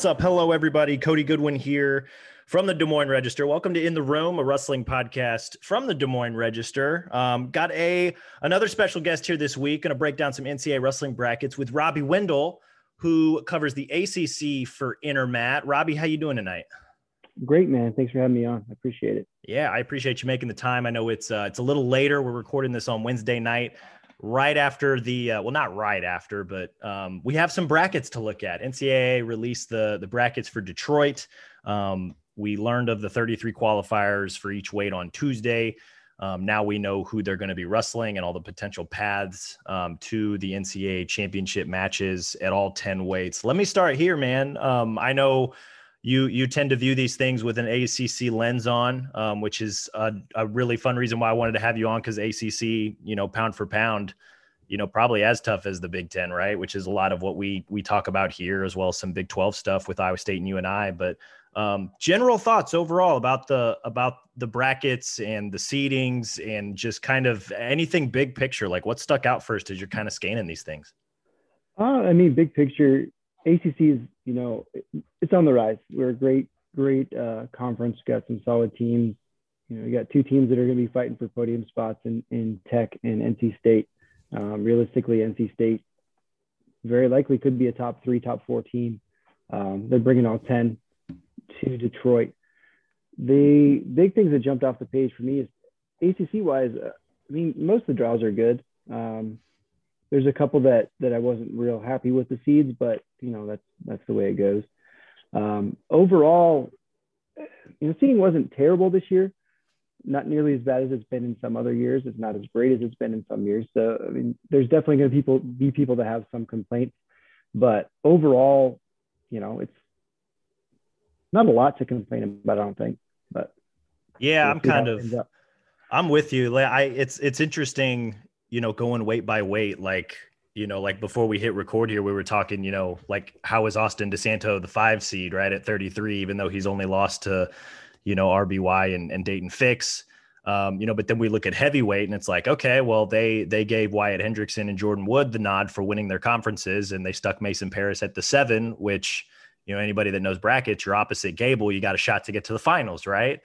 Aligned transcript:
What's 0.00 0.06
up? 0.06 0.22
Hello, 0.22 0.50
everybody. 0.50 0.96
Cody 0.96 1.22
Goodwin 1.22 1.56
here 1.56 2.06
from 2.46 2.64
the 2.64 2.72
Des 2.72 2.86
Moines 2.86 3.10
Register. 3.10 3.46
Welcome 3.46 3.74
to 3.74 3.84
In 3.84 3.92
the 3.92 4.00
Room, 4.00 4.38
a 4.38 4.42
wrestling 4.42 4.82
podcast 4.82 5.58
from 5.60 5.86
the 5.86 5.92
Des 5.92 6.06
Moines 6.06 6.34
Register. 6.34 7.06
Um, 7.12 7.50
got 7.50 7.70
a 7.72 8.16
another 8.40 8.66
special 8.66 9.02
guest 9.02 9.26
here 9.26 9.36
this 9.36 9.58
week. 9.58 9.82
Going 9.82 9.90
to 9.90 9.94
break 9.94 10.16
down 10.16 10.32
some 10.32 10.46
NCAA 10.46 10.80
wrestling 10.80 11.12
brackets 11.12 11.58
with 11.58 11.72
Robbie 11.72 12.00
Wendell, 12.00 12.62
who 12.96 13.42
covers 13.42 13.74
the 13.74 13.90
ACC 13.90 14.66
for 14.66 14.96
Intermat. 15.04 15.64
Robbie, 15.66 15.96
how 15.96 16.06
you 16.06 16.16
doing 16.16 16.36
tonight? 16.36 16.64
Great, 17.44 17.68
man. 17.68 17.92
Thanks 17.92 18.12
for 18.12 18.20
having 18.20 18.36
me 18.36 18.46
on. 18.46 18.64
I 18.70 18.72
appreciate 18.72 19.18
it. 19.18 19.28
Yeah, 19.46 19.70
I 19.70 19.80
appreciate 19.80 20.22
you 20.22 20.28
making 20.28 20.48
the 20.48 20.54
time. 20.54 20.86
I 20.86 20.90
know 20.90 21.10
it's 21.10 21.30
uh, 21.30 21.44
it's 21.46 21.58
a 21.58 21.62
little 21.62 21.88
later. 21.88 22.22
We're 22.22 22.32
recording 22.32 22.72
this 22.72 22.88
on 22.88 23.02
Wednesday 23.02 23.38
night 23.38 23.76
right 24.22 24.56
after 24.56 25.00
the 25.00 25.32
uh, 25.32 25.42
well 25.42 25.52
not 25.52 25.74
right 25.74 26.04
after 26.04 26.44
but 26.44 26.74
um, 26.82 27.20
we 27.24 27.34
have 27.34 27.50
some 27.50 27.66
brackets 27.66 28.10
to 28.10 28.20
look 28.20 28.42
at. 28.42 28.62
Ncaa 28.62 29.26
released 29.26 29.68
the 29.68 29.98
the 30.00 30.06
brackets 30.06 30.48
for 30.48 30.60
detroit. 30.60 31.26
Um, 31.64 32.14
we 32.36 32.56
learned 32.56 32.88
of 32.88 33.00
the 33.00 33.10
33 33.10 33.52
qualifiers 33.52 34.38
for 34.38 34.50
each 34.52 34.72
weight 34.72 34.92
on 34.92 35.10
tuesday. 35.10 35.76
Um, 36.18 36.44
now 36.44 36.62
we 36.62 36.78
know 36.78 37.04
who 37.04 37.22
they're 37.22 37.38
going 37.38 37.48
to 37.48 37.54
be 37.54 37.64
wrestling 37.64 38.18
and 38.18 38.24
all 38.24 38.34
the 38.34 38.40
potential 38.40 38.84
paths 38.84 39.56
um, 39.66 39.96
to 40.02 40.36
the 40.38 40.52
ncaa 40.52 41.08
championship 41.08 41.66
matches 41.66 42.36
at 42.42 42.52
all 42.52 42.72
10 42.72 43.06
weights. 43.06 43.42
Let 43.42 43.56
me 43.56 43.64
start 43.64 43.96
here 43.96 44.16
man. 44.16 44.56
Um, 44.58 44.98
i 44.98 45.12
know 45.12 45.54
you 46.02 46.26
you 46.26 46.46
tend 46.46 46.70
to 46.70 46.76
view 46.76 46.94
these 46.94 47.16
things 47.16 47.44
with 47.44 47.58
an 47.58 47.66
ACC 47.66 48.32
lens 48.32 48.66
on, 48.66 49.10
um, 49.14 49.40
which 49.40 49.60
is 49.60 49.88
a, 49.94 50.12
a, 50.34 50.46
really 50.46 50.76
fun 50.76 50.96
reason 50.96 51.18
why 51.18 51.28
I 51.28 51.34
wanted 51.34 51.52
to 51.52 51.60
have 51.60 51.76
you 51.76 51.88
on 51.88 52.00
because 52.00 52.16
ACC, 52.16 52.96
you 53.02 53.16
know, 53.16 53.28
pound 53.28 53.54
for 53.54 53.66
pound, 53.66 54.14
you 54.66 54.78
know, 54.78 54.86
probably 54.86 55.22
as 55.22 55.42
tough 55.42 55.66
as 55.66 55.78
the 55.80 55.88
Big 55.88 56.08
Ten, 56.08 56.30
right? 56.30 56.58
Which 56.58 56.74
is 56.74 56.86
a 56.86 56.90
lot 56.90 57.12
of 57.12 57.20
what 57.20 57.36
we 57.36 57.66
we 57.68 57.82
talk 57.82 58.08
about 58.08 58.32
here, 58.32 58.64
as 58.64 58.76
well 58.76 58.88
as 58.88 58.98
some 58.98 59.12
Big 59.12 59.28
Twelve 59.28 59.54
stuff 59.54 59.88
with 59.88 60.00
Iowa 60.00 60.16
State 60.16 60.38
and 60.38 60.48
UNI. 60.48 60.92
But 60.92 61.18
um, 61.54 61.90
general 62.00 62.38
thoughts 62.38 62.72
overall 62.72 63.16
about 63.16 63.46
the 63.46 63.76
about 63.84 64.14
the 64.36 64.46
brackets 64.46 65.18
and 65.18 65.52
the 65.52 65.58
seedings 65.58 66.38
and 66.46 66.76
just 66.76 67.02
kind 67.02 67.26
of 67.26 67.50
anything 67.52 68.08
big 68.08 68.34
picture, 68.34 68.68
like 68.68 68.86
what 68.86 69.00
stuck 69.00 69.26
out 69.26 69.42
first 69.42 69.70
as 69.70 69.78
you're 69.78 69.88
kind 69.88 70.08
of 70.08 70.14
scanning 70.14 70.46
these 70.46 70.62
things. 70.62 70.94
Uh, 71.78 72.02
I 72.02 72.12
mean, 72.12 72.34
big 72.34 72.54
picture, 72.54 73.06
ACC 73.46 73.80
is, 73.80 73.98
you 74.30 74.36
know, 74.36 74.64
it's 75.20 75.32
on 75.32 75.44
the 75.44 75.52
rise. 75.52 75.78
We're 75.92 76.10
a 76.10 76.14
great, 76.14 76.46
great 76.76 77.12
uh, 77.12 77.46
conference. 77.50 77.96
Got 78.06 78.28
some 78.28 78.40
solid 78.44 78.76
teams. 78.76 79.16
You 79.68 79.76
know, 79.76 79.86
you 79.86 79.98
got 79.98 80.08
two 80.10 80.22
teams 80.22 80.48
that 80.50 80.58
are 80.58 80.66
going 80.66 80.78
to 80.78 80.86
be 80.86 80.92
fighting 80.92 81.16
for 81.16 81.26
podium 81.26 81.66
spots 81.66 81.98
in, 82.04 82.22
in 82.30 82.60
Tech 82.70 82.96
and 83.02 83.20
NC 83.36 83.58
State. 83.58 83.88
Um, 84.32 84.62
realistically, 84.62 85.18
NC 85.18 85.52
State 85.54 85.82
very 86.84 87.08
likely 87.08 87.38
could 87.38 87.58
be 87.58 87.66
a 87.66 87.72
top 87.72 88.04
three, 88.04 88.20
top 88.20 88.46
four 88.46 88.62
team. 88.62 89.00
Um, 89.52 89.88
they're 89.90 89.98
bringing 89.98 90.26
all 90.26 90.38
10 90.38 90.76
to 91.64 91.76
Detroit. 91.76 92.32
The 93.18 93.82
big 93.92 94.14
things 94.14 94.30
that 94.30 94.42
jumped 94.42 94.62
off 94.62 94.78
the 94.78 94.86
page 94.86 95.12
for 95.16 95.24
me 95.24 95.40
is 95.40 95.48
ACC 96.00 96.34
wise. 96.34 96.70
Uh, 96.80 96.90
I 97.28 97.32
mean, 97.32 97.54
most 97.56 97.80
of 97.80 97.86
the 97.88 97.94
draws 97.94 98.22
are 98.22 98.30
good. 98.30 98.62
Um, 98.88 99.40
there's 100.10 100.26
a 100.26 100.32
couple 100.32 100.60
that 100.60 100.90
that 101.00 101.12
I 101.12 101.18
wasn't 101.18 101.52
real 101.54 101.80
happy 101.80 102.10
with 102.10 102.28
the 102.28 102.38
seeds, 102.44 102.74
but 102.78 103.02
you 103.20 103.30
know 103.30 103.46
that's 103.46 103.62
that's 103.84 104.02
the 104.06 104.12
way 104.12 104.30
it 104.30 104.34
goes. 104.34 104.64
Um, 105.32 105.76
overall, 105.88 106.70
you 107.78 107.88
know, 107.88 107.94
seeding 108.00 108.18
wasn't 108.18 108.52
terrible 108.56 108.90
this 108.90 109.08
year. 109.08 109.32
Not 110.04 110.26
nearly 110.26 110.54
as 110.54 110.60
bad 110.60 110.82
as 110.82 110.92
it's 110.92 111.04
been 111.04 111.24
in 111.24 111.36
some 111.40 111.56
other 111.56 111.72
years. 111.72 112.02
It's 112.06 112.18
not 112.18 112.34
as 112.34 112.42
great 112.54 112.72
as 112.72 112.80
it's 112.80 112.94
been 112.94 113.12
in 113.12 113.24
some 113.28 113.44
years. 113.44 113.66
So 113.74 113.98
I 114.04 114.10
mean, 114.10 114.36
there's 114.50 114.68
definitely 114.68 114.96
going 114.96 115.10
to 115.10 115.16
people 115.16 115.38
be 115.38 115.70
people 115.70 115.96
that 115.96 116.06
have 116.06 116.24
some 116.32 116.46
complaints, 116.46 116.94
but 117.54 117.88
overall, 118.02 118.80
you 119.30 119.40
know, 119.40 119.60
it's 119.60 119.72
not 121.32 121.46
a 121.46 121.50
lot 121.50 121.78
to 121.78 121.84
complain 121.84 122.24
about. 122.24 122.58
I 122.58 122.62
don't 122.62 122.78
think, 122.78 122.98
but 123.30 123.52
yeah, 124.18 124.50
I'm 124.50 124.60
kind 124.60 124.88
of. 124.88 125.14
I'm 125.92 126.08
with 126.08 126.32
you. 126.32 126.56
I 126.56 126.82
it's 126.82 127.18
it's 127.18 127.40
interesting 127.40 128.14
you 128.50 128.60
know, 128.60 128.72
going 128.72 129.04
weight 129.04 129.24
by 129.24 129.42
weight, 129.42 129.80
like, 129.80 130.16
you 130.54 130.66
know, 130.66 130.80
like 130.80 131.00
before 131.00 131.26
we 131.26 131.38
hit 131.38 131.54
record 131.54 131.88
here, 131.90 132.02
we 132.02 132.12
were 132.12 132.24
talking, 132.24 132.64
you 132.64 132.72
know, 132.72 132.98
like 133.08 133.38
how 133.44 133.66
is 133.66 133.76
Austin 133.76 134.10
DeSanto 134.10 134.60
the 134.60 134.68
five 134.68 135.02
seed, 135.02 135.32
right? 135.32 135.52
At 135.52 135.64
33, 135.64 136.20
even 136.20 136.36
though 136.36 136.48
he's 136.48 136.66
only 136.66 136.84
lost 136.84 137.22
to, 137.22 137.48
you 138.04 138.14
know, 138.14 138.28
RBY 138.28 138.94
and, 138.94 139.10
and 139.12 139.24
Daton 139.24 139.52
Fix. 139.52 140.04
Um, 140.44 140.80
you 140.80 140.86
know, 140.86 140.94
but 140.94 141.06
then 141.06 141.18
we 141.18 141.28
look 141.28 141.46
at 141.46 141.54
heavyweight 141.54 142.08
and 142.08 142.14
it's 142.14 142.26
like, 142.26 142.48
okay, 142.48 142.80
well, 142.80 143.06
they 143.06 143.44
they 143.44 143.64
gave 143.64 143.92
Wyatt 143.92 144.22
Hendrickson 144.22 144.68
and 144.70 144.78
Jordan 144.78 145.04
Wood 145.04 145.32
the 145.32 145.38
nod 145.38 145.70
for 145.70 145.82
winning 145.82 146.08
their 146.08 146.18
conferences, 146.18 146.92
and 146.92 147.04
they 147.04 147.12
stuck 147.12 147.42
Mason 147.42 147.68
Parris 147.68 148.02
at 148.02 148.14
the 148.14 148.22
seven, 148.22 148.72
which 148.72 149.26
you 149.66 149.74
know 149.74 149.80
anybody 149.80 150.10
that 150.10 150.22
knows 150.22 150.38
brackets, 150.38 150.86
you're 150.86 150.94
opposite 150.94 151.36
Gable, 151.36 151.70
you 151.70 151.80
got 151.80 151.94
a 151.94 151.98
shot 151.98 152.24
to 152.24 152.32
get 152.32 152.44
to 152.44 152.54
the 152.54 152.58
finals, 152.58 153.06
right? 153.06 153.40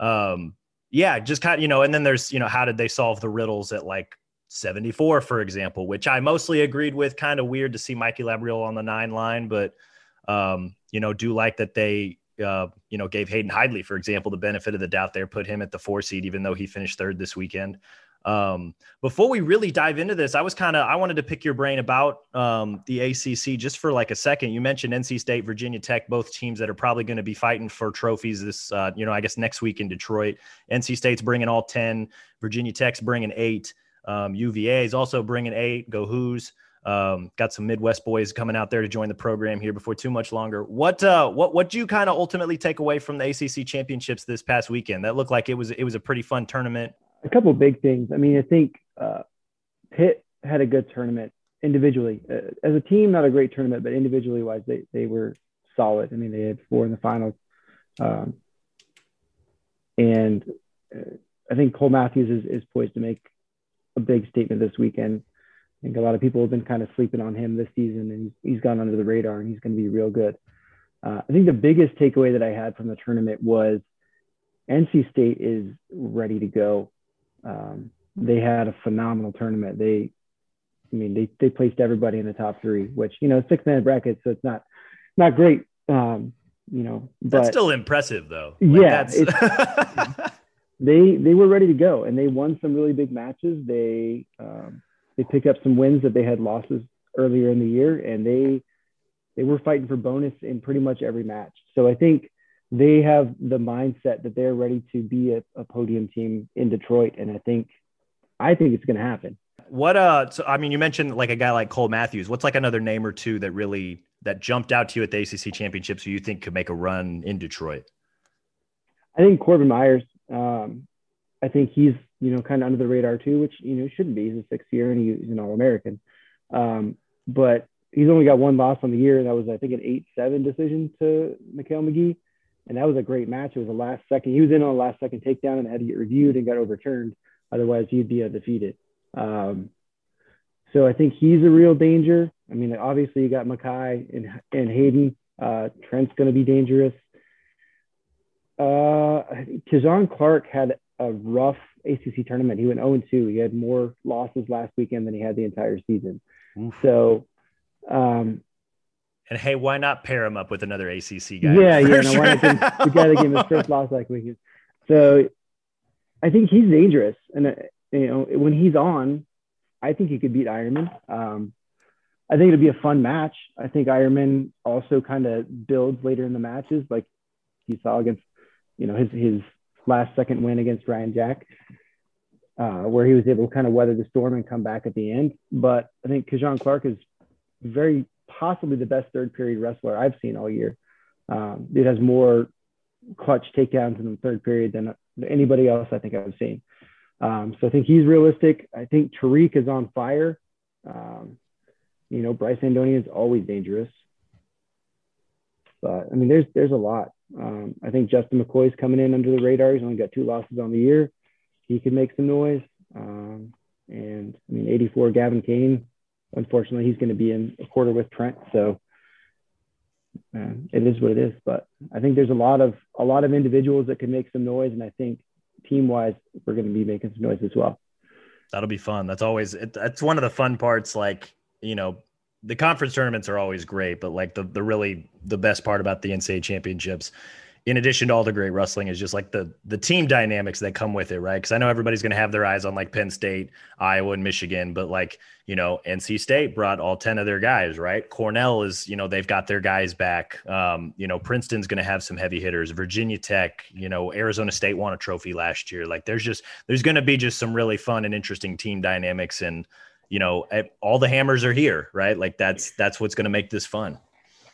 Um, 0.00 0.54
yeah, 0.90 1.18
just 1.18 1.42
kind 1.42 1.56
of, 1.56 1.62
you 1.62 1.68
know, 1.68 1.82
and 1.82 1.92
then 1.92 2.02
there's, 2.02 2.32
you 2.32 2.38
know, 2.38 2.48
how 2.48 2.64
did 2.64 2.76
they 2.78 2.88
solve 2.88 3.20
the 3.20 3.28
riddles 3.28 3.72
at 3.72 3.84
like 3.84 4.16
74, 4.48 5.20
for 5.20 5.40
example, 5.40 5.86
which 5.86 6.08
I 6.08 6.20
mostly 6.20 6.62
agreed 6.62 6.94
with. 6.94 7.16
Kind 7.16 7.38
of 7.38 7.46
weird 7.46 7.72
to 7.72 7.78
see 7.78 7.94
Mikey 7.94 8.22
Labriola 8.22 8.66
on 8.66 8.74
the 8.74 8.82
nine 8.82 9.12
line, 9.12 9.48
but 9.48 9.74
um, 10.26 10.74
you 10.90 11.00
know, 11.00 11.12
do 11.12 11.34
like 11.34 11.56
that 11.58 11.74
they 11.74 12.18
uh, 12.44 12.68
you 12.90 12.98
know 12.98 13.08
gave 13.08 13.28
Hayden 13.28 13.50
Hidlay, 13.50 13.84
for 13.84 13.96
example, 13.96 14.30
the 14.30 14.36
benefit 14.36 14.74
of 14.74 14.80
the 14.80 14.88
doubt 14.88 15.12
there, 15.12 15.26
put 15.26 15.46
him 15.46 15.62
at 15.62 15.70
the 15.70 15.78
four 15.78 16.02
seed, 16.02 16.24
even 16.24 16.42
though 16.42 16.54
he 16.54 16.66
finished 16.66 16.98
third 16.98 17.18
this 17.18 17.36
weekend. 17.36 17.78
Um, 18.24 18.74
before 19.00 19.28
we 19.28 19.40
really 19.40 19.70
dive 19.70 19.98
into 19.98 20.14
this, 20.14 20.34
I 20.34 20.40
was 20.40 20.54
kind 20.54 20.76
of 20.76 20.86
I 20.86 20.96
wanted 20.96 21.14
to 21.16 21.22
pick 21.22 21.44
your 21.44 21.54
brain 21.54 21.78
about 21.78 22.20
um, 22.34 22.82
the 22.86 23.00
ACC 23.00 23.58
just 23.58 23.78
for 23.78 23.92
like 23.92 24.10
a 24.10 24.14
second. 24.14 24.50
You 24.50 24.60
mentioned 24.60 24.92
NC 24.92 25.20
State, 25.20 25.44
Virginia 25.44 25.78
Tech, 25.78 26.08
both 26.08 26.32
teams 26.32 26.58
that 26.58 26.68
are 26.68 26.74
probably 26.74 27.04
going 27.04 27.16
to 27.16 27.22
be 27.22 27.34
fighting 27.34 27.68
for 27.68 27.90
trophies 27.90 28.42
this, 28.42 28.72
uh, 28.72 28.90
you 28.96 29.06
know, 29.06 29.12
I 29.12 29.20
guess 29.20 29.36
next 29.36 29.62
week 29.62 29.80
in 29.80 29.88
Detroit. 29.88 30.36
NC 30.70 30.96
State's 30.96 31.22
bringing 31.22 31.48
all 31.48 31.62
ten, 31.62 32.08
Virginia 32.40 32.72
Tech's 32.72 33.00
bringing 33.00 33.32
eight. 33.36 33.72
Um, 34.08 34.34
UVA 34.34 34.84
is 34.84 34.94
also 34.94 35.22
bringing 35.22 35.52
eight. 35.52 35.88
Go 35.90 36.06
Hoos. 36.06 36.52
Um, 36.84 37.30
got 37.36 37.52
some 37.52 37.66
Midwest 37.66 38.04
boys 38.04 38.32
coming 38.32 38.56
out 38.56 38.70
there 38.70 38.80
to 38.80 38.88
join 38.88 39.08
the 39.08 39.14
program 39.14 39.60
here 39.60 39.74
before 39.74 39.94
too 39.94 40.10
much 40.10 40.32
longer. 40.32 40.64
What 40.64 41.04
uh, 41.04 41.28
what 41.28 41.54
what 41.54 41.68
do 41.68 41.76
you 41.76 41.86
kind 41.86 42.08
of 42.08 42.16
ultimately 42.16 42.56
take 42.56 42.78
away 42.78 42.98
from 42.98 43.18
the 43.18 43.28
ACC 43.28 43.66
championships 43.66 44.24
this 44.24 44.42
past 44.42 44.70
weekend? 44.70 45.04
That 45.04 45.14
looked 45.14 45.30
like 45.30 45.50
it 45.50 45.54
was 45.54 45.70
it 45.70 45.84
was 45.84 45.94
a 45.94 46.00
pretty 46.00 46.22
fun 46.22 46.46
tournament. 46.46 46.94
A 47.24 47.28
couple 47.28 47.52
big 47.52 47.82
things. 47.82 48.10
I 48.12 48.16
mean, 48.16 48.38
I 48.38 48.42
think 48.42 48.76
uh, 48.96 49.22
Pitt 49.90 50.24
had 50.42 50.62
a 50.62 50.66
good 50.66 50.90
tournament 50.94 51.32
individually. 51.62 52.22
Uh, 52.30 52.52
as 52.62 52.74
a 52.74 52.80
team, 52.80 53.12
not 53.12 53.26
a 53.26 53.30
great 53.30 53.54
tournament, 53.54 53.82
but 53.82 53.92
individually 53.92 54.42
wise, 54.42 54.62
they 54.66 54.84
they 54.94 55.04
were 55.04 55.36
solid. 55.76 56.14
I 56.14 56.16
mean, 56.16 56.30
they 56.30 56.42
had 56.42 56.58
four 56.70 56.86
in 56.86 56.90
the 56.90 56.96
finals, 56.96 57.34
um, 58.00 58.34
and 59.98 60.42
uh, 60.94 61.16
I 61.50 61.54
think 61.54 61.74
Cole 61.74 61.90
Matthews 61.90 62.44
is, 62.44 62.50
is 62.50 62.62
poised 62.72 62.94
to 62.94 63.00
make 63.00 63.20
a 63.98 64.00
big 64.00 64.28
statement 64.30 64.60
this 64.60 64.78
weekend. 64.78 65.22
I 65.82 65.86
think 65.86 65.96
a 65.96 66.00
lot 66.00 66.14
of 66.14 66.20
people 66.20 66.40
have 66.40 66.50
been 66.50 66.64
kind 66.64 66.82
of 66.82 66.88
sleeping 66.96 67.20
on 67.20 67.34
him 67.34 67.56
this 67.56 67.68
season, 67.76 68.10
and 68.10 68.32
he's, 68.42 68.54
he's 68.54 68.60
gone 68.60 68.80
under 68.80 68.96
the 68.96 69.04
radar, 69.04 69.40
and 69.40 69.48
he's 69.48 69.60
going 69.60 69.76
to 69.76 69.82
be 69.82 69.88
real 69.88 70.10
good. 70.10 70.36
Uh, 71.02 71.20
I 71.28 71.32
think 71.32 71.46
the 71.46 71.52
biggest 71.52 71.94
takeaway 71.96 72.32
that 72.32 72.42
I 72.42 72.50
had 72.50 72.76
from 72.76 72.88
the 72.88 72.96
tournament 73.04 73.42
was 73.42 73.80
NC 74.68 75.10
State 75.10 75.38
is 75.40 75.72
ready 75.92 76.40
to 76.40 76.46
go. 76.46 76.90
Um, 77.44 77.90
they 78.16 78.40
had 78.40 78.68
a 78.68 78.74
phenomenal 78.82 79.32
tournament. 79.32 79.78
They, 79.78 80.10
I 80.92 80.96
mean, 80.96 81.14
they 81.14 81.28
they 81.38 81.50
placed 81.50 81.78
everybody 81.78 82.18
in 82.18 82.26
the 82.26 82.32
top 82.32 82.60
three, 82.60 82.86
which 82.86 83.14
you 83.20 83.28
know 83.28 83.44
six 83.48 83.64
man 83.64 83.84
bracket, 83.84 84.18
so 84.24 84.30
it's 84.30 84.42
not 84.42 84.64
not 85.16 85.36
great. 85.36 85.64
Um, 85.88 86.32
you 86.70 86.82
know, 86.82 87.08
but 87.22 87.38
that's 87.38 87.48
still 87.48 87.70
impressive 87.70 88.28
though. 88.28 88.56
Like 88.60 88.82
yeah, 88.82 90.30
they 90.80 91.16
they 91.16 91.34
were 91.34 91.48
ready 91.48 91.66
to 91.66 91.74
go 91.74 92.04
and 92.04 92.16
they 92.16 92.28
won 92.28 92.58
some 92.60 92.74
really 92.74 92.92
big 92.92 93.10
matches. 93.10 93.66
They 93.66 94.26
um, 94.38 94.82
they 95.16 95.24
picked 95.24 95.46
up 95.46 95.56
some 95.62 95.76
wins 95.76 96.02
that 96.02 96.14
they 96.14 96.22
had 96.22 96.40
losses 96.40 96.82
earlier 97.16 97.50
in 97.50 97.58
the 97.58 97.66
year, 97.66 97.98
and 97.98 98.24
they 98.24 98.62
they 99.36 99.42
were 99.42 99.58
fighting 99.58 99.88
for 99.88 99.96
bonus 99.96 100.34
in 100.42 100.60
pretty 100.60 100.80
much 100.80 101.02
every 101.02 101.24
match. 101.24 101.52
So 101.74 101.88
I 101.88 101.94
think 101.94 102.30
they 102.70 103.02
have 103.02 103.34
the 103.40 103.58
mindset 103.58 104.22
that 104.22 104.34
they're 104.34 104.54
ready 104.54 104.82
to 104.92 105.02
be 105.02 105.32
a, 105.32 105.42
a 105.56 105.64
podium 105.64 106.08
team 106.08 106.48
in 106.54 106.68
Detroit, 106.68 107.14
and 107.18 107.30
I 107.30 107.38
think 107.38 107.68
I 108.38 108.54
think 108.54 108.74
it's 108.74 108.84
going 108.84 108.96
to 108.96 109.02
happen. 109.02 109.36
What 109.68 109.96
uh, 109.96 110.30
so, 110.30 110.44
I 110.46 110.56
mean, 110.56 110.72
you 110.72 110.78
mentioned 110.78 111.16
like 111.16 111.30
a 111.30 111.36
guy 111.36 111.50
like 111.50 111.68
Cole 111.68 111.88
Matthews. 111.88 112.28
What's 112.28 112.44
like 112.44 112.54
another 112.54 112.80
name 112.80 113.04
or 113.04 113.12
two 113.12 113.38
that 113.40 113.52
really 113.52 114.04
that 114.22 114.40
jumped 114.40 114.72
out 114.72 114.90
to 114.90 115.00
you 115.00 115.04
at 115.04 115.10
the 115.10 115.18
ACC 115.18 115.52
championships 115.52 116.02
who 116.02 116.10
you 116.10 116.18
think 116.18 116.42
could 116.42 116.54
make 116.54 116.68
a 116.68 116.74
run 116.74 117.22
in 117.26 117.38
Detroit? 117.38 117.84
I 119.16 119.22
think 119.22 119.40
Corbin 119.40 119.68
Myers 119.68 120.04
um, 120.32 120.86
I 121.42 121.48
think 121.48 121.72
he's 121.72 121.94
you 122.20 122.30
know 122.30 122.42
kind 122.42 122.62
of 122.62 122.66
under 122.66 122.78
the 122.78 122.88
radar 122.88 123.18
too, 123.18 123.40
which 123.40 123.54
you 123.60 123.74
know 123.74 123.88
shouldn't 123.96 124.14
be. 124.14 124.30
He's 124.30 124.38
a 124.38 124.44
sixth 124.50 124.68
year 124.72 124.90
and 124.92 125.00
he's 125.00 125.30
an 125.30 125.40
All 125.40 125.54
American, 125.54 126.00
um, 126.52 126.96
but 127.26 127.68
he's 127.92 128.08
only 128.08 128.24
got 128.24 128.38
one 128.38 128.56
loss 128.56 128.78
on 128.82 128.90
the 128.90 128.98
year, 128.98 129.18
and 129.18 129.26
that 129.26 129.34
was 129.34 129.48
I 129.48 129.56
think 129.56 129.72
an 129.72 129.80
eight-seven 129.82 130.42
decision 130.42 130.90
to 131.00 131.36
Michael 131.54 131.82
McGee, 131.82 132.16
and 132.66 132.76
that 132.76 132.86
was 132.86 132.96
a 132.96 133.02
great 133.02 133.28
match. 133.28 133.52
It 133.54 133.60
was 133.60 133.68
a 133.68 133.72
last 133.72 134.02
second. 134.08 134.34
He 134.34 134.40
was 134.40 134.50
in 134.50 134.62
on 134.62 134.70
a 134.70 134.72
last 134.74 135.00
second 135.00 135.22
takedown 135.22 135.58
and 135.58 135.68
had 135.68 135.80
to 135.80 135.86
get 135.86 135.96
reviewed 135.96 136.36
and 136.36 136.46
got 136.46 136.56
overturned. 136.56 137.14
Otherwise, 137.50 137.86
he'd 137.88 138.08
be 138.08 138.22
undefeated. 138.22 138.76
Um, 139.16 139.70
so 140.72 140.86
I 140.86 140.92
think 140.92 141.14
he's 141.18 141.42
a 141.42 141.48
real 141.48 141.74
danger. 141.74 142.30
I 142.50 142.54
mean, 142.54 142.76
obviously 142.76 143.22
you 143.22 143.30
got 143.30 143.46
Mekhi 143.46 144.14
and, 144.14 144.40
and 144.52 144.68
Hayden 144.68 145.16
Uh, 145.40 145.68
Trent's 145.88 146.12
going 146.16 146.26
to 146.26 146.34
be 146.34 146.44
dangerous. 146.44 146.92
Uh, 148.58 149.22
Kizhan 149.70 150.14
Clarke 150.16 150.46
had 150.48 150.78
a 150.98 151.12
rough 151.12 151.56
ACC 151.84 152.26
tournament. 152.26 152.58
He 152.58 152.66
went 152.66 152.80
0 152.80 153.02
2. 153.10 153.26
He 153.28 153.36
had 153.36 153.54
more 153.54 153.94
losses 154.04 154.48
last 154.48 154.72
weekend 154.76 155.06
than 155.06 155.14
he 155.14 155.20
had 155.20 155.36
the 155.36 155.44
entire 155.44 155.78
season. 155.86 156.20
Oof. 156.58 156.74
So, 156.82 157.26
um, 157.88 158.42
and 159.30 159.38
hey, 159.38 159.54
why 159.54 159.78
not 159.78 160.04
pair 160.04 160.24
him 160.24 160.36
up 160.36 160.50
with 160.50 160.62
another 160.62 160.88
ACC 160.88 161.40
guy? 161.42 161.54
Yeah, 161.54 161.78
yeah. 161.78 162.00
No, 162.00 162.18
why 162.18 162.34
not 162.34 162.78
the 162.78 162.90
guy 162.92 163.08
that 163.08 163.16
gave 163.16 163.26
him 163.26 163.36
his 163.36 163.44
first 163.48 163.68
loss 163.68 163.90
last 163.92 164.08
weekend? 164.08 164.36
So, 164.88 165.28
I 166.22 166.30
think 166.30 166.50
he's 166.50 166.68
dangerous, 166.68 167.16
and 167.34 167.46
uh, 167.46 167.52
you 167.92 168.06
know 168.06 168.26
when 168.30 168.52
he's 168.52 168.74
on, 168.74 169.26
I 169.82 169.92
think 169.92 170.10
he 170.10 170.18
could 170.18 170.32
beat 170.32 170.46
Ironman. 170.46 170.90
Um, 171.08 171.52
I 172.30 172.36
think 172.36 172.48
it'd 172.48 172.60
be 172.60 172.68
a 172.68 172.74
fun 172.74 173.02
match. 173.02 173.36
I 173.56 173.68
think 173.68 173.88
Ironman 173.88 174.50
also 174.64 175.00
kind 175.00 175.26
of 175.26 175.66
builds 175.66 176.02
later 176.04 176.24
in 176.24 176.32
the 176.32 176.38
matches, 176.38 176.84
like 176.90 177.04
you 177.66 177.78
saw 177.82 177.98
against, 177.98 178.22
you 178.78 178.86
know, 178.86 178.96
his 178.96 179.10
his 179.10 179.42
last 179.86 180.14
second 180.16 180.42
win 180.42 180.58
against 180.58 180.88
Ryan 180.88 181.12
Jack, 181.12 181.46
uh, 182.58 182.82
where 182.82 183.06
he 183.06 183.14
was 183.14 183.26
able 183.26 183.48
to 183.48 183.54
kind 183.54 183.66
of 183.66 183.72
weather 183.72 183.94
the 183.94 184.06
storm 184.10 184.34
and 184.34 184.48
come 184.48 184.62
back 184.62 184.86
at 184.86 184.94
the 184.94 185.12
end. 185.12 185.34
But 185.52 185.88
I 186.04 186.08
think 186.08 186.30
Kizhan 186.30 186.60
Clarke 186.60 186.86
is 186.86 186.96
very 187.62 188.06
possibly 188.28 188.76
the 188.76 188.86
best 188.86 189.08
third 189.12 189.34
period 189.34 189.60
wrestler 189.60 189.96
I've 189.96 190.14
seen 190.22 190.36
all 190.36 190.48
year. 190.48 190.76
Um, 191.28 191.68
it 191.74 191.84
has 191.84 192.00
more 192.00 192.48
clutch 193.16 193.46
takedowns 193.56 193.98
in 193.98 194.10
the 194.10 194.18
third 194.22 194.42
period 194.42 194.72
than 194.72 194.94
anybody 195.26 195.68
else 195.68 195.88
I 195.92 195.98
think 195.98 196.14
I've 196.14 196.34
seen. 196.38 196.62
Um, 197.20 197.56
so 197.60 197.66
I 197.66 197.70
think 197.70 197.86
he's 197.86 198.06
realistic. 198.06 198.68
I 198.74 198.84
think 198.84 199.12
Tariq 199.20 199.56
is 199.56 199.68
on 199.68 199.90
fire. 199.94 200.38
Um, 200.86 201.38
you 202.10 202.22
know, 202.22 202.32
Bryce 202.32 202.58
Andonian 202.62 203.02
is 203.02 203.08
always 203.12 203.44
dangerous. 203.44 203.90
But 205.82 206.08
I 206.10 206.14
mean, 206.14 206.28
there's 206.28 206.46
there's 206.54 206.72
a 206.72 206.76
lot. 206.76 207.10
Um, 207.36 207.74
I 207.82 207.90
think 207.90 208.10
Justin 208.10 208.42
McCoy's 208.42 208.74
coming 208.80 209.00
in 209.00 209.14
under 209.14 209.30
the 209.30 209.42
radar. 209.42 209.74
He's 209.74 209.82
only 209.82 209.96
got 209.96 210.12
two 210.12 210.24
losses 210.24 210.58
on 210.58 210.70
the 210.70 210.78
year. 210.78 211.10
He 211.66 211.80
could 211.80 211.92
make 211.92 212.14
some 212.16 212.26
noise. 212.26 212.62
Um, 212.94 213.52
and 213.88 214.34
I 214.48 214.52
mean, 214.52 214.68
84 214.68 215.10
Gavin 215.10 215.42
Kane. 215.42 215.86
Unfortunately, 216.34 216.84
he's 216.84 216.96
going 216.96 217.08
to 217.08 217.14
be 217.14 217.32
in 217.32 217.56
a 217.58 217.66
quarter 217.66 217.92
with 217.92 218.10
Trent. 218.10 218.36
So 218.52 218.80
uh, 220.36 220.52
it 220.72 220.86
is 220.86 221.00
what 221.00 221.12
it 221.12 221.18
is. 221.18 221.32
But 221.44 221.66
I 221.94 222.00
think 222.00 222.16
there's 222.16 222.30
a 222.30 222.34
lot 222.34 222.60
of 222.60 222.74
a 222.98 223.04
lot 223.04 223.24
of 223.24 223.32
individuals 223.32 223.86
that 223.86 223.98
can 223.98 224.10
make 224.10 224.30
some 224.32 224.44
noise, 224.44 224.72
and 224.72 224.82
I 224.82 224.90
think 224.98 225.20
team 225.68 225.88
wise, 225.88 226.14
we're 226.46 226.54
going 226.54 226.66
to 226.66 226.72
be 226.72 226.84
making 226.84 227.12
some 227.14 227.22
noise 227.22 227.40
as 227.42 227.50
well. 227.54 227.80
That'll 228.52 228.68
be 228.68 228.78
fun. 228.78 229.06
That's 229.06 229.22
always 229.22 229.54
it, 229.54 229.72
that's 229.72 230.02
one 230.02 230.18
of 230.18 230.22
the 230.22 230.30
fun 230.30 230.56
parts. 230.56 230.94
Like 230.94 231.34
you 231.60 231.74
know, 231.74 231.98
the 232.42 232.56
conference 232.56 232.94
tournaments 232.94 233.28
are 233.28 233.38
always 233.38 233.64
great, 233.64 234.00
but 234.00 234.10
like 234.10 234.34
the 234.34 234.44
the 234.44 234.62
really 234.62 235.08
the 235.24 235.38
best 235.38 235.64
part 235.64 235.80
about 235.80 236.02
the 236.02 236.10
NCAA 236.10 236.42
championships 236.42 237.12
in 237.68 237.76
addition 237.76 238.08
to 238.08 238.14
all 238.14 238.24
the 238.24 238.32
great 238.32 238.48
wrestling 238.48 238.88
is 238.88 238.98
just 238.98 239.12
like 239.12 239.30
the 239.30 239.52
the 239.66 239.76
team 239.76 240.06
dynamics 240.06 240.58
that 240.60 240.74
come 240.74 240.94
with 240.94 241.12
it, 241.12 241.20
right? 241.20 241.36
Because 241.36 241.52
I 241.52 241.58
know 241.58 241.68
everybody's 241.68 242.00
going 242.00 242.12
to 242.12 242.16
have 242.16 242.32
their 242.32 242.46
eyes 242.46 242.64
on 242.64 242.74
like 242.74 242.92
Penn 242.92 243.10
State, 243.10 243.50
Iowa, 243.78 244.12
and 244.12 244.24
Michigan, 244.24 244.72
but 244.72 244.88
like 244.88 245.18
you 245.46 245.54
know, 245.54 245.80
NC 245.86 246.18
State 246.18 246.54
brought 246.54 246.80
all 246.80 246.96
ten 246.96 247.18
of 247.18 247.26
their 247.26 247.38
guys, 247.38 247.78
right? 247.78 248.08
Cornell 248.08 248.62
is 248.62 248.88
you 248.88 248.96
know 248.96 249.06
they've 249.06 249.26
got 249.26 249.46
their 249.46 249.60
guys 249.60 249.92
back. 249.92 250.38
Um, 250.48 250.94
you 250.96 251.06
know, 251.06 251.18
Princeton's 251.18 251.66
going 251.66 251.76
to 251.76 251.84
have 251.84 252.02
some 252.02 252.16
heavy 252.16 252.40
hitters. 252.40 252.70
Virginia 252.70 253.18
Tech, 253.18 253.64
you 253.70 253.90
know, 253.90 254.14
Arizona 254.14 254.50
State 254.50 254.78
won 254.78 254.94
a 254.94 254.96
trophy 254.96 255.34
last 255.34 255.70
year. 255.70 255.86
Like 255.86 256.06
there's 256.06 256.24
just 256.24 256.44
there's 256.68 256.82
going 256.82 256.96
to 256.96 257.02
be 257.02 257.18
just 257.18 257.38
some 257.38 257.52
really 257.52 257.76
fun 257.76 258.06
and 258.06 258.14
interesting 258.14 258.56
team 258.56 258.80
dynamics, 258.80 259.42
and 259.42 259.66
you 260.08 260.18
know, 260.18 260.46
eh, 260.50 260.64
all 260.80 260.98
the 260.98 261.08
hammers 261.08 261.44
are 261.44 261.52
here, 261.52 261.90
right? 261.92 262.18
Like 262.18 262.38
that's 262.38 262.72
that's 262.72 263.00
what's 263.00 263.14
going 263.14 263.24
to 263.24 263.30
make 263.30 263.50
this 263.50 263.66
fun. 263.66 263.98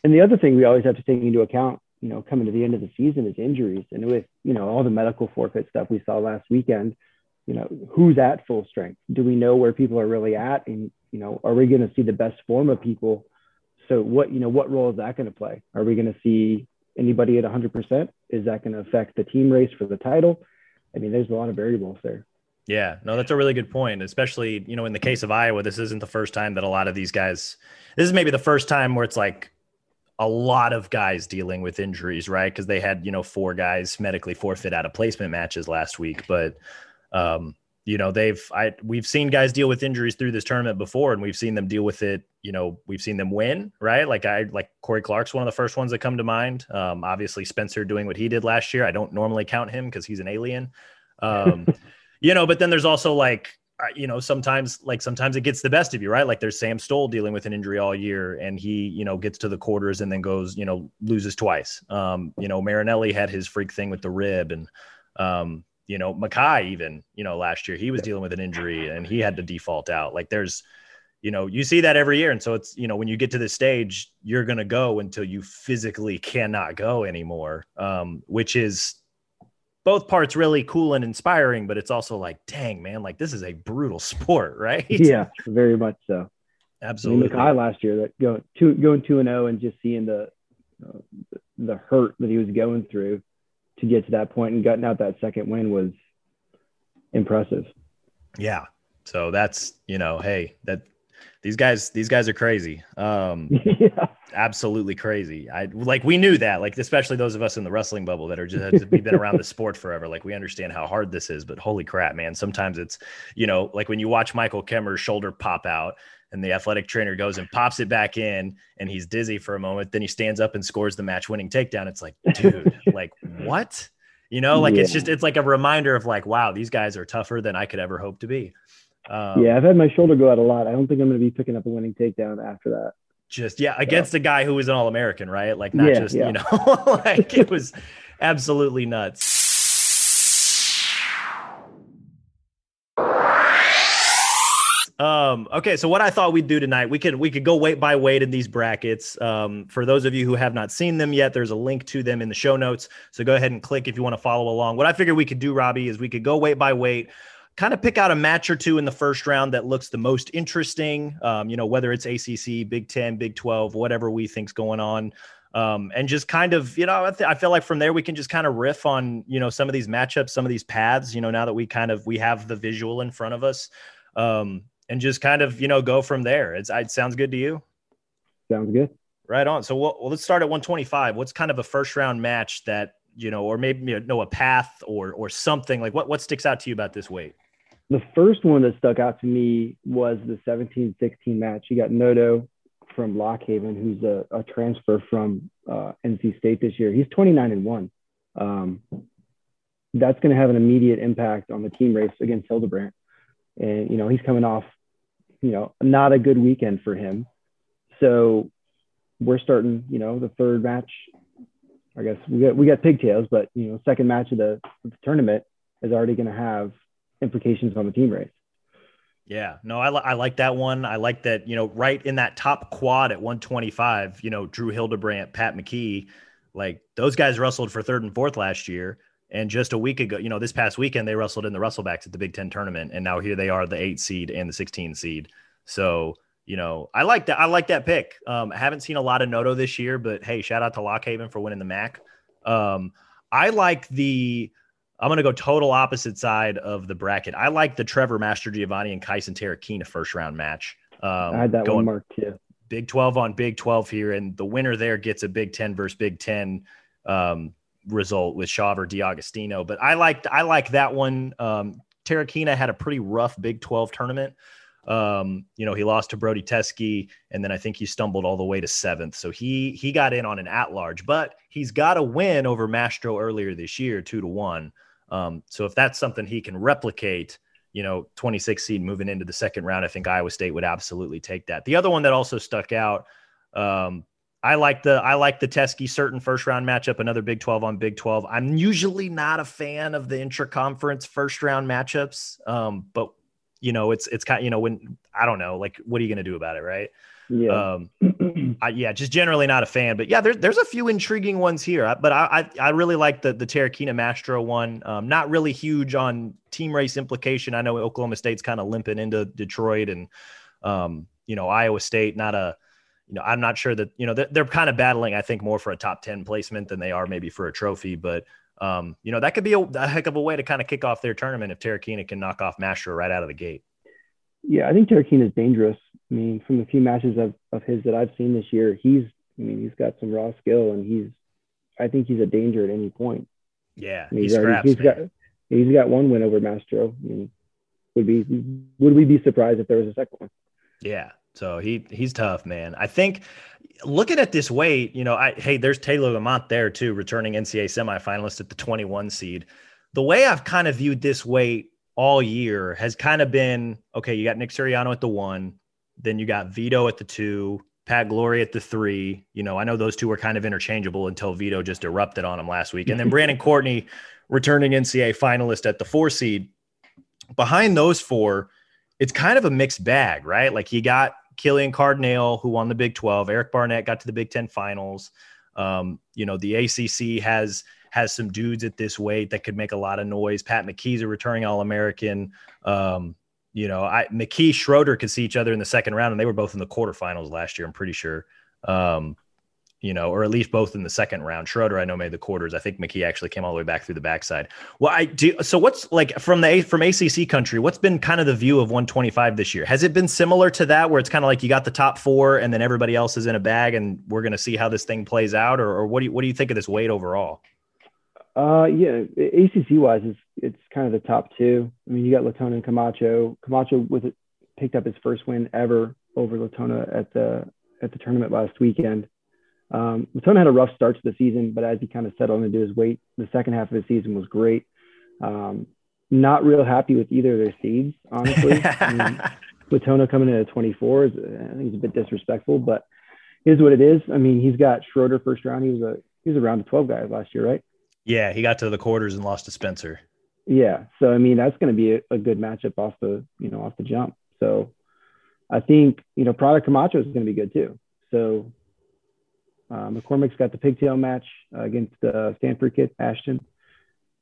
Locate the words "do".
9.11-9.25, 146.47-146.61, 155.41-155.53, 296.31-296.37, 395.05-395.37, 406.01-406.07, 406.23-406.29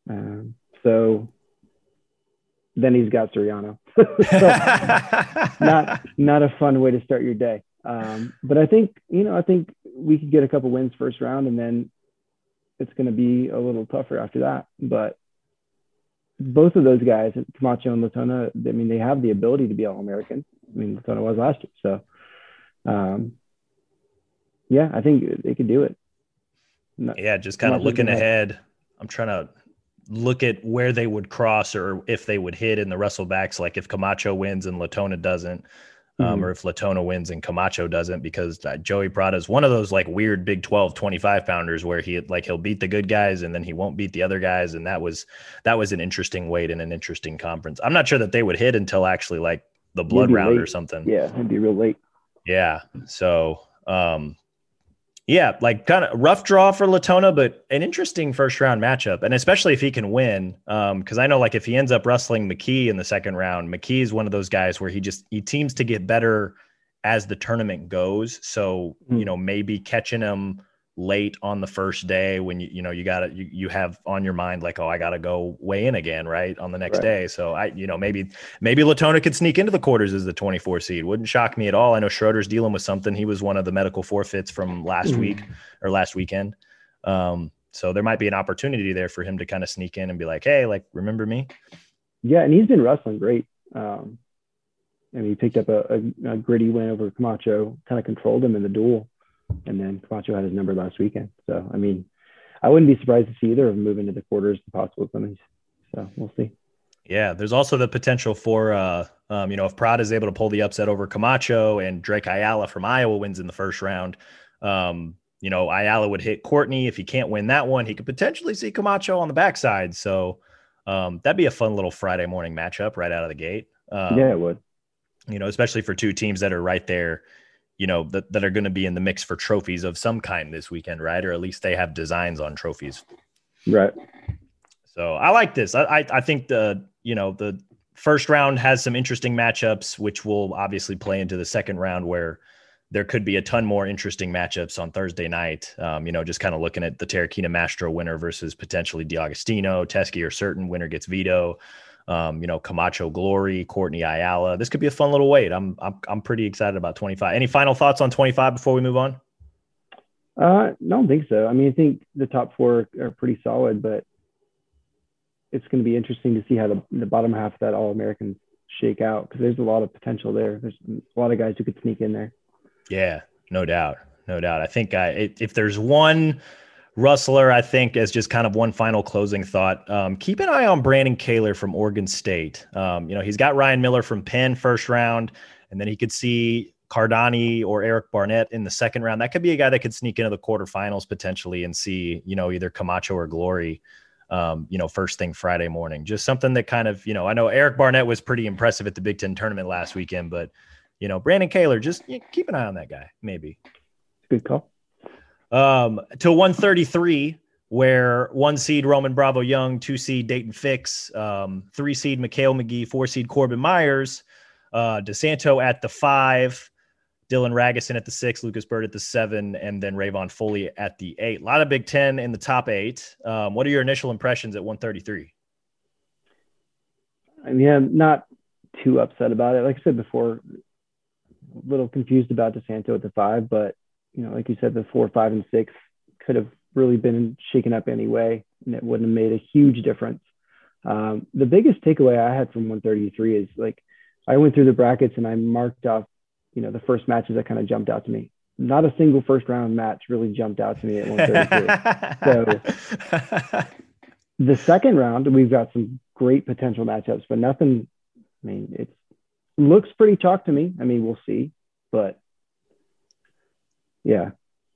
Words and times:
Um, 0.08 0.54
so 0.82 1.28
then 2.76 2.94
he's 2.94 3.08
got 3.08 3.32
Suriano. 3.32 3.78
not 5.60 6.00
not 6.16 6.42
a 6.42 6.54
fun 6.58 6.80
way 6.80 6.92
to 6.92 7.04
start 7.04 7.22
your 7.22 7.34
day. 7.34 7.62
Um, 7.84 8.32
but 8.44 8.58
I 8.58 8.66
think 8.66 8.96
you 9.08 9.24
know 9.24 9.36
I 9.36 9.42
think 9.42 9.74
we 9.94 10.18
could 10.18 10.30
get 10.30 10.44
a 10.44 10.48
couple 10.48 10.70
wins 10.70 10.92
first 10.98 11.20
round, 11.20 11.48
and 11.48 11.58
then 11.58 11.90
it's 12.78 12.92
going 12.94 13.06
to 13.06 13.12
be 13.12 13.48
a 13.48 13.58
little 13.58 13.86
tougher 13.86 14.18
after 14.18 14.40
that. 14.40 14.66
But 14.80 15.18
both 16.40 16.76
of 16.76 16.84
those 16.84 17.02
guys, 17.02 17.32
Camacho 17.58 17.92
and 17.92 18.02
Latona, 18.02 18.50
I 18.54 18.72
mean, 18.72 18.88
they 18.88 18.98
have 18.98 19.22
the 19.22 19.30
ability 19.30 19.68
to 19.68 19.74
be 19.74 19.86
all 19.86 20.00
American. 20.00 20.44
I 20.68 20.78
mean, 20.78 20.96
Latona 20.96 21.22
was 21.22 21.36
last 21.36 21.58
year, 21.62 21.72
so 22.84 22.90
um, 22.90 23.32
yeah, 24.68 24.90
I 24.92 25.00
think 25.00 25.42
they 25.42 25.54
could 25.54 25.68
do 25.68 25.82
it. 25.82 25.96
Not, 26.98 27.18
yeah, 27.18 27.36
just 27.36 27.58
kind 27.58 27.74
of 27.74 27.82
looking 27.82 28.08
ahead. 28.08 28.58
I'm 29.00 29.08
trying 29.08 29.28
to 29.28 29.48
look 30.08 30.42
at 30.42 30.64
where 30.64 30.92
they 30.92 31.06
would 31.06 31.28
cross 31.28 31.74
or 31.74 32.02
if 32.06 32.26
they 32.26 32.38
would 32.38 32.54
hit 32.54 32.78
in 32.78 32.88
the 32.88 32.96
wrestlebacks. 32.96 33.58
Like 33.58 33.76
if 33.76 33.88
Camacho 33.88 34.34
wins 34.34 34.66
and 34.66 34.78
Latona 34.78 35.16
doesn't, 35.16 35.64
um, 36.22 36.36
mm-hmm. 36.36 36.44
or 36.44 36.50
if 36.50 36.64
Latona 36.64 37.02
wins 37.02 37.30
and 37.30 37.42
Camacho 37.42 37.88
doesn't, 37.88 38.20
because 38.20 38.64
uh, 38.64 38.76
Joey 38.76 39.08
Prata 39.08 39.36
is 39.36 39.48
one 39.48 39.64
of 39.64 39.70
those 39.70 39.92
like 39.92 40.06
weird 40.06 40.44
Big 40.44 40.62
12 40.62 40.94
25 40.94 41.46
pounders 41.46 41.84
where 41.84 42.00
he 42.00 42.20
like 42.20 42.44
he'll 42.44 42.58
beat 42.58 42.80
the 42.80 42.88
good 42.88 43.08
guys 43.08 43.42
and 43.42 43.54
then 43.54 43.62
he 43.62 43.72
won't 43.72 43.96
beat 43.96 44.12
the 44.12 44.22
other 44.22 44.38
guys, 44.38 44.74
and 44.74 44.86
that 44.86 45.00
was 45.00 45.26
that 45.64 45.78
was 45.78 45.92
an 45.92 46.00
interesting 46.00 46.48
weight 46.48 46.70
and 46.70 46.80
an 46.80 46.92
interesting 46.92 47.38
conference. 47.38 47.80
I'm 47.82 47.92
not 47.92 48.08
sure 48.08 48.18
that 48.18 48.32
they 48.32 48.42
would 48.42 48.56
hit 48.56 48.74
until 48.74 49.06
actually 49.06 49.40
like 49.40 49.64
the 49.94 50.04
blood 50.04 50.30
round 50.30 50.56
late. 50.56 50.60
or 50.60 50.66
something. 50.66 51.08
Yeah, 51.08 51.26
it'd 51.26 51.48
be 51.48 51.58
real 51.58 51.76
late. 51.76 51.96
Yeah, 52.46 52.80
so 53.06 53.60
um, 53.86 54.36
yeah, 55.32 55.56
like 55.62 55.86
kind 55.86 56.04
of 56.04 56.20
rough 56.20 56.44
draw 56.44 56.72
for 56.72 56.86
Latona, 56.86 57.32
but 57.32 57.64
an 57.70 57.82
interesting 57.82 58.34
first 58.34 58.60
round 58.60 58.82
matchup, 58.82 59.22
and 59.22 59.32
especially 59.32 59.72
if 59.72 59.80
he 59.80 59.90
can 59.90 60.10
win. 60.10 60.54
Because 60.66 61.18
um, 61.18 61.24
I 61.24 61.26
know, 61.26 61.38
like, 61.38 61.54
if 61.54 61.64
he 61.64 61.74
ends 61.74 61.90
up 61.90 62.04
wrestling 62.04 62.46
McKee 62.46 62.88
in 62.88 62.98
the 62.98 63.04
second 63.04 63.36
round, 63.36 63.72
McKee 63.72 64.02
is 64.02 64.12
one 64.12 64.26
of 64.26 64.32
those 64.32 64.50
guys 64.50 64.78
where 64.78 64.90
he 64.90 65.00
just 65.00 65.24
he 65.30 65.42
seems 65.46 65.72
to 65.74 65.84
get 65.84 66.06
better 66.06 66.54
as 67.02 67.26
the 67.26 67.36
tournament 67.36 67.88
goes. 67.88 68.40
So 68.42 68.94
mm. 69.10 69.20
you 69.20 69.24
know, 69.24 69.36
maybe 69.36 69.78
catching 69.78 70.20
him 70.20 70.60
late 70.96 71.36
on 71.42 71.60
the 71.60 71.66
first 71.66 72.06
day 72.06 72.38
when 72.38 72.60
you 72.60 72.68
you 72.70 72.82
know 72.82 72.90
you 72.90 73.02
got 73.02 73.20
to 73.20 73.32
you, 73.32 73.48
you 73.50 73.68
have 73.68 73.98
on 74.04 74.22
your 74.22 74.34
mind 74.34 74.62
like 74.62 74.78
oh 74.78 74.88
I 74.88 74.98
got 74.98 75.10
to 75.10 75.18
go 75.18 75.56
weigh 75.58 75.86
in 75.86 75.94
again 75.94 76.28
right 76.28 76.58
on 76.58 76.70
the 76.70 76.78
next 76.78 76.98
right. 76.98 77.02
day. 77.02 77.28
So 77.28 77.54
I 77.54 77.66
you 77.66 77.86
know 77.86 77.96
maybe 77.96 78.28
maybe 78.60 78.84
Latona 78.84 79.20
could 79.20 79.34
sneak 79.34 79.58
into 79.58 79.72
the 79.72 79.78
quarters 79.78 80.12
as 80.12 80.24
the 80.24 80.34
24 80.34 80.80
seed. 80.80 81.04
Wouldn't 81.04 81.28
shock 81.28 81.56
me 81.56 81.66
at 81.68 81.74
all. 81.74 81.94
I 81.94 81.98
know 81.98 82.08
Schroder's 82.08 82.46
dealing 82.46 82.72
with 82.72 82.82
something. 82.82 83.14
He 83.14 83.24
was 83.24 83.42
one 83.42 83.56
of 83.56 83.64
the 83.64 83.72
medical 83.72 84.02
forfeits 84.02 84.50
from 84.50 84.84
last 84.84 85.12
mm-hmm. 85.12 85.20
week 85.20 85.42
or 85.80 85.90
last 85.90 86.14
weekend. 86.14 86.56
Um 87.04 87.50
so 87.74 87.94
there 87.94 88.02
might 88.02 88.18
be 88.18 88.28
an 88.28 88.34
opportunity 88.34 88.92
there 88.92 89.08
for 89.08 89.24
him 89.24 89.38
to 89.38 89.46
kind 89.46 89.62
of 89.62 89.70
sneak 89.70 89.96
in 89.96 90.10
and 90.10 90.18
be 90.18 90.26
like 90.26 90.44
hey 90.44 90.66
like 90.66 90.84
remember 90.92 91.24
me? 91.24 91.48
Yeah 92.22 92.42
and 92.42 92.52
he's 92.52 92.66
been 92.66 92.82
wrestling 92.82 93.18
great. 93.18 93.46
Um 93.74 94.18
and 95.14 95.26
he 95.26 95.34
picked 95.34 95.56
up 95.56 95.68
a, 95.68 95.84
a, 95.94 96.32
a 96.32 96.36
gritty 96.36 96.68
win 96.68 96.90
over 96.90 97.10
Camacho 97.10 97.78
kind 97.86 97.98
of 97.98 98.04
controlled 98.04 98.44
him 98.44 98.56
in 98.56 98.62
the 98.62 98.68
duel 98.68 99.08
and 99.66 99.80
then 99.80 100.00
Camacho 100.06 100.34
had 100.34 100.44
his 100.44 100.52
number 100.52 100.74
last 100.74 100.98
weekend. 100.98 101.30
So, 101.46 101.68
I 101.72 101.76
mean, 101.76 102.04
I 102.62 102.68
wouldn't 102.68 102.88
be 102.88 103.00
surprised 103.00 103.28
to 103.28 103.34
see 103.40 103.52
either 103.52 103.68
of 103.68 103.74
them 103.74 103.84
move 103.84 103.98
into 103.98 104.12
the 104.12 104.22
quarters, 104.22 104.58
the 104.64 104.70
possible 104.70 105.08
semis. 105.08 105.38
So 105.94 106.08
we'll 106.16 106.32
see. 106.36 106.50
Yeah, 107.04 107.32
there's 107.32 107.52
also 107.52 107.76
the 107.76 107.88
potential 107.88 108.34
for, 108.34 108.72
uh, 108.72 109.06
um, 109.28 109.50
you 109.50 109.56
know, 109.56 109.66
if 109.66 109.74
Prata 109.74 110.02
is 110.02 110.12
able 110.12 110.28
to 110.28 110.32
pull 110.32 110.50
the 110.50 110.62
upset 110.62 110.88
over 110.88 111.06
Camacho 111.06 111.80
and 111.80 112.00
Drake 112.00 112.26
Ayala 112.26 112.68
from 112.68 112.84
Iowa 112.84 113.16
wins 113.16 113.40
in 113.40 113.46
the 113.46 113.52
first 113.52 113.82
round, 113.82 114.16
um, 114.62 115.16
you 115.40 115.50
know, 115.50 115.68
Ayala 115.68 116.08
would 116.08 116.22
hit 116.22 116.44
Courtney. 116.44 116.86
If 116.86 116.96
he 116.96 117.02
can't 117.02 117.28
win 117.28 117.48
that 117.48 117.66
one, 117.66 117.86
he 117.86 117.94
could 117.94 118.06
potentially 118.06 118.54
see 118.54 118.70
Camacho 118.70 119.18
on 119.18 119.26
the 119.26 119.34
backside. 119.34 119.96
So 119.96 120.38
um, 120.86 121.20
that'd 121.24 121.36
be 121.36 121.46
a 121.46 121.50
fun 121.50 121.74
little 121.74 121.90
Friday 121.90 122.26
morning 122.26 122.54
matchup 122.54 122.96
right 122.96 123.10
out 123.10 123.24
of 123.24 123.28
the 123.28 123.34
gate. 123.34 123.66
Um, 123.90 124.16
yeah, 124.16 124.30
it 124.30 124.38
would. 124.38 124.58
You 125.28 125.40
know, 125.40 125.46
especially 125.46 125.82
for 125.82 125.94
two 125.94 126.12
teams 126.12 126.40
that 126.40 126.52
are 126.52 126.62
right 126.62 126.86
there 126.86 127.22
you 127.78 127.86
know 127.86 128.04
that, 128.04 128.30
that 128.32 128.44
are 128.44 128.50
going 128.50 128.64
to 128.64 128.70
be 128.70 128.86
in 128.86 128.94
the 128.94 129.00
mix 129.00 129.22
for 129.22 129.36
trophies 129.36 129.84
of 129.84 129.98
some 129.98 130.20
kind 130.20 130.52
this 130.52 130.70
weekend 130.70 131.02
right? 131.02 131.24
Or 131.24 131.32
at 131.32 131.40
least 131.40 131.62
they 131.62 131.76
have 131.76 131.94
designs 131.94 132.40
on 132.40 132.54
trophies. 132.54 133.04
Right. 133.66 133.92
So 134.94 135.14
i 135.14 135.30
like 135.30 135.54
this. 135.54 135.74
I 135.74 135.84
i, 135.84 136.06
I 136.10 136.20
think 136.20 136.48
the 136.48 136.86
you 137.02 137.14
know 137.14 137.32
the 137.32 137.60
first 137.94 138.28
round 138.28 138.58
has 138.58 138.82
some 138.82 138.96
interesting 138.96 139.34
matchups 139.34 139.98
which 139.98 140.24
will 140.24 140.54
obviously 140.54 140.96
play 140.96 141.20
into 141.20 141.36
the 141.36 141.44
second 141.44 141.78
round 141.78 142.06
where 142.06 142.40
there 142.92 143.04
could 143.04 143.24
be 143.24 143.36
a 143.36 143.42
ton 143.42 143.64
more 143.64 143.86
interesting 143.86 144.30
matchups 144.30 144.78
on 144.78 144.92
Thursday 144.92 145.26
night. 145.26 145.74
Um, 145.78 146.04
you 146.04 146.12
know, 146.12 146.22
just 146.22 146.40
kind 146.40 146.54
of 146.54 146.60
looking 146.60 146.84
at 146.84 146.98
the 146.98 147.06
Terukina 147.06 147.50
Mastro 147.50 147.90
winner 147.90 148.18
versus 148.18 148.54
potentially 148.54 149.04
DeAugustino, 149.04 149.86
Teske 149.86 150.24
or 150.24 150.30
certain 150.30 150.68
winner 150.68 150.88
gets 150.88 151.06
Vito 151.06 151.58
um, 152.08 152.40
you 152.40 152.46
know, 152.46 152.58
Camacho 152.58 153.10
Glory, 153.10 153.64
Courtney 153.64 154.02
Ayala. 154.02 154.56
This 154.56 154.68
could 154.68 154.80
be 154.80 154.86
a 154.86 154.90
fun 154.90 155.10
little 155.10 155.30
wait. 155.30 155.52
I'm 155.52 155.76
I'm 155.80 155.94
I'm 156.08 156.22
pretty 156.22 156.46
excited 156.46 156.76
about 156.76 156.96
25. 156.96 157.34
Any 157.34 157.46
final 157.46 157.74
thoughts 157.74 158.00
on 158.00 158.10
25 158.10 158.54
before 158.54 158.74
we 158.74 158.80
move 158.80 158.96
on? 158.96 159.20
Uh, 160.36 160.72
no, 160.80 160.96
I 160.96 160.98
don't 160.98 161.08
think 161.08 161.26
so. 161.28 161.46
I 161.46 161.52
mean, 161.52 161.68
I 161.68 161.72
think 161.72 162.06
the 162.14 162.26
top 162.26 162.56
four 162.56 162.88
are 163.00 163.10
pretty 163.10 163.40
solid, 163.44 163.82
but 163.82 164.04
it's 165.52 165.66
going 165.68 165.84
to 165.84 165.88
be 165.88 165.96
interesting 165.96 166.34
to 166.34 166.44
see 166.48 166.56
how 166.56 166.68
the, 166.68 166.82
the 166.90 167.06
bottom 167.06 167.32
half 167.32 167.52
of 167.52 167.58
that 167.60 167.74
All 167.74 167.90
Americans 167.90 168.36
shake 168.80 169.02
out 169.02 169.28
because 169.28 169.42
there's 169.42 169.58
a 169.58 169.62
lot 169.62 169.82
of 169.82 169.92
potential 169.92 170.32
there. 170.32 170.58
There's 170.58 170.74
a 170.88 171.20
lot 171.20 171.30
of 171.30 171.38
guys 171.38 171.54
who 171.58 171.64
could 171.64 171.78
sneak 171.82 172.00
in 172.00 172.12
there. 172.12 172.32
Yeah, 172.88 173.20
no 173.50 173.66
doubt, 173.66 173.98
no 174.26 174.40
doubt. 174.40 174.62
I 174.62 174.66
think 174.66 174.94
I, 174.94 175.32
if 175.38 175.52
there's 175.52 175.78
one 175.78 176.40
Rustler, 176.96 177.50
I 177.50 177.62
think, 177.62 177.96
as 177.96 178.10
just 178.10 178.28
kind 178.28 178.46
of 178.46 178.54
one 178.54 178.70
final 178.70 179.02
closing 179.02 179.42
thought, 179.42 179.88
um, 179.88 180.16
keep 180.16 180.40
an 180.40 180.50
eye 180.50 180.66
on 180.66 180.82
Brandon 180.82 181.16
Kaylor 181.16 181.56
from 181.56 181.74
Oregon 181.74 182.06
State. 182.06 182.66
Um, 182.74 183.08
you 183.08 183.14
know, 183.14 183.22
he's 183.22 183.38
got 183.38 183.56
Ryan 183.56 183.80
Miller 183.80 184.02
from 184.02 184.22
Penn 184.22 184.54
first 184.54 184.90
round, 184.90 185.32
and 185.70 185.80
then 185.80 185.88
he 185.88 185.96
could 185.96 186.12
see 186.12 186.74
Cardinale 186.90 187.64
or 187.64 187.82
Eric 187.82 188.10
Barnett 188.10 188.52
in 188.52 188.62
the 188.62 188.70
second 188.70 189.02
round. 189.02 189.22
That 189.22 189.32
could 189.32 189.40
be 189.40 189.52
a 189.52 189.56
guy 189.56 189.70
that 189.70 189.78
could 189.78 189.94
sneak 189.94 190.18
into 190.18 190.28
the 190.28 190.36
quarterfinals 190.36 191.08
potentially 191.08 191.64
and 191.64 191.74
see, 191.74 192.22
you 192.26 192.36
know, 192.36 192.52
either 192.52 192.68
Camacho 192.68 193.14
or 193.14 193.26
Glory, 193.26 193.80
um, 194.28 194.66
you 194.68 194.76
know, 194.76 194.86
first 194.86 195.18
thing 195.18 195.32
Friday 195.32 195.68
morning. 195.68 196.04
Just 196.04 196.26
something 196.26 196.52
that 196.52 196.66
kind 196.66 196.88
of, 196.88 197.06
you 197.06 197.14
know, 197.14 197.26
I 197.26 197.32
know 197.32 197.48
Eric 197.48 197.78
Barnett 197.78 198.06
was 198.06 198.20
pretty 198.20 198.46
impressive 198.46 198.86
at 198.86 198.94
the 198.94 199.00
Big 199.00 199.16
Ten 199.16 199.34
tournament 199.34 199.66
last 199.66 199.94
weekend, 199.94 200.30
but, 200.30 200.50
you 201.00 201.08
know, 201.08 201.18
Brandon 201.18 201.48
Kaylor, 201.48 201.80
just 201.80 202.02
keep 202.32 202.50
an 202.50 202.54
eye 202.54 202.66
on 202.66 202.74
that 202.74 202.90
guy, 202.90 203.10
maybe. 203.22 203.56
Good 204.28 204.44
call 204.44 204.71
um, 205.52 206.00
to 206.18 206.32
133, 206.32 207.38
where 207.68 208.28
one 208.32 208.56
seed 208.56 208.84
Roman 208.84 209.14
Bravo 209.14 209.40
Young, 209.40 209.78
two 209.78 209.96
seed 209.96 210.28
Daton 210.28 210.54
Fix, 210.54 211.14
um, 211.14 211.64
three 211.74 211.94
seed 211.94 212.20
Michael 212.20 212.54
McGee, 212.54 212.88
four 212.88 213.06
seed 213.06 213.28
Corbin 213.28 213.60
Myers, 213.60 214.24
uh, 214.72 215.00
DeSanto 215.02 215.62
at 215.62 215.80
the 215.80 215.88
five, 215.88 216.70
Dylan 217.30 217.52
Ragusin 217.52 217.96
at 217.96 218.04
the 218.04 218.10
six, 218.10 218.42
Lucas 218.42 218.64
Byrd 218.64 218.84
at 218.84 218.92
the 218.92 219.00
seven, 219.00 219.56
and 219.56 219.82
then 219.82 219.94
Rayvon 219.94 220.30
Foley 220.30 220.70
at 220.76 220.98
the 220.98 221.16
eight. 221.18 221.40
A 221.40 221.44
lot 221.44 221.62
of 221.62 221.68
Big 221.68 221.86
Ten 221.86 222.18
in 222.18 222.32
the 222.32 222.38
top 222.38 222.68
eight. 222.68 223.16
Um, 223.24 223.54
what 223.54 223.66
are 223.66 223.70
your 223.70 223.82
initial 223.82 224.10
impressions 224.10 224.56
at 224.56 224.64
133? 224.64 225.32
I 227.44 227.52
mean, 227.52 227.68
I'm 227.68 227.96
not 227.96 228.26
too 228.84 229.00
upset 229.00 229.32
about 229.32 229.56
it. 229.56 229.62
Like 229.62 229.76
I 229.78 229.82
said 229.82 229.96
before, 229.96 230.40
a 231.54 231.68
little 231.68 231.88
confused 231.88 232.30
about 232.30 232.54
DeSanto 232.54 232.94
at 232.94 233.02
the 233.02 233.10
five, 233.10 233.48
but 233.48 233.76
you 234.14 234.24
know, 234.24 234.34
like 234.34 234.48
you 234.48 234.56
said, 234.60 234.74
the 234.74 234.86
four, 234.92 235.08
five, 235.08 235.32
and 235.32 235.44
six 235.50 235.72
could 236.24 236.36
have 236.36 236.48
really 236.74 236.96
been 236.96 237.36
shaken 237.52 237.72
up 237.72 237.88
anyway, 237.88 238.44
and 238.64 238.74
it 238.74 238.82
wouldn't 238.82 239.08
have 239.08 239.14
made 239.14 239.32
a 239.32 239.42
huge 239.52 239.82
difference. 239.82 240.20
Um, 240.84 241.26
the 241.34 241.46
biggest 241.46 241.80
takeaway 241.82 242.18
I 242.18 242.34
had 242.34 242.52
from 242.52 242.68
133 242.68 243.36
is 243.36 243.48
like 243.56 243.82
I 244.26 244.36
went 244.36 244.54
through 244.54 244.64
the 244.66 244.72
brackets 244.72 245.14
and 245.16 245.26
I 245.26 245.34
marked 245.34 245.86
off, 245.86 246.04
you 246.54 246.62
know, 246.62 246.70
the 246.70 246.80
first 246.80 247.08
matches 247.08 247.36
that 247.36 247.46
kind 247.46 247.60
of 247.60 247.66
jumped 247.66 247.88
out 247.88 248.04
to 248.06 248.10
me. 248.10 248.30
Not 248.58 248.84
a 248.84 248.94
single 248.98 249.22
first 249.22 249.48
round 249.48 249.76
match 249.76 250.04
really 250.08 250.32
jumped 250.32 250.60
out 250.60 250.80
to 250.80 250.86
me 250.86 250.98
at 250.98 251.08
133. 251.08 252.62
so 253.12 253.64
the 254.38 254.56
second 254.56 254.96
round, 254.96 255.32
we've 255.32 255.50
got 255.50 255.72
some 255.72 256.00
great 256.14 256.46
potential 256.46 256.84
matchups, 256.84 257.24
but 257.28 257.38
nothing. 257.38 257.88
I 258.16 258.46
mean, 258.46 258.74
it 258.78 258.88
looks 259.56 259.88
pretty 259.96 260.16
chalk 260.16 260.46
to 260.46 260.52
me. 260.52 260.74
I 260.80 260.84
mean, 260.84 261.04
we'll 261.04 261.18
see, 261.26 261.52
but 261.90 262.20
yeah. 264.04 264.30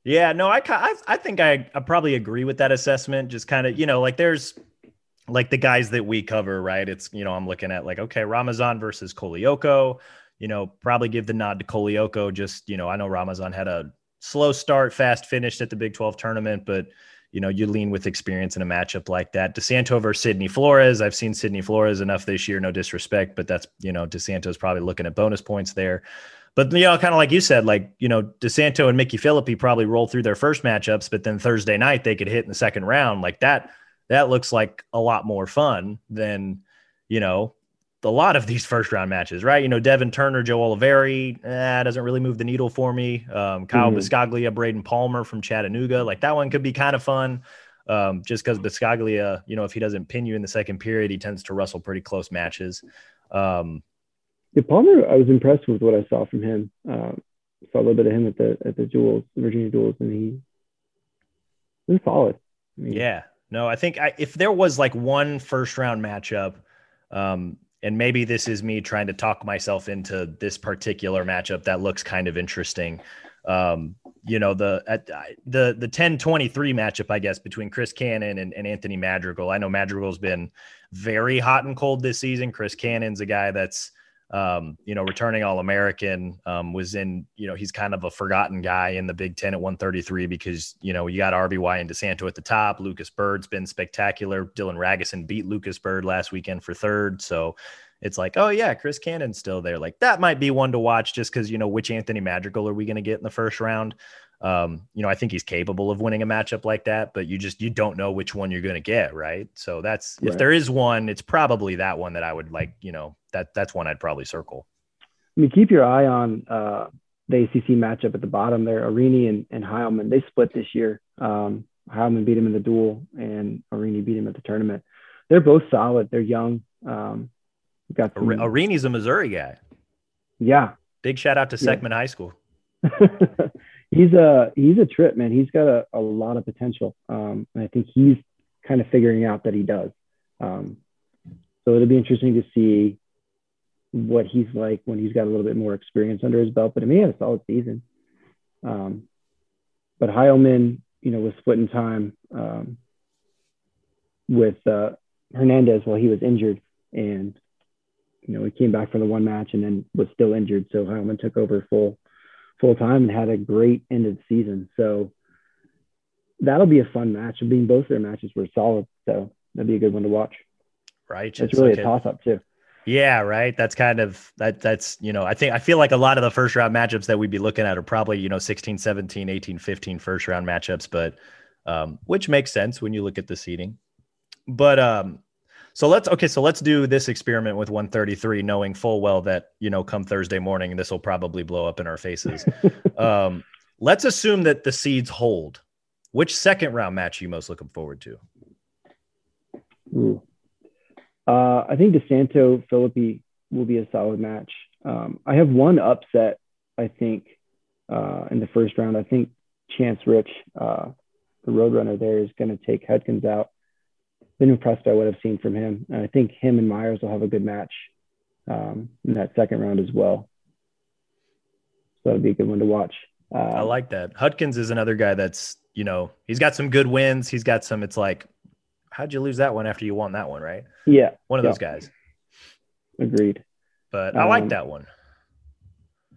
Yeah, 0.04 0.32
no, 0.32 0.46
I, 0.46 0.62
I, 0.68 0.94
I 1.08 1.16
think 1.16 1.40
I, 1.40 1.68
I 1.74 1.80
probably 1.80 2.14
agree 2.14 2.44
with 2.44 2.58
that 2.58 2.70
assessment. 2.70 3.28
Just 3.28 3.48
kind 3.48 3.66
of, 3.66 3.76
you 3.76 3.86
know, 3.86 4.00
like 4.00 4.16
there's 4.16 4.54
like 5.28 5.50
the 5.50 5.56
guys 5.56 5.90
that 5.90 6.06
we 6.06 6.22
cover, 6.22 6.62
right? 6.62 6.88
It's, 6.88 7.10
you 7.12 7.24
know, 7.24 7.32
I'm 7.32 7.48
looking 7.48 7.72
at 7.72 7.84
like, 7.84 7.98
okay, 7.98 8.24
Ramazan 8.24 8.78
versus 8.78 9.12
Kolioko, 9.12 9.98
you 10.38 10.46
know, 10.46 10.66
probably 10.80 11.08
give 11.08 11.26
the 11.26 11.32
nod 11.32 11.58
to 11.58 11.64
Kolioko. 11.64 12.32
Just, 12.32 12.68
you 12.68 12.76
know, 12.76 12.88
I 12.88 12.94
know 12.94 13.08
Ramazan 13.08 13.52
had 13.52 13.66
a 13.66 13.92
slow 14.20 14.52
start, 14.52 14.92
fast 14.92 15.26
finish 15.26 15.60
at 15.60 15.70
the 15.70 15.76
Big 15.76 15.94
12 15.94 16.16
tournament, 16.16 16.64
but, 16.64 16.86
you 17.32 17.40
know, 17.40 17.48
you 17.48 17.66
lean 17.66 17.90
with 17.90 18.06
experience 18.06 18.54
in 18.54 18.62
a 18.62 18.66
matchup 18.66 19.08
like 19.08 19.32
that. 19.32 19.56
DeSanto 19.56 20.00
versus 20.00 20.22
Sydney 20.22 20.46
Flores. 20.46 21.00
I've 21.00 21.16
seen 21.16 21.34
Sydney 21.34 21.62
Flores 21.62 22.00
enough 22.00 22.24
this 22.24 22.46
year, 22.46 22.60
no 22.60 22.70
disrespect, 22.70 23.34
but 23.34 23.48
that's, 23.48 23.66
you 23.80 23.92
know, 23.92 24.06
DeSanto's 24.06 24.56
probably 24.56 24.82
looking 24.82 25.06
at 25.06 25.16
bonus 25.16 25.40
points 25.40 25.72
there. 25.72 26.02
But 26.56 26.72
you 26.72 26.80
know, 26.80 26.96
kind 26.98 27.14
of 27.14 27.18
like 27.18 27.30
you 27.30 27.40
said, 27.40 27.66
like 27.66 27.92
you 27.98 28.08
know, 28.08 28.22
DeSanto 28.40 28.88
and 28.88 28.96
Micky 28.96 29.18
Phillippi 29.18 29.54
probably 29.54 29.84
roll 29.84 30.08
through 30.08 30.22
their 30.22 30.34
first 30.34 30.64
matchups, 30.64 31.10
but 31.10 31.22
then 31.22 31.38
Thursday 31.38 31.76
night 31.76 32.02
they 32.02 32.16
could 32.16 32.28
hit 32.28 32.44
in 32.44 32.48
the 32.48 32.54
second 32.54 32.86
round. 32.86 33.20
Like 33.20 33.40
that, 33.40 33.70
that 34.08 34.30
looks 34.30 34.52
like 34.52 34.82
a 34.92 34.98
lot 34.98 35.26
more 35.26 35.46
fun 35.46 35.98
than 36.10 36.62
you 37.08 37.20
know 37.20 37.54
a 38.02 38.08
lot 38.08 38.36
of 38.36 38.46
these 38.46 38.64
first 38.64 38.90
round 38.90 39.10
matches, 39.10 39.44
right? 39.44 39.62
You 39.62 39.68
know, 39.68 39.78
Devin 39.80 40.10
Turner, 40.10 40.42
Joe 40.42 40.58
Oliveri, 40.60 41.44
eh, 41.44 41.82
doesn't 41.82 42.02
really 42.02 42.20
move 42.20 42.38
the 42.38 42.44
needle 42.44 42.70
for 42.70 42.92
me. 42.92 43.26
Um, 43.30 43.66
Kyle 43.66 43.90
mm-hmm. 43.90 43.98
Biscaglia, 43.98 44.52
Braden 44.54 44.82
Palmer 44.82 45.24
from 45.24 45.42
Chattanooga, 45.42 46.02
like 46.02 46.20
that 46.22 46.34
one 46.34 46.48
could 46.48 46.62
be 46.62 46.72
kind 46.72 46.96
of 46.96 47.02
fun. 47.02 47.42
Um, 47.88 48.22
just 48.24 48.44
because 48.44 48.58
Biscaglia, 48.58 49.42
you 49.46 49.54
know, 49.54 49.64
if 49.64 49.72
he 49.72 49.78
doesn't 49.78 50.08
pin 50.08 50.26
you 50.26 50.34
in 50.34 50.42
the 50.42 50.48
second 50.48 50.78
period, 50.78 51.10
he 51.10 51.18
tends 51.18 51.44
to 51.44 51.54
wrestle 51.54 51.80
pretty 51.80 52.00
close 52.00 52.32
matches. 52.32 52.82
Um, 53.30 53.82
yeah, 54.56 54.62
Palmer, 54.66 55.06
I 55.06 55.16
was 55.16 55.28
impressed 55.28 55.68
with 55.68 55.82
what 55.82 55.94
I 55.94 56.06
saw 56.08 56.24
from 56.24 56.42
him. 56.42 56.70
Uh, 56.90 57.12
saw 57.72 57.78
a 57.78 57.80
little 57.80 57.94
bit 57.94 58.06
of 58.06 58.12
him 58.12 58.26
at 58.26 58.38
the 58.38 58.56
at 58.64 58.76
the 58.76 58.86
duels, 58.86 59.22
Virginia 59.36 59.68
duels, 59.68 59.94
and 60.00 60.10
he 60.10 60.40
was 61.86 62.00
solid. 62.04 62.36
I 62.78 62.82
mean, 62.82 62.94
yeah, 62.94 63.24
no, 63.50 63.68
I 63.68 63.76
think 63.76 63.98
I, 63.98 64.14
if 64.16 64.32
there 64.32 64.50
was 64.50 64.78
like 64.78 64.94
one 64.94 65.38
first 65.40 65.76
round 65.76 66.02
matchup, 66.02 66.54
um, 67.10 67.58
and 67.82 67.98
maybe 67.98 68.24
this 68.24 68.48
is 68.48 68.62
me 68.62 68.80
trying 68.80 69.08
to 69.08 69.12
talk 69.12 69.44
myself 69.44 69.90
into 69.90 70.34
this 70.40 70.56
particular 70.56 71.22
matchup 71.22 71.64
that 71.64 71.82
looks 71.82 72.02
kind 72.02 72.26
of 72.26 72.38
interesting. 72.38 72.98
Um, 73.46 73.94
you 74.26 74.38
know, 74.38 74.54
the 74.54 74.82
at 74.88 75.06
the 75.06 75.76
the 75.78 75.86
10-23 75.86 76.50
matchup, 76.72 77.10
I 77.10 77.18
guess, 77.18 77.38
between 77.38 77.68
Chris 77.68 77.92
Cannon 77.92 78.38
and, 78.38 78.54
and 78.54 78.66
Anthony 78.66 78.96
Madrigal. 78.96 79.50
I 79.50 79.58
know 79.58 79.68
Madrigal's 79.68 80.18
been 80.18 80.50
very 80.92 81.38
hot 81.38 81.66
and 81.66 81.76
cold 81.76 82.02
this 82.02 82.18
season. 82.18 82.52
Chris 82.52 82.74
Cannon's 82.74 83.20
a 83.20 83.26
guy 83.26 83.50
that's 83.50 83.92
um, 84.30 84.76
you 84.84 84.94
know, 84.94 85.02
returning 85.02 85.44
All 85.44 85.60
American, 85.60 86.38
um, 86.46 86.72
was 86.72 86.94
in, 86.94 87.26
you 87.36 87.46
know, 87.46 87.54
he's 87.54 87.70
kind 87.70 87.94
of 87.94 88.04
a 88.04 88.10
forgotten 88.10 88.60
guy 88.60 88.90
in 88.90 89.06
the 89.06 89.14
Big 89.14 89.36
Ten 89.36 89.54
at 89.54 89.60
133 89.60 90.26
because, 90.26 90.74
you 90.80 90.92
know, 90.92 91.06
you 91.06 91.16
got 91.16 91.32
RBY 91.32 91.80
and 91.80 91.88
DeSanto 91.88 92.26
at 92.26 92.34
the 92.34 92.40
top. 92.40 92.80
Lucas 92.80 93.08
Byrd's 93.08 93.46
been 93.46 93.66
spectacular. 93.66 94.46
Dylan 94.46 94.76
Ragusin 94.76 95.26
beat 95.26 95.46
Lucas 95.46 95.78
Byrd 95.78 96.04
last 96.04 96.32
weekend 96.32 96.64
for 96.64 96.74
third. 96.74 97.22
So 97.22 97.54
it's 98.02 98.18
like, 98.18 98.36
oh, 98.36 98.48
yeah, 98.48 98.74
Chris 98.74 98.98
Cannon's 98.98 99.38
still 99.38 99.62
there. 99.62 99.78
Like 99.78 99.98
that 100.00 100.20
might 100.20 100.40
be 100.40 100.50
one 100.50 100.72
to 100.72 100.78
watch 100.78 101.14
just 101.14 101.32
because, 101.32 101.50
you 101.50 101.58
know, 101.58 101.68
which 101.68 101.90
Anthony 101.90 102.20
Madrigal 102.20 102.68
are 102.68 102.74
we 102.74 102.84
going 102.84 102.96
to 102.96 103.02
get 103.02 103.18
in 103.18 103.24
the 103.24 103.30
first 103.30 103.60
round? 103.60 103.94
Um, 104.40 104.86
you 104.92 105.02
know, 105.02 105.08
I 105.08 105.14
think 105.14 105.32
he's 105.32 105.42
capable 105.42 105.90
of 105.90 106.00
winning 106.00 106.22
a 106.22 106.26
matchup 106.26 106.64
like 106.64 106.84
that, 106.84 107.14
but 107.14 107.26
you 107.26 107.38
just 107.38 107.60
you 107.62 107.70
don't 107.70 107.96
know 107.96 108.12
which 108.12 108.34
one 108.34 108.50
you're 108.50 108.60
going 108.60 108.74
to 108.74 108.80
get, 108.80 109.14
right? 109.14 109.48
So 109.54 109.80
that's 109.80 110.18
right. 110.20 110.30
if 110.30 110.38
there 110.38 110.52
is 110.52 110.68
one, 110.68 111.08
it's 111.08 111.22
probably 111.22 111.76
that 111.76 111.98
one 111.98 112.12
that 112.14 112.22
I 112.22 112.32
would 112.32 112.52
like. 112.52 112.74
You 112.82 112.92
know, 112.92 113.16
that 113.32 113.54
that's 113.54 113.74
one 113.74 113.86
I'd 113.86 114.00
probably 114.00 114.26
circle. 114.26 114.66
I 115.36 115.40
mean, 115.40 115.50
keep 115.50 115.70
your 115.70 115.84
eye 115.84 116.06
on 116.06 116.46
uh, 116.48 116.88
the 117.28 117.44
ACC 117.44 117.68
matchup 117.70 118.14
at 118.14 118.20
the 118.20 118.26
bottom 118.26 118.64
there. 118.64 118.90
Arini 118.90 119.28
and, 119.28 119.46
and 119.50 119.64
Heilman, 119.64 120.10
they 120.10 120.22
split 120.28 120.52
this 120.52 120.66
year. 120.74 121.00
Um, 121.18 121.64
Heilman 121.90 122.24
beat 122.24 122.38
him 122.38 122.46
in 122.46 122.52
the 122.52 122.60
duel, 122.60 123.06
and 123.16 123.62
Arini 123.72 124.04
beat 124.04 124.16
him 124.16 124.28
at 124.28 124.34
the 124.34 124.42
tournament. 124.42 124.82
They're 125.28 125.40
both 125.40 125.62
solid. 125.70 126.08
They're 126.10 126.20
young. 126.20 126.62
Um, 126.86 127.30
got 127.94 128.14
some... 128.14 128.28
Arini's 128.28 128.84
a 128.84 128.90
Missouri 128.90 129.28
guy. 129.28 129.56
Yeah. 130.38 130.72
Big 131.02 131.18
shout 131.18 131.38
out 131.38 131.50
to 131.50 131.56
yeah. 131.56 131.88
High 131.88 132.06
School. 132.06 132.32
he's 133.90 134.12
a 134.12 134.52
he's 134.54 134.78
a 134.78 134.86
trip, 134.86 135.16
man. 135.16 135.32
He's 135.32 135.50
got 135.50 135.66
a, 135.66 135.86
a 135.92 136.00
lot 136.00 136.36
of 136.36 136.44
potential. 136.44 136.94
Um, 137.08 137.46
and 137.54 137.64
I 137.64 137.68
think 137.68 137.86
he's 137.92 138.16
kind 138.66 138.80
of 138.80 138.88
figuring 138.88 139.24
out 139.24 139.44
that 139.44 139.54
he 139.54 139.62
does. 139.62 139.90
Um, 140.40 140.78
so 141.64 141.74
it'll 141.74 141.86
be 141.86 141.96
interesting 141.96 142.34
to 142.34 142.44
see 142.54 142.98
what 143.92 144.26
he's 144.26 144.48
like 144.54 144.82
when 144.84 144.98
he's 144.98 145.12
got 145.12 145.22
a 145.22 145.30
little 145.30 145.44
bit 145.44 145.56
more 145.56 145.74
experience 145.74 146.22
under 146.24 146.40
his 146.40 146.50
belt. 146.50 146.74
But 146.74 146.82
I 146.82 146.86
mean, 146.86 146.98
he 146.98 147.02
had 147.02 147.14
a 147.14 147.18
solid 147.18 147.40
season. 147.46 147.82
Um, 148.62 149.04
but 149.98 150.10
Heilman, 150.10 150.80
you 151.00 151.10
know, 151.10 151.20
was 151.20 151.32
splitting 151.38 151.68
time 151.68 152.16
um, 152.34 152.76
with 154.28 154.56
uh, 154.66 154.90
Hernandez 155.34 155.82
while 155.84 155.96
he 155.96 156.08
was 156.08 156.22
injured, 156.22 156.60
and 156.92 157.38
you 158.26 158.38
know, 158.38 158.44
he 158.44 158.50
came 158.50 158.72
back 158.72 158.90
for 158.90 158.98
the 158.98 159.04
one 159.04 159.24
match 159.24 159.50
and 159.52 159.62
then 159.62 159.84
was 159.94 160.08
still 160.14 160.34
injured. 160.34 160.66
So 160.72 160.84
Heilman 160.84 161.18
took 161.18 161.36
over 161.36 161.66
full 161.70 161.98
full 162.60 162.74
time 162.74 163.08
and 163.08 163.10
had 163.10 163.28
a 163.28 163.36
great 163.36 163.82
end 163.90 164.06
of 164.06 164.16
the 164.16 164.22
season. 164.28 164.68
So 164.76 165.12
that'll 166.40 166.66
be 166.66 166.80
a 166.80 166.88
fun 166.92 167.12
match. 167.12 167.38
I 167.42 167.44
mean, 167.44 167.66
both 167.66 167.88
their 167.88 168.00
matches 168.00 168.30
were 168.34 168.48
solid, 168.54 168.86
so 169.06 169.30
that'd 169.54 169.66
be 169.66 169.76
a 169.76 169.78
good 169.78 169.92
one 169.92 170.02
to 170.02 170.08
watch. 170.08 170.34
Right. 171.08 171.38
It's 171.38 171.54
really 171.54 171.72
okay. 171.72 171.82
a 171.82 171.84
toss 171.84 172.04
up 172.04 172.22
too. 172.24 172.40
Yeah, 172.84 173.20
right. 173.20 173.56
That's 173.56 173.74
kind 173.74 173.98
of 173.98 174.32
that 174.38 174.60
that's, 174.60 174.96
you 175.00 175.12
know, 175.12 175.24
I 175.24 175.34
think 175.34 175.52
I 175.52 175.58
feel 175.58 175.76
like 175.78 175.92
a 175.92 175.96
lot 175.96 176.18
of 176.18 176.22
the 176.22 176.30
first 176.30 176.54
round 176.54 176.74
matchups 176.74 177.06
that 177.06 177.18
we'd 177.18 177.30
be 177.30 177.38
looking 177.38 177.66
at 177.66 177.76
are 177.76 177.82
probably, 177.82 178.18
you 178.18 178.28
know, 178.28 178.38
16, 178.38 178.78
17, 178.78 179.28
18, 179.28 179.58
15 179.58 179.98
first 179.98 180.28
round 180.28 180.46
matchups, 180.46 180.88
but 180.90 181.16
um, 181.66 181.98
which 182.04 182.28
makes 182.28 182.52
sense 182.52 182.80
when 182.80 182.92
you 182.92 183.02
look 183.02 183.18
at 183.18 183.26
the 183.26 183.36
seating. 183.36 183.78
But 184.46 184.78
um 184.78 185.18
so 185.76 185.88
let's 185.88 186.08
okay, 186.08 186.26
so 186.26 186.40
let's 186.40 186.60
do 186.60 186.86
this 186.86 187.06
experiment 187.06 187.58
with 187.58 187.68
133, 187.68 188.40
knowing 188.40 188.72
full 188.72 189.02
well 189.02 189.20
that 189.20 189.50
you 189.60 189.68
know, 189.68 189.84
come 189.84 190.04
Thursday 190.04 190.38
morning, 190.38 190.74
this 190.74 190.90
will 190.90 190.98
probably 190.98 191.42
blow 191.42 191.66
up 191.66 191.80
in 191.80 191.86
our 191.86 191.98
faces. 191.98 192.46
um, 192.96 193.44
let's 193.78 194.06
assume 194.06 194.44
that 194.44 194.64
the 194.64 194.72
seeds 194.72 195.10
hold. 195.10 195.60
Which 196.12 196.34
second 196.34 196.72
round 196.72 196.94
match 196.94 197.20
are 197.20 197.24
you 197.24 197.28
most 197.28 197.50
looking 197.50 197.68
forward 197.68 198.00
to? 198.00 198.18
Uh, 201.26 201.66
I 201.68 201.76
think 201.76 201.94
DeSanto 201.94 202.66
Phillippi 202.70 203.22
will 203.50 203.66
be 203.66 203.76
a 203.76 203.86
solid 203.92 204.18
match. 204.18 204.50
Um, 204.82 205.20
I 205.26 205.34
have 205.34 205.50
one 205.50 205.78
upset, 205.78 206.38
I 206.78 206.88
think, 206.88 207.26
uh, 207.92 208.28
in 208.30 208.40
the 208.40 208.48
first 208.54 208.78
round. 208.78 208.96
I 208.96 209.02
think 209.02 209.28
Chance 209.76 210.00
Rich, 210.06 210.30
uh, 210.58 210.92
the 211.44 211.52
Roadrunner 211.52 212.00
there, 212.00 212.20
is 212.20 212.30
going 212.38 212.56
to 212.56 212.64
take 212.64 212.86
Hudkins 212.88 213.26
out 213.26 213.50
been 214.38 214.50
impressed 214.50 214.84
by 214.84 214.92
what 214.92 215.06
I've 215.06 215.16
seen 215.22 215.38
from 215.38 215.54
him. 215.54 215.86
And 215.88 216.02
I 216.02 216.06
think 216.08 216.32
him 216.32 216.58
and 216.58 216.68
Myers 216.68 217.00
will 217.00 217.10
have 217.10 217.22
a 217.22 217.26
good 217.26 217.44
match 217.44 217.72
um, 218.50 218.90
in 219.04 219.14
that 219.14 219.32
second 219.34 219.60
round 219.60 219.80
as 219.80 219.90
well. 219.92 220.28
So 222.02 222.10
that'll 222.10 222.20
be 222.20 222.30
a 222.30 222.34
good 222.34 222.48
one 222.48 222.58
to 222.58 222.64
watch. 222.64 222.94
Um, 223.34 223.40
I 223.40 223.62
like 223.62 223.90
that. 223.90 224.12
Hudkins 224.14 224.56
is 224.56 224.70
another 224.70 224.94
guy 224.94 225.14
that's, 225.14 225.56
you 225.74 225.84
know, 225.84 226.12
he's 226.26 226.38
got 226.38 226.54
some 226.54 226.70
good 226.70 226.86
wins. 226.86 227.28
He's 227.28 227.44
got 227.44 227.64
some, 227.64 227.82
it's 227.82 227.96
like, 227.96 228.26
how'd 228.90 229.12
you 229.12 229.20
lose 229.20 229.38
that 229.38 229.54
one 229.54 229.66
after 229.66 229.84
you 229.84 229.94
won 229.94 230.12
that 230.12 230.28
one, 230.28 230.42
right? 230.42 230.64
Yeah. 230.86 231.10
One 231.26 231.40
of 231.40 231.44
yeah. 231.44 231.50
those 231.50 231.58
guys. 231.58 231.90
Agreed. 233.00 233.42
But 233.90 234.16
I 234.16 234.22
um, 234.22 234.28
like 234.28 234.48
that 234.50 234.66
one. 234.66 234.86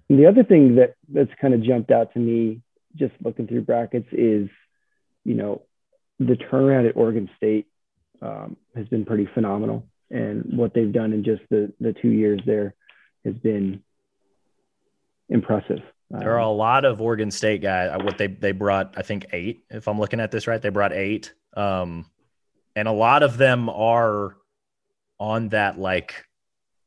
the 0.09 0.25
other 0.25 0.43
thing 0.43 0.75
that 0.75 0.95
that's 1.07 1.31
kind 1.39 1.53
of 1.53 1.61
jumped 1.61 1.91
out 1.91 2.13
to 2.13 2.19
me 2.19 2.61
just 2.95 3.13
looking 3.23 3.47
through 3.47 3.61
brackets 3.61 4.07
is, 4.11 4.49
you 5.23 5.35
know, 5.35 5.63
the 6.19 6.35
turnaround 6.35 6.89
at 6.89 6.97
Oregon 6.97 7.29
State 7.37 7.67
um, 8.21 8.57
has 8.75 8.87
been 8.87 9.05
pretty 9.05 9.27
phenomenal. 9.33 9.85
And 10.11 10.57
what 10.57 10.73
they've 10.73 10.91
done 10.91 11.13
in 11.13 11.23
just 11.23 11.41
the, 11.49 11.71
the 11.79 11.93
two 11.93 12.09
years 12.09 12.41
there 12.45 12.73
has 13.25 13.35
been 13.35 13.83
impressive. 15.29 15.79
There 16.11 16.33
are 16.33 16.39
a 16.39 16.49
lot 16.49 16.85
of 16.85 17.01
Oregon 17.01 17.29
State 17.29 17.61
guys. 17.61 17.91
Uh, 17.93 18.03
what 18.03 18.17
they 18.17 18.25
they 18.25 18.51
brought, 18.51 18.95
I 18.97 19.03
think 19.03 19.27
eight. 19.31 19.63
If 19.69 19.87
I'm 19.87 19.99
looking 19.99 20.19
at 20.19 20.31
this 20.31 20.47
right, 20.47 20.59
they 20.59 20.69
brought 20.69 20.91
eight, 20.91 21.33
um, 21.55 22.07
and 22.75 22.87
a 22.87 22.91
lot 22.91 23.21
of 23.21 23.37
them 23.37 23.69
are 23.69 24.35
on 25.19 25.49
that 25.49 25.77
like, 25.77 26.25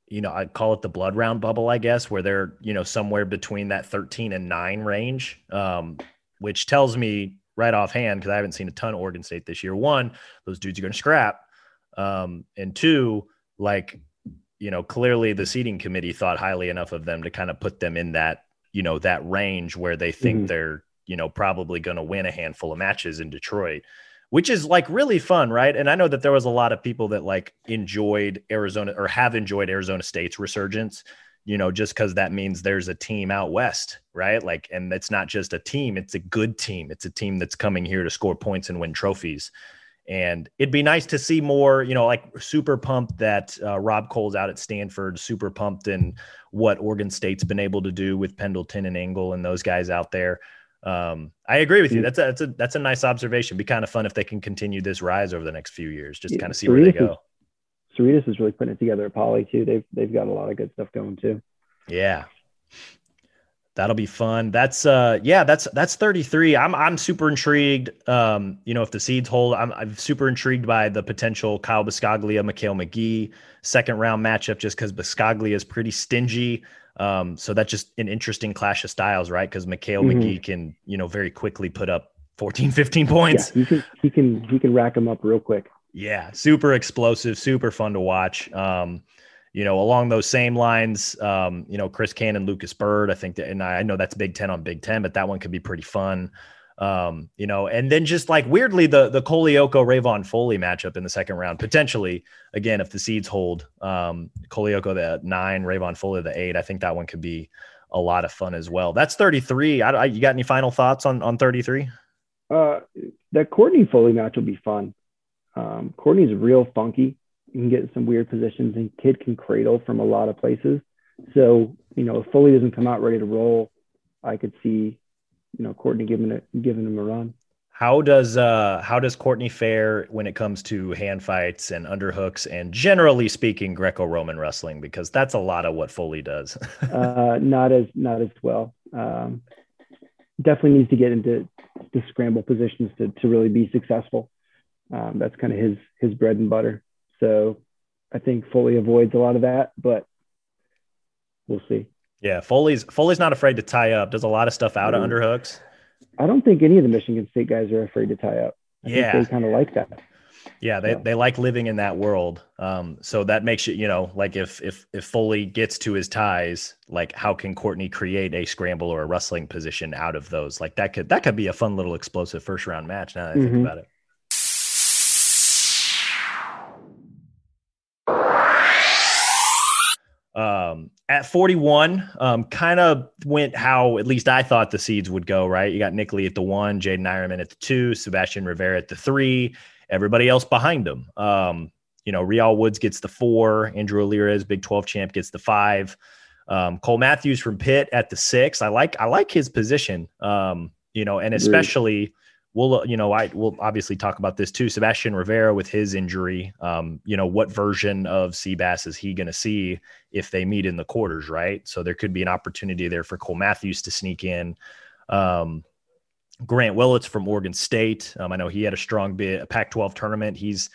you 0.09 0.23
know, 0.23 0.33
I 0.33 0.47
call 0.47 0.73
it 0.73 0.83
the 0.83 0.89
blood 0.89 1.15
round 1.15 1.41
bubble, 1.41 1.69
I 1.69 1.79
guess, 1.79 2.11
where 2.11 2.23
they're 2.23 2.55
you 2.61 2.75
know 2.75 2.83
somewhere 2.83 3.25
between 3.25 3.69
that 3.69 3.87
13 3.87 4.33
and 4.33 4.49
nine 4.49 4.81
range, 4.81 5.41
um, 5.53 5.99
which 6.41 6.67
tells 6.67 6.97
me 6.97 7.37
right 7.57 7.75
offhand 7.75 8.21
because 8.21 8.33
I 8.33 8.37
haven't 8.37 8.53
seen 8.53 8.69
a 8.69 8.73
ton 8.73 8.95
of 8.95 9.01
Oregon 9.01 9.23
State 9.23 9.47
this 9.47 9.63
year. 9.63 9.75
One, 9.75 10.13
those 10.47 10.59
dudes 10.59 10.79
are 10.79 10.83
going 10.83 10.93
to 10.93 10.99
scrap, 10.99 11.41
um, 11.97 12.45
and 12.57 12.75
two, 12.75 13.27
like 13.59 14.01
you 14.59 14.71
know, 14.71 14.83
clearly 14.83 15.33
the 15.33 15.47
seating 15.47 15.79
committee 15.79 16.13
thought 16.13 16.39
highly 16.39 16.69
enough 16.69 16.93
of 16.93 17.05
them 17.05 17.25
to 17.25 17.31
kind 17.31 17.51
of 17.51 17.59
put 17.59 17.81
them 17.81 17.97
in 17.97 18.13
that 18.13 18.45
you 18.73 18.83
know 18.83 18.99
that 19.01 19.29
range 19.29 19.77
where 19.77 19.97
they 19.97 20.13
think 20.13 20.39
mm-hmm. 20.39 20.47
they're 20.47 20.85
you 21.07 21.17
know 21.17 21.29
probably 21.29 21.81
going 21.81 21.97
to 21.97 22.03
win 22.03 22.27
a 22.27 22.31
handful 22.31 22.73
of 22.73 22.79
matches 22.79 23.21
in 23.21 23.31
Detroit. 23.31 23.83
Which 24.31 24.49
is 24.49 24.65
like 24.65 24.89
really 24.89 25.19
fun, 25.19 25.51
right? 25.51 25.77
And 25.77 25.91
I 25.91 25.95
know 25.95 26.09
that 26.09 26.23
there 26.23 26.33
was 26.33 26.47
a 26.47 26.51
lot 26.51 26.73
of 26.73 26.83
people 26.83 27.09
that 27.09 27.23
like 27.23 27.53
enjoyed 27.67 28.43
Arizona 28.51 28.95
or 28.97 29.07
have 29.07 29.35
enjoyed 29.35 29.69
Arizona 29.69 30.03
State's 30.03 30.39
resurgence 30.39 31.05
you 31.45 31.59
know, 31.59 31.71
just 31.71 31.95
because 31.95 32.15
that 32.15 32.33
means 32.33 32.63
there's 32.63 32.89
a 32.89 32.95
team 32.95 33.31
out 33.31 33.51
west, 33.51 33.99
right? 34.15 34.43
Like, 34.43 34.69
and 34.73 34.93
it's 34.93 35.11
not 35.11 35.27
just 35.27 35.53
a 35.53 35.59
team, 35.59 35.97
it's 35.97 36.15
a 36.15 36.21
good 36.21 36.57
team. 36.57 36.91
It's 36.91 37.05
a 37.05 37.11
team 37.11 37.39
that's 37.39 37.57
coming 37.57 37.85
here 37.85 38.05
to 38.05 38.11
score 38.11 38.37
points 38.37 38.69
and 38.69 38.79
win 38.79 38.93
trophies. 38.93 39.51
And 40.09 40.49
it'd 40.59 40.73
be 40.73 40.83
nice 40.83 41.07
to 41.07 41.19
see 41.19 41.41
more, 41.41 41.83
you 41.83 41.95
know, 41.95 42.07
like 42.07 42.25
super 42.41 42.77
pumped 42.77 43.19
that 43.19 43.57
uh, 43.63 43.79
Rob 43.79 44.09
Koll's 44.09 44.35
out 44.35 44.51
at 44.51 44.59
Stanford, 44.59 45.19
super 45.19 45.51
pumped 45.51 45.89
in 45.89 46.15
what 46.51 46.79
Oregon 46.81 47.09
State's 47.09 47.45
been 47.45 47.61
able 47.61 47.83
to 47.83 47.93
do 47.93 48.19
with 48.19 48.37
Pendleton 48.37 48.87
and 48.87 48.97
Engle 48.97 49.33
and 49.33 49.45
those 49.45 49.63
guys 49.63 49.91
out 49.91 50.11
there. 50.11 50.41
Um, 50.85 51.31
I 51.49 51.59
agree 51.59 51.83
with 51.83 51.93
you. 51.93 52.03
That's 52.03 52.19
a, 52.19 52.23
that's 52.23 52.41
a, 52.41 52.47
that's 52.49 52.75
a 52.75 52.81
nice 52.81 53.05
observation. 53.05 53.57
Be 53.57 53.65
kind 53.65 53.85
of 53.85 53.91
fun 53.91 54.05
if 54.05 54.15
they 54.15 54.25
can 54.25 54.41
continue 54.41 54.81
this 54.81 55.03
rise 55.03 55.33
over 55.33 55.45
the 55.45 55.53
next 55.53 55.71
few 55.71 55.89
years, 55.89 56.19
just 56.19 56.35
kind 56.41 56.51
of 56.51 56.57
see 56.57 56.69
where 56.69 56.85
they 56.85 56.93
go. 56.93 57.17
Sioredas 57.99 58.29
is 58.29 58.39
really 58.39 58.53
putting 58.53 58.73
it 58.73 58.79
together 58.79 59.05
at 59.05 59.15
Poly 59.15 59.47
too. 59.51 59.65
They've 59.65 59.85
they've 59.93 60.13
got 60.13 60.27
a 60.27 60.33
lot 60.33 60.51
of 60.51 60.57
good 60.57 60.71
stuff 60.75 60.89
going 60.93 61.17
too. 61.17 61.43
Yeah. 61.89 62.25
That'll 63.75 63.97
be 63.97 64.07
fun. 64.07 64.51
That's 64.51 64.85
uh 64.85 65.19
yeah, 65.23 65.45
that's 65.45 65.67
that's 65.73 65.97
33. 65.97 66.57
I'm 66.57 66.75
I'm 66.75 66.99
super 66.99 67.29
intrigued. 67.29 67.91
Um, 68.09 68.59
you 68.65 68.75
know, 68.75 68.83
if 68.83 68.91
the 68.91 69.01
seeds 69.01 69.29
hold, 69.29 69.55
I'm 69.55 69.73
I'm 69.73 69.97
super 69.97 70.29
intrigued 70.29 70.67
by 70.67 70.91
the 70.91 71.03
potential 71.03 71.59
Kyle 71.59 71.85
Biscaglia, 71.85 72.45
Michael 72.45 72.75
McGee 72.75 73.31
second 73.63 73.99
round 73.99 74.25
matchup 74.25 74.59
just 74.59 74.77
because 74.77 74.93
Biscaglia 74.93 75.55
is 75.55 75.65
pretty 75.65 75.91
stingy. 75.91 76.63
Um, 76.99 77.37
so 77.39 77.55
that's 77.55 77.71
just 77.71 77.93
an 77.97 78.09
interesting 78.09 78.53
clash 78.53 78.85
of 78.85 78.91
styles, 78.91 79.31
right? 79.31 79.49
Because 79.49 79.67
Michael 79.67 80.03
mm-hmm. 80.03 80.21
McGee 80.21 80.43
can, 80.43 80.77
you 80.85 80.99
know, 80.99 81.09
very 81.09 81.31
quickly 81.31 81.71
put 81.71 81.89
up 81.89 82.13
14, 82.37 82.71
15 82.71 83.07
points. 83.07 83.53
Yeah, 83.55 83.63
he 83.63 83.67
can 83.67 83.85
he 84.03 84.11
can 84.11 84.45
he 84.49 84.59
can 84.59 84.75
rack 84.75 84.95
them 84.95 85.09
up 85.09 85.21
real 85.23 85.41
quick. 85.41 85.71
Yeah, 85.93 86.31
super 86.33 86.73
explosive, 86.73 87.39
super 87.39 87.71
fun 87.71 87.93
to 87.93 88.01
watch. 88.01 88.51
Um, 88.53 89.03
you 89.53 89.65
know, 89.65 89.79
along 89.81 90.09
those 90.09 90.27
same 90.27 90.57
lines, 90.57 91.21
um, 91.21 91.67
you 91.69 91.77
know, 91.77 91.89
Chris 91.89 92.15
Cannon, 92.15 92.47
Lucas 92.47 92.73
Byrd, 92.73 93.11
I 93.11 93.15
think 93.15 93.37
that, 93.37 93.49
and 93.49 93.63
I 93.63 93.83
know 93.83 93.99
that's 93.99 94.15
Big 94.15 94.35
Ten 94.35 94.49
on 94.49 94.63
Big 94.63 94.81
Ten, 94.81 95.03
but 95.03 95.15
that 95.15 95.29
one 95.29 95.39
could 95.39 95.51
be 95.51 95.61
pretty 95.61 95.83
fun. 95.83 96.31
Um, 96.79 97.29
you 97.37 97.47
know, 97.47 97.67
and 97.67 97.93
then 97.93 98.07
just 98.07 98.31
like 98.31 98.47
weirdly, 98.47 98.87
the 98.87 99.11
the 99.11 99.21
Kolioko 99.21 99.85
Rayvon 99.85 100.25
Foley 100.25 100.57
matchup 100.57 100.97
in 100.97 101.05
the 101.05 101.11
second 101.11 101.37
round, 101.37 101.59
potentially 101.59 102.25
again, 102.55 102.81
if 102.81 102.91
the 102.91 102.99
seeds 102.99 103.29
hold, 103.29 103.69
um, 103.83 104.31
Kolioko 104.49 104.95
the 104.95 105.21
nine, 105.23 105.65
Rayvon 105.65 105.97
Foley 105.97 106.23
the 106.23 106.37
eight, 106.39 106.57
I 106.57 106.63
think 106.63 106.81
that 106.81 106.97
one 106.97 107.07
could 107.07 107.21
be 107.21 107.51
a 107.91 108.01
lot 108.01 108.25
of 108.25 108.33
fun 108.33 108.55
as 108.55 108.71
well. 108.71 108.95
That's 108.95 109.17
33. 109.17 109.83
I, 109.83 109.91
I, 109.91 110.05
you 110.07 110.21
got 110.23 110.31
any 110.31 110.43
final 110.43 110.71
thoughts 110.71 111.05
on 111.05 111.23
on 111.23 111.37
33? 111.37 111.91
Uh, 112.51 112.81
that 113.33 113.51
Courtney 113.51 113.87
Foley 113.91 114.13
match 114.13 114.37
will 114.37 114.43
be 114.43 114.57
fun. 114.57 114.95
Um, 115.55 115.95
Courtney's 115.97 116.35
real 116.35 116.67
funky. 116.75 117.17
You 117.53 117.61
can 117.61 117.69
get 117.69 117.91
some 117.95 118.07
weird 118.07 118.31
positions, 118.31 118.77
and 118.77 118.91
kid 119.03 119.21
can 119.21 119.37
cradle 119.37 119.83
from 119.85 120.01
a 120.01 120.05
lot 120.05 120.29
of 120.29 120.39
places. 120.39 120.81
So 121.35 121.77
you 121.95 122.05
know, 122.05 122.21
if 122.21 122.33
Foley 122.33 122.53
doesn't 122.53 122.73
come 122.73 122.87
out 122.87 123.03
ready 123.03 123.19
to 123.19 123.25
roll, 123.25 123.71
I 124.23 124.37
could 124.37 124.53
see 124.63 124.99
you 125.59 125.65
know 125.65 125.75
Courtney 125.75 126.05
giving 126.05 126.31
it 126.31 126.45
giving 126.61 126.87
him 126.87 126.99
a 126.99 127.03
run. 127.03 127.35
How 127.71 128.01
does 128.01 128.37
uh 128.37 128.81
how 128.83 129.01
does 129.01 129.17
Courtney 129.17 129.49
fare 129.49 130.07
when 130.11 130.27
it 130.27 130.35
comes 130.35 130.63
to 130.65 130.93
hand 130.93 131.23
fights 131.23 131.71
and 131.71 131.87
underhooks 131.87 132.47
and 132.51 132.73
generally 132.73 133.29
speaking 133.29 133.75
Greco-Roman 133.75 134.39
wrestling 134.39 134.81
because 134.81 135.11
that's 135.11 135.35
a 135.35 135.39
lot 135.39 135.65
of 135.65 135.75
what 135.75 135.91
Foley 135.91 136.23
does. 136.23 136.57
uh, 136.83 137.39
not 137.41 137.73
as 137.73 137.87
not 137.95 138.23
as 138.23 138.31
well. 138.43 138.75
Um, 138.93 139.43
definitely 140.41 140.79
needs 140.79 140.91
to 140.91 140.97
get 140.97 141.13
into 141.13 141.49
the 141.93 142.03
scramble 142.09 142.43
positions 142.43 142.91
to 142.99 143.09
to 143.21 143.29
really 143.29 143.49
be 143.49 143.69
successful. 143.73 144.31
Um, 144.93 145.19
that's 145.19 145.35
kind 145.37 145.53
of 145.53 145.59
his 145.59 145.79
his 146.01 146.15
bread 146.15 146.37
and 146.37 146.51
butter. 146.51 146.83
So 147.19 147.59
I 148.13 148.19
think 148.19 148.51
Foley 148.53 148.77
avoids 148.77 149.15
a 149.15 149.19
lot 149.19 149.37
of 149.37 149.43
that, 149.43 149.73
but 149.79 150.07
we'll 151.49 151.63
see. 151.69 151.87
Yeah, 152.21 152.41
Foley's 152.41 152.85
Foley's 152.85 153.19
not 153.19 153.33
afraid 153.33 153.57
to 153.57 153.63
tie 153.63 153.93
up. 153.93 154.11
Does 154.11 154.23
a 154.23 154.29
lot 154.29 154.49
of 154.49 154.55
stuff 154.55 154.77
out 154.77 154.95
mm-hmm. 154.95 155.03
of 155.03 155.11
underhooks. 155.11 155.61
I 156.19 156.27
don't 156.27 156.45
think 156.45 156.63
any 156.63 156.77
of 156.77 156.83
the 156.83 156.89
Michigan 156.89 157.27
State 157.31 157.49
guys 157.49 157.73
are 157.73 157.83
afraid 157.83 158.11
to 158.11 158.17
tie 158.17 158.39
up. 158.39 158.57
I 158.85 158.91
yeah, 158.91 159.19
they 159.19 159.25
kind 159.25 159.45
of 159.45 159.53
like 159.53 159.75
that. 159.75 160.01
Yeah, 160.61 160.81
they, 160.81 160.95
they 160.95 161.15
like 161.15 161.39
living 161.39 161.67
in 161.67 161.77
that 161.77 161.97
world. 161.97 162.43
Um, 162.59 162.99
so 163.01 163.25
that 163.25 163.45
makes 163.45 163.67
you, 163.67 163.75
you 163.75 163.89
know, 163.89 164.11
like 164.15 164.37
if 164.37 164.61
if 164.63 164.87
if 164.93 165.05
Foley 165.05 165.47
gets 165.47 165.79
to 165.79 165.93
his 165.93 166.09
ties, 166.09 166.75
like 166.89 167.13
how 167.13 167.35
can 167.35 167.55
Courtney 167.55 167.89
create 167.89 168.35
a 168.35 168.45
scramble 168.45 168.89
or 168.89 169.03
a 169.03 169.07
wrestling 169.07 169.47
position 169.47 169.95
out 169.95 170.17
of 170.17 170.31
those? 170.31 170.61
Like 170.61 170.77
that 170.77 170.93
could 170.93 171.09
that 171.09 171.23
could 171.23 171.37
be 171.37 171.47
a 171.49 171.53
fun 171.53 171.77
little 171.77 171.95
explosive 171.95 172.43
first 172.43 172.67
round 172.67 172.87
match. 172.87 173.17
Now 173.17 173.27
that 173.27 173.33
I 173.33 173.35
mm-hmm. 173.41 173.53
think 173.53 173.67
about 173.67 173.79
it. 173.79 173.89
Um, 180.35 180.91
at 181.09 181.27
41, 181.27 182.09
um, 182.21 182.45
kind 182.45 182.81
of 182.81 183.09
went 183.27 183.55
how 183.55 183.99
at 183.99 184.07
least 184.07 184.29
I 184.29 184.43
thought 184.43 184.71
the 184.71 184.79
seeds 184.79 185.11
would 185.11 185.27
go, 185.27 185.47
right? 185.47 185.71
You 185.71 185.79
got 185.79 185.93
Nick 185.93 186.13
Lee 186.13 186.27
at 186.27 186.35
the 186.35 186.43
one, 186.43 186.81
Jaydin 186.81 187.03
Eierman 187.03 187.41
at 187.41 187.51
the 187.51 187.57
two, 187.57 187.95
Sebastian 187.95 188.47
Rivera 188.47 188.79
at 188.79 188.89
the 188.89 188.97
three, 188.97 189.55
everybody 189.91 190.29
else 190.29 190.45
behind 190.45 190.89
him. 190.89 191.07
Um, 191.17 191.71
you 192.05 192.13
know, 192.13 192.23
Real 192.23 192.57
Woods 192.57 192.79
gets 192.79 193.01
the 193.01 193.09
four, 193.09 193.73
Andrew 193.77 194.03
Alirez, 194.03 194.45
Big 194.45 194.63
12 194.63 194.87
champ, 194.87 195.13
gets 195.13 195.31
the 195.31 195.39
five. 195.39 195.97
Um, 196.49 196.79
Cole 196.79 196.99
Matthews 196.99 197.41
from 197.41 197.59
Pitt 197.59 197.89
at 197.93 198.11
the 198.11 198.17
six. 198.17 198.63
I 198.63 198.69
like 198.69 198.99
I 199.01 199.05
like 199.05 199.31
his 199.31 199.49
position. 199.49 200.09
Um, 200.21 200.73
you 200.93 201.05
know, 201.05 201.19
and 201.21 201.35
especially 201.35 202.13
we'll 202.55 202.81
uh, 202.81 202.85
you 202.85 202.97
know 202.97 203.13
I 203.13 203.31
will 203.35 203.57
obviously 203.59 203.97
talk 203.97 204.19
about 204.19 204.37
this 204.37 204.51
too. 204.51 204.69
Sebastian 204.69 205.15
Rivera 205.15 205.55
with 205.55 205.69
his 205.69 205.95
injury, 205.95 206.53
um, 206.61 207.01
you 207.05 207.17
know 207.17 207.27
what 207.27 207.51
version 207.51 208.07
of 208.07 208.33
Seabass 208.33 208.87
is 208.87 208.97
he 208.97 209.15
going 209.15 209.27
to 209.27 209.33
see 209.33 209.81
if 210.11 210.31
they 210.31 210.45
meet 210.45 210.67
in 210.67 210.77
the 210.77 210.85
quarters, 210.85 211.29
right? 211.29 211.67
So 211.67 211.83
there 211.83 211.95
could 211.95 212.13
be 212.13 212.23
an 212.23 212.29
opportunity 212.29 212.89
there 212.89 213.05
for 213.05 213.17
Cole 213.17 213.37
Matthews 213.37 213.83
to 213.83 213.91
sneak 213.91 214.25
in. 214.25 214.57
Um, 215.09 215.65
Grant 216.47 216.75
Willits 216.75 217.07
from 217.07 217.29
Oregon 217.29 217.53
State. 217.53 218.15
Um, 218.19 218.33
I 218.33 218.37
know 218.37 218.49
he 218.49 218.63
had 218.63 218.75
a 218.75 218.79
strong 218.79 219.15
bid, 219.15 219.41
a 219.41 219.47
Pac-12 219.47 219.95
tournament. 219.95 220.37
He's 220.37 220.71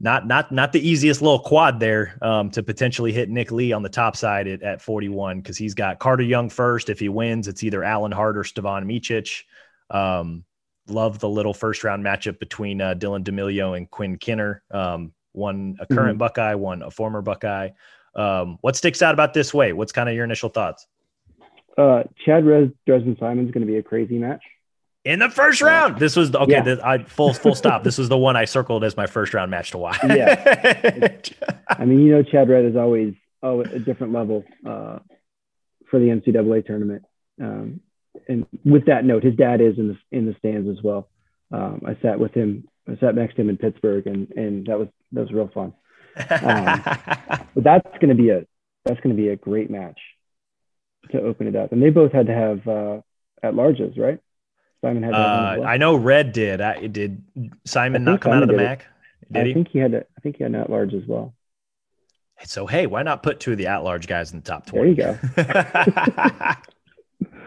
not 0.00 0.26
not 0.26 0.52
not 0.52 0.72
the 0.72 0.86
easiest 0.86 1.22
little 1.22 1.40
quad 1.40 1.80
there 1.80 2.16
um, 2.22 2.50
to 2.50 2.62
potentially 2.62 3.12
hit 3.12 3.28
Nick 3.28 3.50
Lee 3.50 3.72
on 3.72 3.82
the 3.82 3.88
top 3.88 4.14
side 4.16 4.46
at, 4.46 4.62
at 4.62 4.80
41 4.80 5.40
because 5.40 5.56
he's 5.56 5.74
got 5.74 5.98
Carter 5.98 6.22
Young 6.22 6.48
first. 6.48 6.88
If 6.88 7.00
he 7.00 7.08
wins, 7.08 7.48
it's 7.48 7.64
either 7.64 7.82
Alan 7.82 8.12
Hart 8.12 8.36
or 8.36 8.44
Stevan 8.44 8.86
Micic. 8.86 9.42
Um, 9.90 10.44
love 10.90 11.18
the 11.18 11.28
little 11.28 11.54
first 11.54 11.84
round 11.84 12.04
matchup 12.04 12.38
between 12.38 12.80
uh, 12.80 12.94
Dylan 12.94 13.24
D'Emilio 13.24 13.74
and 13.74 13.90
Quinn 13.90 14.16
Kinner. 14.18 14.60
Um, 14.70 15.12
one 15.32 15.76
a 15.80 15.86
current 15.86 16.12
mm-hmm. 16.12 16.18
Buckeye, 16.18 16.54
one 16.54 16.82
a 16.82 16.90
former 16.90 17.22
Buckeye. 17.22 17.70
Um, 18.14 18.58
what 18.60 18.76
sticks 18.76 19.02
out 19.02 19.14
about 19.14 19.34
this 19.34 19.54
way? 19.54 19.72
What's 19.72 19.92
kind 19.92 20.08
of 20.08 20.14
your 20.14 20.24
initial 20.24 20.48
thoughts? 20.48 20.86
Uh, 21.76 22.02
Chad 22.24 22.44
Red 22.44 22.72
Dresden 22.86 23.16
Simon 23.20 23.46
is 23.46 23.52
going 23.52 23.64
to 23.64 23.70
be 23.70 23.78
a 23.78 23.82
crazy 23.82 24.18
match 24.18 24.42
in 25.04 25.18
the 25.20 25.30
first 25.30 25.62
round. 25.62 25.98
This 25.98 26.16
was 26.16 26.34
okay. 26.34 26.52
Yeah. 26.52 26.62
The, 26.62 26.86
I 26.86 27.02
full 27.04 27.32
full 27.32 27.54
stop. 27.54 27.82
This 27.82 27.98
was 27.98 28.08
the 28.08 28.18
one 28.18 28.36
I 28.36 28.44
circled 28.44 28.84
as 28.84 28.96
my 28.96 29.06
first 29.06 29.32
round 29.32 29.50
match 29.50 29.70
to 29.70 29.78
watch. 29.78 29.98
yeah, 30.04 31.16
I 31.68 31.84
mean, 31.84 32.00
you 32.00 32.12
know, 32.12 32.22
Chad 32.22 32.48
Red 32.48 32.64
is 32.64 32.76
always 32.76 33.14
oh 33.42 33.60
a 33.60 33.78
different 33.78 34.12
level 34.12 34.44
uh, 34.66 34.98
for 35.90 35.98
the 35.98 36.06
NCAA 36.06 36.66
tournament. 36.66 37.04
Um, 37.40 37.80
and 38.28 38.46
with 38.64 38.86
that 38.86 39.04
note, 39.04 39.22
his 39.22 39.34
dad 39.34 39.60
is 39.60 39.78
in 39.78 39.88
the 39.88 40.16
in 40.16 40.26
the 40.26 40.34
stands 40.38 40.68
as 40.68 40.82
well. 40.82 41.08
Um, 41.50 41.82
I 41.86 41.96
sat 42.02 42.18
with 42.18 42.32
him. 42.32 42.68
I 42.88 42.96
sat 42.98 43.14
next 43.14 43.36
to 43.36 43.42
him 43.42 43.48
in 43.48 43.56
Pittsburgh, 43.56 44.06
and 44.06 44.30
and 44.32 44.66
that 44.66 44.78
was 44.78 44.88
that 45.12 45.22
was 45.22 45.32
real 45.32 45.50
fun. 45.52 45.72
Um, 46.18 46.82
but 47.54 47.62
that's 47.62 47.98
going 47.98 48.08
to 48.08 48.14
be 48.14 48.30
a 48.30 48.44
that's 48.84 49.00
going 49.00 49.14
to 49.16 49.22
be 49.22 49.28
a 49.28 49.36
great 49.36 49.70
match 49.70 50.00
to 51.12 51.20
open 51.20 51.46
it 51.46 51.54
up. 51.54 51.70
And 51.70 51.80
they 51.82 51.90
both 51.90 52.12
had 52.12 52.26
to 52.26 52.34
have 52.34 52.66
uh, 52.66 53.00
at 53.42 53.54
larges, 53.54 53.96
right? 53.96 54.18
Simon 54.80 55.02
had. 55.02 55.14
Uh. 55.14 55.62
I 55.64 55.76
know 55.76 55.94
Red 55.94 56.32
did. 56.32 56.60
I 56.60 56.86
did. 56.86 57.22
Simon 57.64 58.04
not 58.04 58.20
come 58.20 58.30
Simon 58.30 58.42
out 58.42 58.50
of 58.50 58.56
the 58.56 58.62
MAC. 58.62 58.86
Did 59.30 59.42
I 59.42 59.46
he? 59.46 59.54
think 59.54 59.68
he 59.68 59.78
had. 59.78 59.94
A, 59.94 59.98
I 59.98 60.20
think 60.22 60.36
he 60.36 60.42
had 60.42 60.52
an 60.52 60.60
at 60.60 60.70
large 60.70 60.94
as 60.94 61.04
well. 61.06 61.34
So 62.44 62.66
hey, 62.66 62.86
why 62.86 63.02
not 63.02 63.22
put 63.22 63.40
two 63.40 63.52
of 63.52 63.58
the 63.58 63.66
at 63.66 63.82
large 63.82 64.06
guys 64.06 64.32
in 64.32 64.40
the 64.40 64.44
top 64.44 64.66
twenty? 64.66 64.94
There 64.94 65.18
you 65.36 65.36
go. 65.36 66.54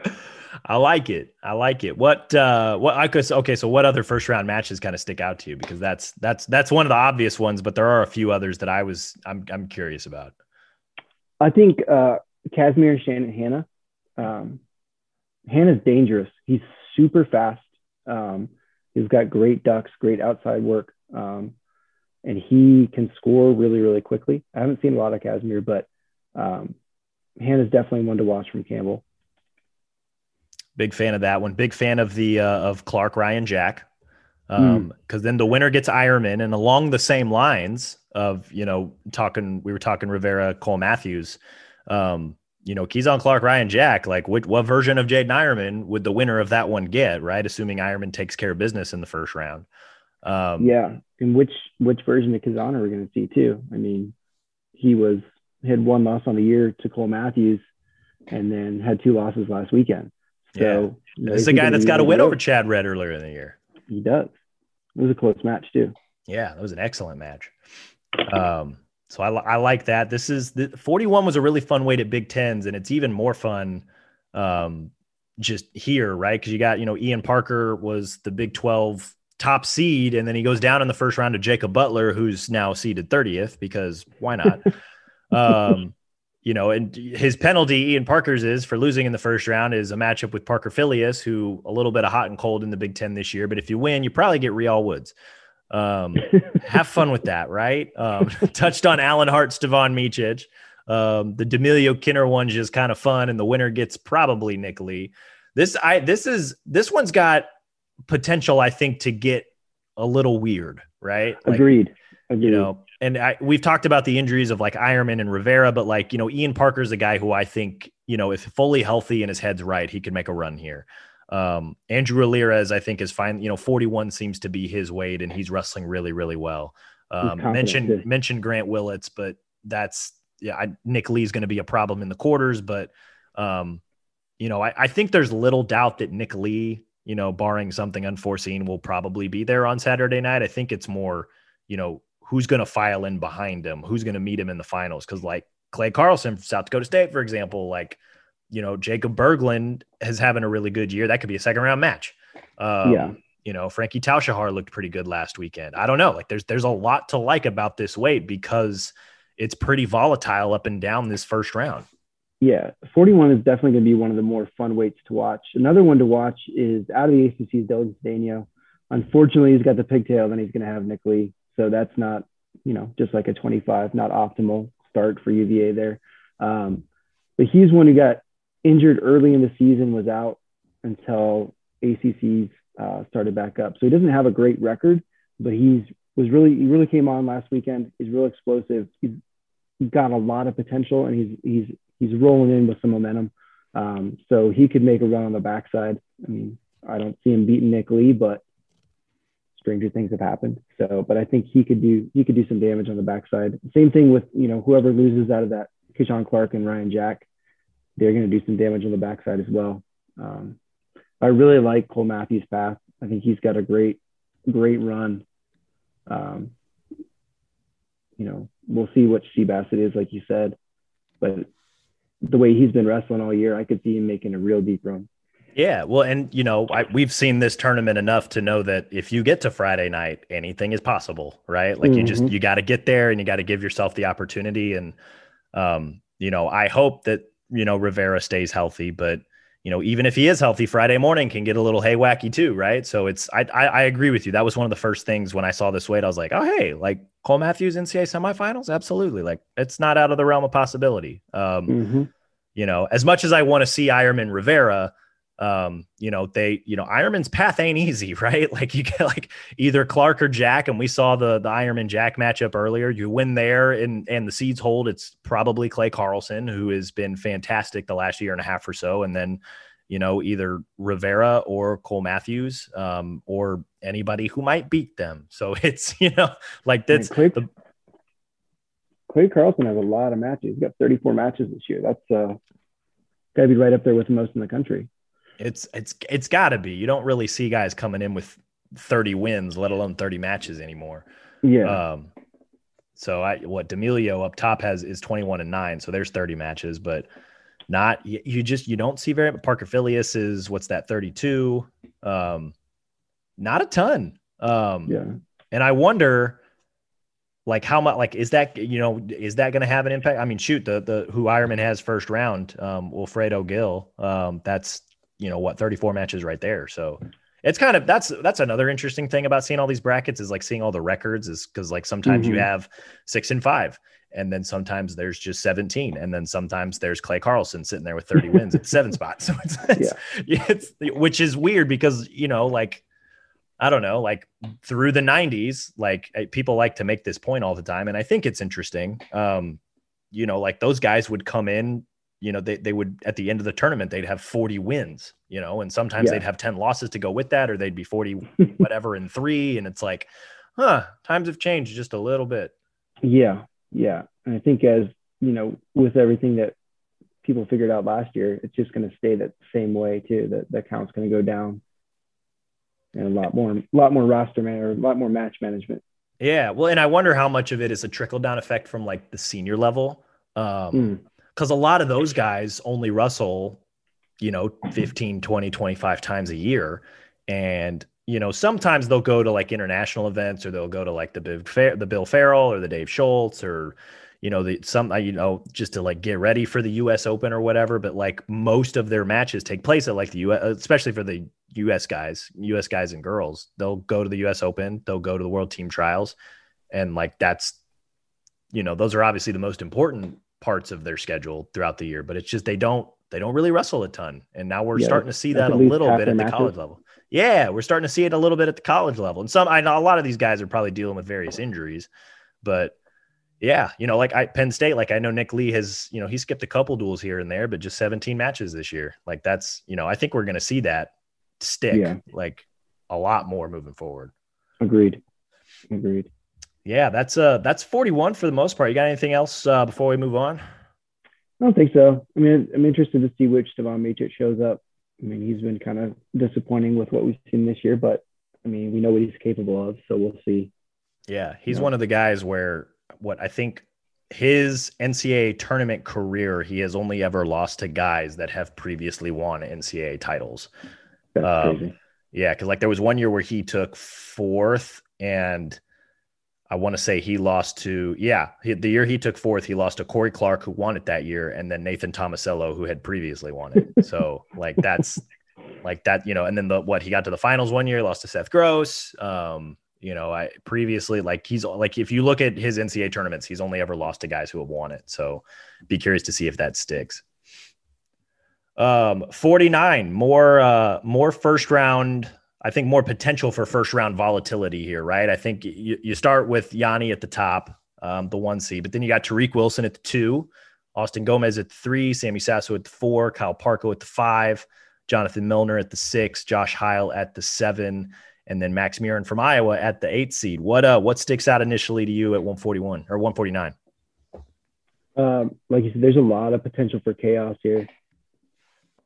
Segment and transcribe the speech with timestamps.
[0.66, 1.34] I like it.
[1.44, 1.98] I like it.
[1.98, 5.20] What uh what I could okay, so what other first round matches kind of stick
[5.20, 5.58] out to you?
[5.58, 8.60] Because that's that's that's one of the obvious ones, but there are a few others
[8.60, 10.34] that I was I'm I'm curious about.
[11.40, 12.18] I think uh
[12.54, 13.66] Casimir Shannon Hannah.
[14.18, 14.60] Um
[15.50, 16.30] Hannah's dangerous.
[16.46, 16.62] He's
[16.96, 17.62] super fast.
[18.06, 18.50] Um
[18.94, 20.94] he's got great ducks, great outside work.
[21.14, 21.56] Um
[22.24, 24.44] and he can score really, really quickly.
[24.54, 25.88] I haven't seen a lot of Casimir, but
[26.36, 26.76] um
[27.40, 29.04] Hannah's definitely one to watch from Campbell.
[30.82, 31.54] Big fan of that one.
[31.54, 33.88] Big fan of the uh, of Clark Ryan Jack.
[34.50, 35.26] Um, because mm.
[35.26, 39.74] then the winner gets Ironman, and along the same lines of you know talking, we
[39.74, 41.38] were talking Rivera, Cole Matthews.
[41.88, 44.08] Um, you know, Kizhan Clarke, Ryan Jack.
[44.08, 47.22] Like, what, what version of Jaydin Eierman would the winner of that one get?
[47.22, 49.68] Right, assuming Ironman takes care of business in the first round.
[50.24, 53.62] Um, yeah, and which which version of Kizhan are we going to see too?
[53.72, 54.16] I mean,
[54.72, 55.20] he was
[55.64, 57.60] had one loss on the year to Cole Matthews,
[58.26, 60.12] and then had two losses last weekend.
[60.56, 61.32] So yeah.
[61.32, 63.58] this is a guy that's got a win over Chad Red earlier in the year.
[63.88, 64.28] He does.
[64.96, 65.94] It was a close match too.
[66.28, 67.50] Yeah, it was an excellent match.
[68.32, 68.78] Um,
[69.10, 70.10] so I, I like that.
[70.10, 73.12] This is the 41 was a really fun weight at Big Tens, and it's even
[73.12, 73.84] more fun
[74.34, 74.92] um,
[75.40, 76.40] just here, right?
[76.40, 80.36] Because you got you know Ian Parker was the Big 12 top seed, and then
[80.36, 84.06] he goes down in the first round to Jacob Butler, who's now seeded 30th because
[84.20, 84.62] why not?
[85.32, 85.94] um,
[86.44, 89.92] you know, and his penalty, Ian Parker's is for losing in the first round is
[89.92, 92.78] a matchup with Parker Filius, who a little bit of hot and cold in the
[92.78, 93.48] Big Ten this year.
[93.48, 95.14] But if you win, you probably get Real Woods.
[95.70, 96.16] Um,
[96.66, 97.92] have fun with that, right?
[97.96, 100.44] Um, touched on Allan Hart, Stevan Micic.
[100.88, 104.82] Um, the D'Emilio Kinner one's just kind of fun, and the winner gets probably Nick
[104.82, 105.14] Lee.
[105.56, 107.46] This I this is this one's got
[108.08, 109.46] potential, I think, to get
[109.96, 111.36] a little weird, right?
[111.46, 111.94] Like, Agreed.
[112.30, 112.46] Agreed.
[112.46, 115.88] You know, and I, we've talked about the injuries of like Ironman and Rivera, but
[115.88, 119.24] like you know, Ian Parker's a guy who I think you know, if fully healthy
[119.24, 120.86] and his head's right, he could make a run here.
[121.30, 123.42] Um, Andrew Alirez, I think, is fine.
[123.42, 126.76] You know, 41 seems to be his weight, and he's wrestling really, really well.
[127.10, 131.64] Um, mentioned mentioned Grant Willits, but that's yeah, I, Nick Lee's going to be a
[131.64, 132.92] problem in the quarters, but
[133.36, 133.82] um,
[134.38, 138.06] you know, I, I think there's little doubt that Nick Lee, you know, barring something
[138.06, 140.44] unforeseen, will probably be there on Saturday night.
[140.44, 141.28] I think it's more,
[141.68, 144.58] you know, who's going to file in behind him, who's going to meet him in
[144.58, 147.98] the finals, because like Clay Carlson from South Dakota State, for example, like
[148.50, 151.08] you know, Jakob Bergeland is having a really good year.
[151.08, 152.14] That could be a second round match.
[152.58, 153.12] Um, yeah.
[153.44, 155.76] You know, Frankie Tal-Shahar looked pretty good last weekend.
[155.76, 156.12] I don't know.
[156.12, 158.94] Like there's there's a lot to like about this weight because
[159.38, 161.86] it's pretty volatile up and down this first round.
[162.40, 165.42] Yeah, 41 is definitely going to be one of the more fun weights to watch.
[165.54, 168.48] Another one to watch is out of the ACC's Dylan Cedeno.
[168.90, 171.34] Unfortunately, he's got the pigtail, then he's going to have Nick Lee.
[171.62, 172.24] So that's not,
[172.64, 176.00] you know, just like a 25, not optimal start for UVA there.
[176.40, 176.86] Um,
[177.38, 178.22] but he's one who got
[178.64, 180.40] injured early in the season, was out
[180.84, 183.74] until ACC's uh, started back up.
[183.74, 185.04] So he doesn't have a great record,
[185.40, 185.84] but he's
[186.16, 187.92] was really he really came on last weekend.
[187.98, 188.88] He's real explosive.
[189.00, 189.12] He's,
[189.90, 193.32] got a lot of potential, and he's he's he's rolling in with some momentum.
[193.74, 196.00] Um, so he could make a run on the backside.
[196.24, 198.44] I mean, I don't see him beating Nick Lee, but
[199.62, 200.60] stranger things have happened.
[200.78, 203.60] So, but I think he could do he could do some damage on the backside.
[203.74, 207.28] Same thing with you know whoever loses out of that, Kizhan Clarke and Ryan Jack
[207.98, 209.84] they're going to do some damage on the backside as well.
[210.20, 210.60] Um,
[211.22, 212.78] I really like Cole Matthews' path.
[213.02, 214.00] I think he's got a great,
[214.50, 215.26] great run.
[216.08, 216.52] Um,
[218.18, 220.58] you know, we'll see what Sea Bassett is, like you said,
[221.20, 221.46] but
[222.22, 224.82] the way he's been wrestling all year, I could see him making a real deep
[224.84, 225.08] run.
[225.56, 229.12] Yeah, well, and you know, I, we've seen this tournament enough to know that if
[229.12, 231.78] you get to Friday night, anything is possible, right?
[231.78, 232.00] Like mm-hmm.
[232.00, 234.74] you just you got to get there and you got to give yourself the opportunity.
[234.74, 234.94] And
[235.54, 239.22] um, you know, I hope that you know, Rivera stays healthy, but
[239.64, 242.34] you know, even if he is healthy, Friday morning can get a little hay wacky
[242.34, 242.86] too, right?
[242.86, 244.32] So it's I, I, I agree with you.
[244.32, 246.04] That was one of the first things when I saw this weight.
[246.04, 249.22] I was like, oh hey, like Cole Matthews NCAA semifinals, absolutely.
[249.22, 251.22] Like it's not out of the realm of possibility.
[251.34, 252.04] Um, mm-hmm.
[252.56, 254.94] You know, as much as I want to see Ironman Rivera,
[255.42, 258.52] um, you know, they, you know, Ironman's path ain't easy, right?
[258.54, 262.18] Like you get like either Clark or Jack, and we saw the the Eierman Jack
[262.18, 262.90] matchup earlier.
[262.90, 264.88] You win there, and and the seeds hold.
[264.88, 268.74] It's probably Clay Carlson, who has been fantastic the last year and a half or
[268.74, 269.40] so, and then
[269.90, 275.26] you know either Rivera or Cole Matthews, um, or anybody who might beat them.
[275.30, 276.30] So it's you know
[276.66, 277.50] like that's Clay, the,
[279.12, 280.52] Clay Carlson has a lot of matches.
[280.54, 281.82] He's got 34 matches this year.
[281.82, 282.36] That's uh,
[283.36, 284.88] got to be right up there with most in the country.
[285.42, 286.72] It's it's it's got to be.
[286.72, 288.38] You don't really see guys coming in with
[288.76, 291.06] 30 wins, let alone 30 matches anymore.
[291.42, 291.92] Yeah.
[291.92, 292.12] Um,
[292.96, 296.78] so I what D'Emilio up top has is 21 and 9, so there's 30 matches,
[296.78, 297.08] but
[297.68, 301.66] not you, you just you don't see very Parker Filius is what's that 32.
[302.04, 302.54] Um
[303.38, 304.20] not a ton.
[304.40, 305.06] Um yeah.
[305.52, 306.42] And I wonder
[307.46, 310.20] like how much like is that you know is that going to have an impact
[310.20, 314.84] i mean shoot the the who Ironman has first round um wilfredo gil um that's
[315.22, 317.00] you know what 34 matches right there so
[317.44, 320.44] it's kind of that's that's another interesting thing about seeing all these brackets is like
[320.44, 322.36] seeing all the records is because like sometimes mm-hmm.
[322.36, 322.68] you have
[323.06, 323.80] six and five
[324.14, 328.08] and then sometimes there's just 17 and then sometimes there's clay carlson sitting there with
[328.08, 329.94] 30 wins at seven spots so it's, it's,
[330.26, 330.46] yeah.
[330.50, 332.84] it's which is weird because you know like
[333.60, 334.28] i don't know like
[334.64, 338.04] through the 90s like people like to make this point all the time and i
[338.04, 339.60] think it's interesting um
[340.10, 341.86] you know like those guys would come in
[342.22, 345.14] you know, they, they would at the end of the tournament, they'd have 40 wins,
[345.28, 346.14] you know, and sometimes yeah.
[346.14, 348.14] they'd have 10 losses to go with that, or they'd be 40
[348.58, 349.58] whatever in three.
[349.58, 350.08] And it's like,
[350.56, 352.52] huh, times have changed just a little bit.
[353.02, 353.44] Yeah.
[353.72, 354.04] Yeah.
[354.26, 354.86] And I think as,
[355.20, 356.54] you know, with everything that
[357.24, 360.28] people figured out last year, it's just going to stay that same way too.
[360.30, 361.62] That the count's going to go down
[362.94, 365.82] and a lot more, a lot more roster man or a lot more match management.
[366.20, 366.52] Yeah.
[366.52, 369.10] Well, and I wonder how much of it is a trickle down effect from like
[369.10, 370.04] the senior level.
[370.36, 371.00] Um, mm
[371.36, 373.62] because a lot of those guys only wrestle,
[374.20, 376.82] you know, 15, 20, 25 times a year.
[377.28, 381.14] And, you know, sometimes they'll go to like international events or they'll go to like
[381.14, 381.42] the Bill,
[381.78, 383.76] the Bill Farrell or the Dave Schultz or,
[384.22, 387.06] you know, the some, uh, you know, just to like get ready for the US
[387.08, 387.80] Open or whatever.
[387.80, 391.26] But like most of their matches take place at like the US, especially for the
[391.56, 393.48] US guys, US guys and girls.
[393.58, 396.16] They'll go to the US Open, they'll go to the World Team Trials.
[396.72, 397.54] And like that's,
[398.52, 402.04] you know, those are obviously the most important parts of their schedule throughout the year,
[402.04, 404.24] but it's just they don't they don't really wrestle a ton.
[404.34, 406.82] And now we're yeah, starting to see that a little bit at the college level.
[407.10, 409.22] Yeah, we're starting to see it a little bit at the college level.
[409.22, 411.90] And some I know a lot of these guys are probably dealing with various injuries,
[412.42, 412.78] but
[413.40, 416.08] yeah, you know, like I Penn State, like I know Nick Lee has, you know,
[416.08, 418.96] he skipped a couple duels here and there, but just 17 matches this year.
[419.06, 420.94] Like that's, you know, I think we're gonna see that
[421.40, 421.98] stick yeah.
[422.14, 422.46] like
[422.90, 424.12] a lot more moving forward.
[424.60, 425.02] Agreed.
[425.70, 426.10] Agreed.
[426.64, 428.70] Yeah, that's uh that's 41 for the most part.
[428.70, 430.40] You got anything else uh, before we move on?
[430.40, 432.06] I don't think so.
[432.16, 434.62] I mean, I'm interested to see which Stevan Micic shows up.
[435.02, 438.06] I mean, he's been kind of disappointing with what we've seen this year, but
[438.46, 440.52] I mean, we know what he's capable of, so we'll see.
[441.08, 442.68] Yeah, he's one of the guys where
[443.00, 443.66] what I think
[444.12, 449.42] his NCAA tournament career, he has only ever lost to guys that have previously won
[449.42, 450.50] NCAA titles.
[451.16, 451.74] Um,
[452.12, 455.60] yeah, because like there was one year where he took fourth and
[456.52, 459.56] I want to say he lost to yeah he, the year he took fourth he
[459.56, 462.84] lost to Cory Clark who won it that year and then Nathan Tomasello who had
[462.84, 463.86] previously won it.
[463.86, 465.00] So like that's
[465.64, 467.82] like that you know and then the what he got to the finals one year
[467.82, 472.20] lost to Seth Gross um you know I previously like he's like if you look
[472.20, 474.84] at his NCAA tournaments he's only ever lost to guys who have won it.
[474.88, 475.24] So
[475.68, 477.02] be curious to see if that sticks.
[478.58, 482.12] Um 49 more uh more first round
[482.44, 485.10] I think more potential for first round volatility here, right?
[485.10, 488.72] I think you, you start with Yianni at the top, um, the one seed, but
[488.72, 490.30] then you got Tariq Wilson at the two,
[490.76, 494.46] Austin Gomez at the three, Sammy Sasso at the four, Kyle Parco at the five,
[494.88, 497.92] Jonathan Millner at the six, Josh Heil at the seven,
[498.28, 500.40] and then Max Murin from Iowa at the eight seed.
[500.40, 503.54] What uh what sticks out initially to you at 141 or 149?
[504.96, 507.68] Um, like you said, there's a lot of potential for chaos here.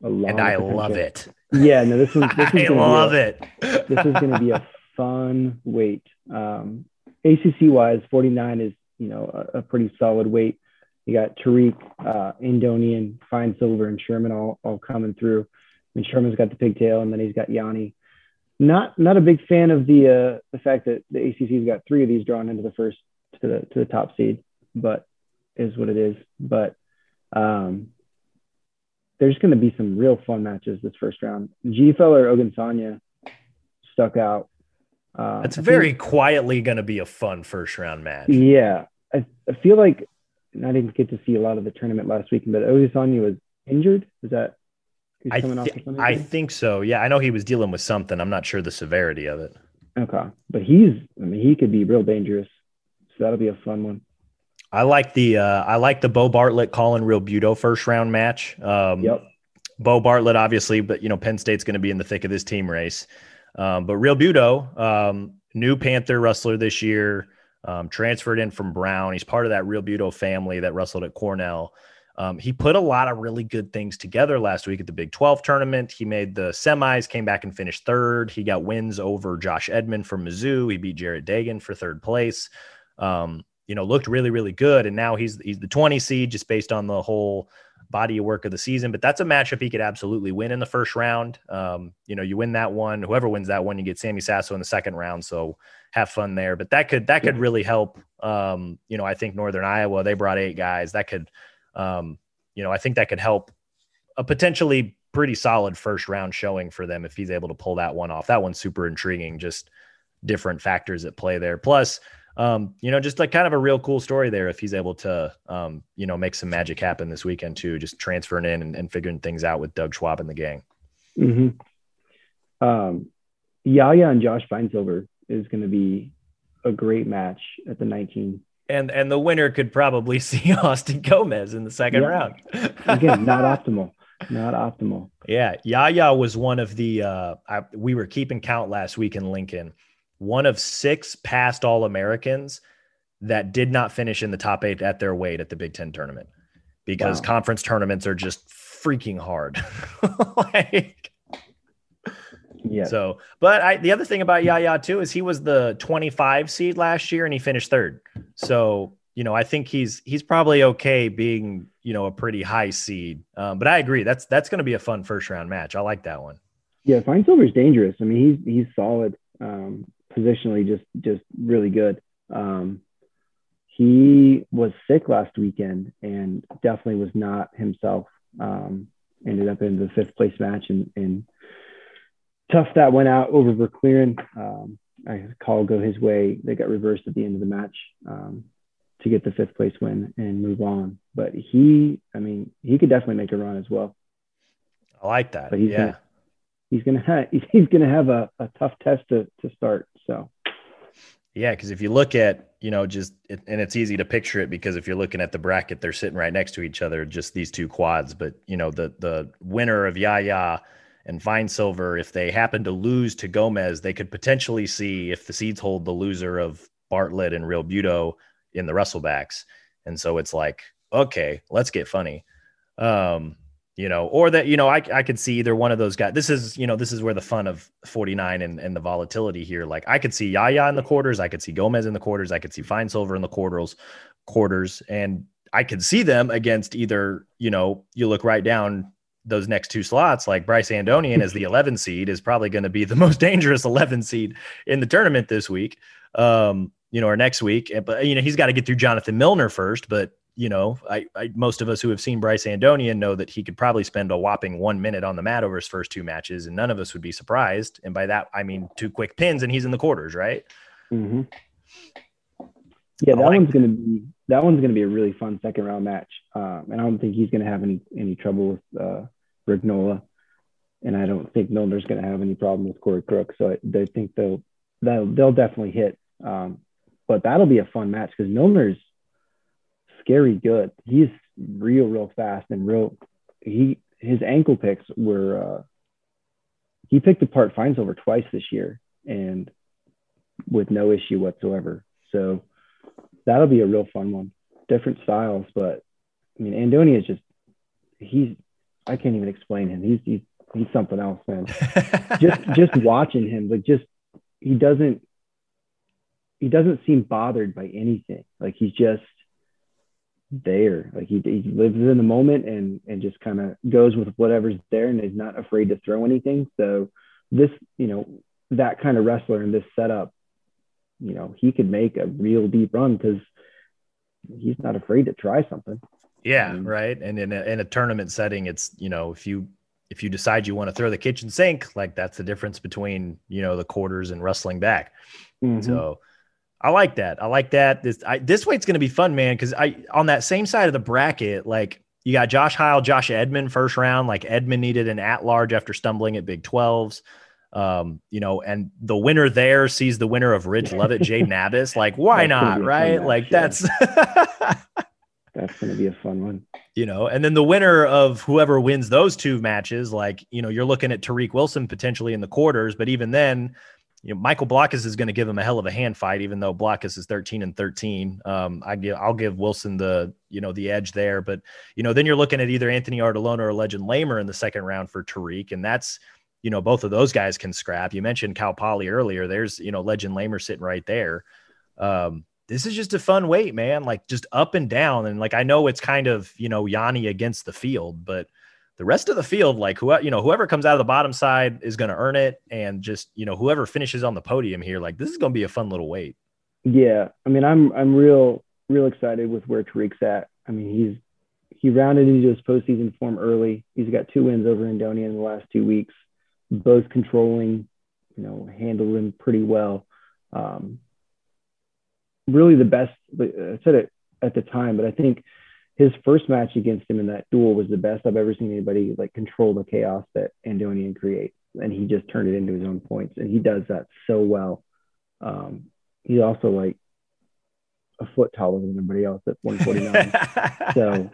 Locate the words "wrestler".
66.20-66.58, 319.06-319.44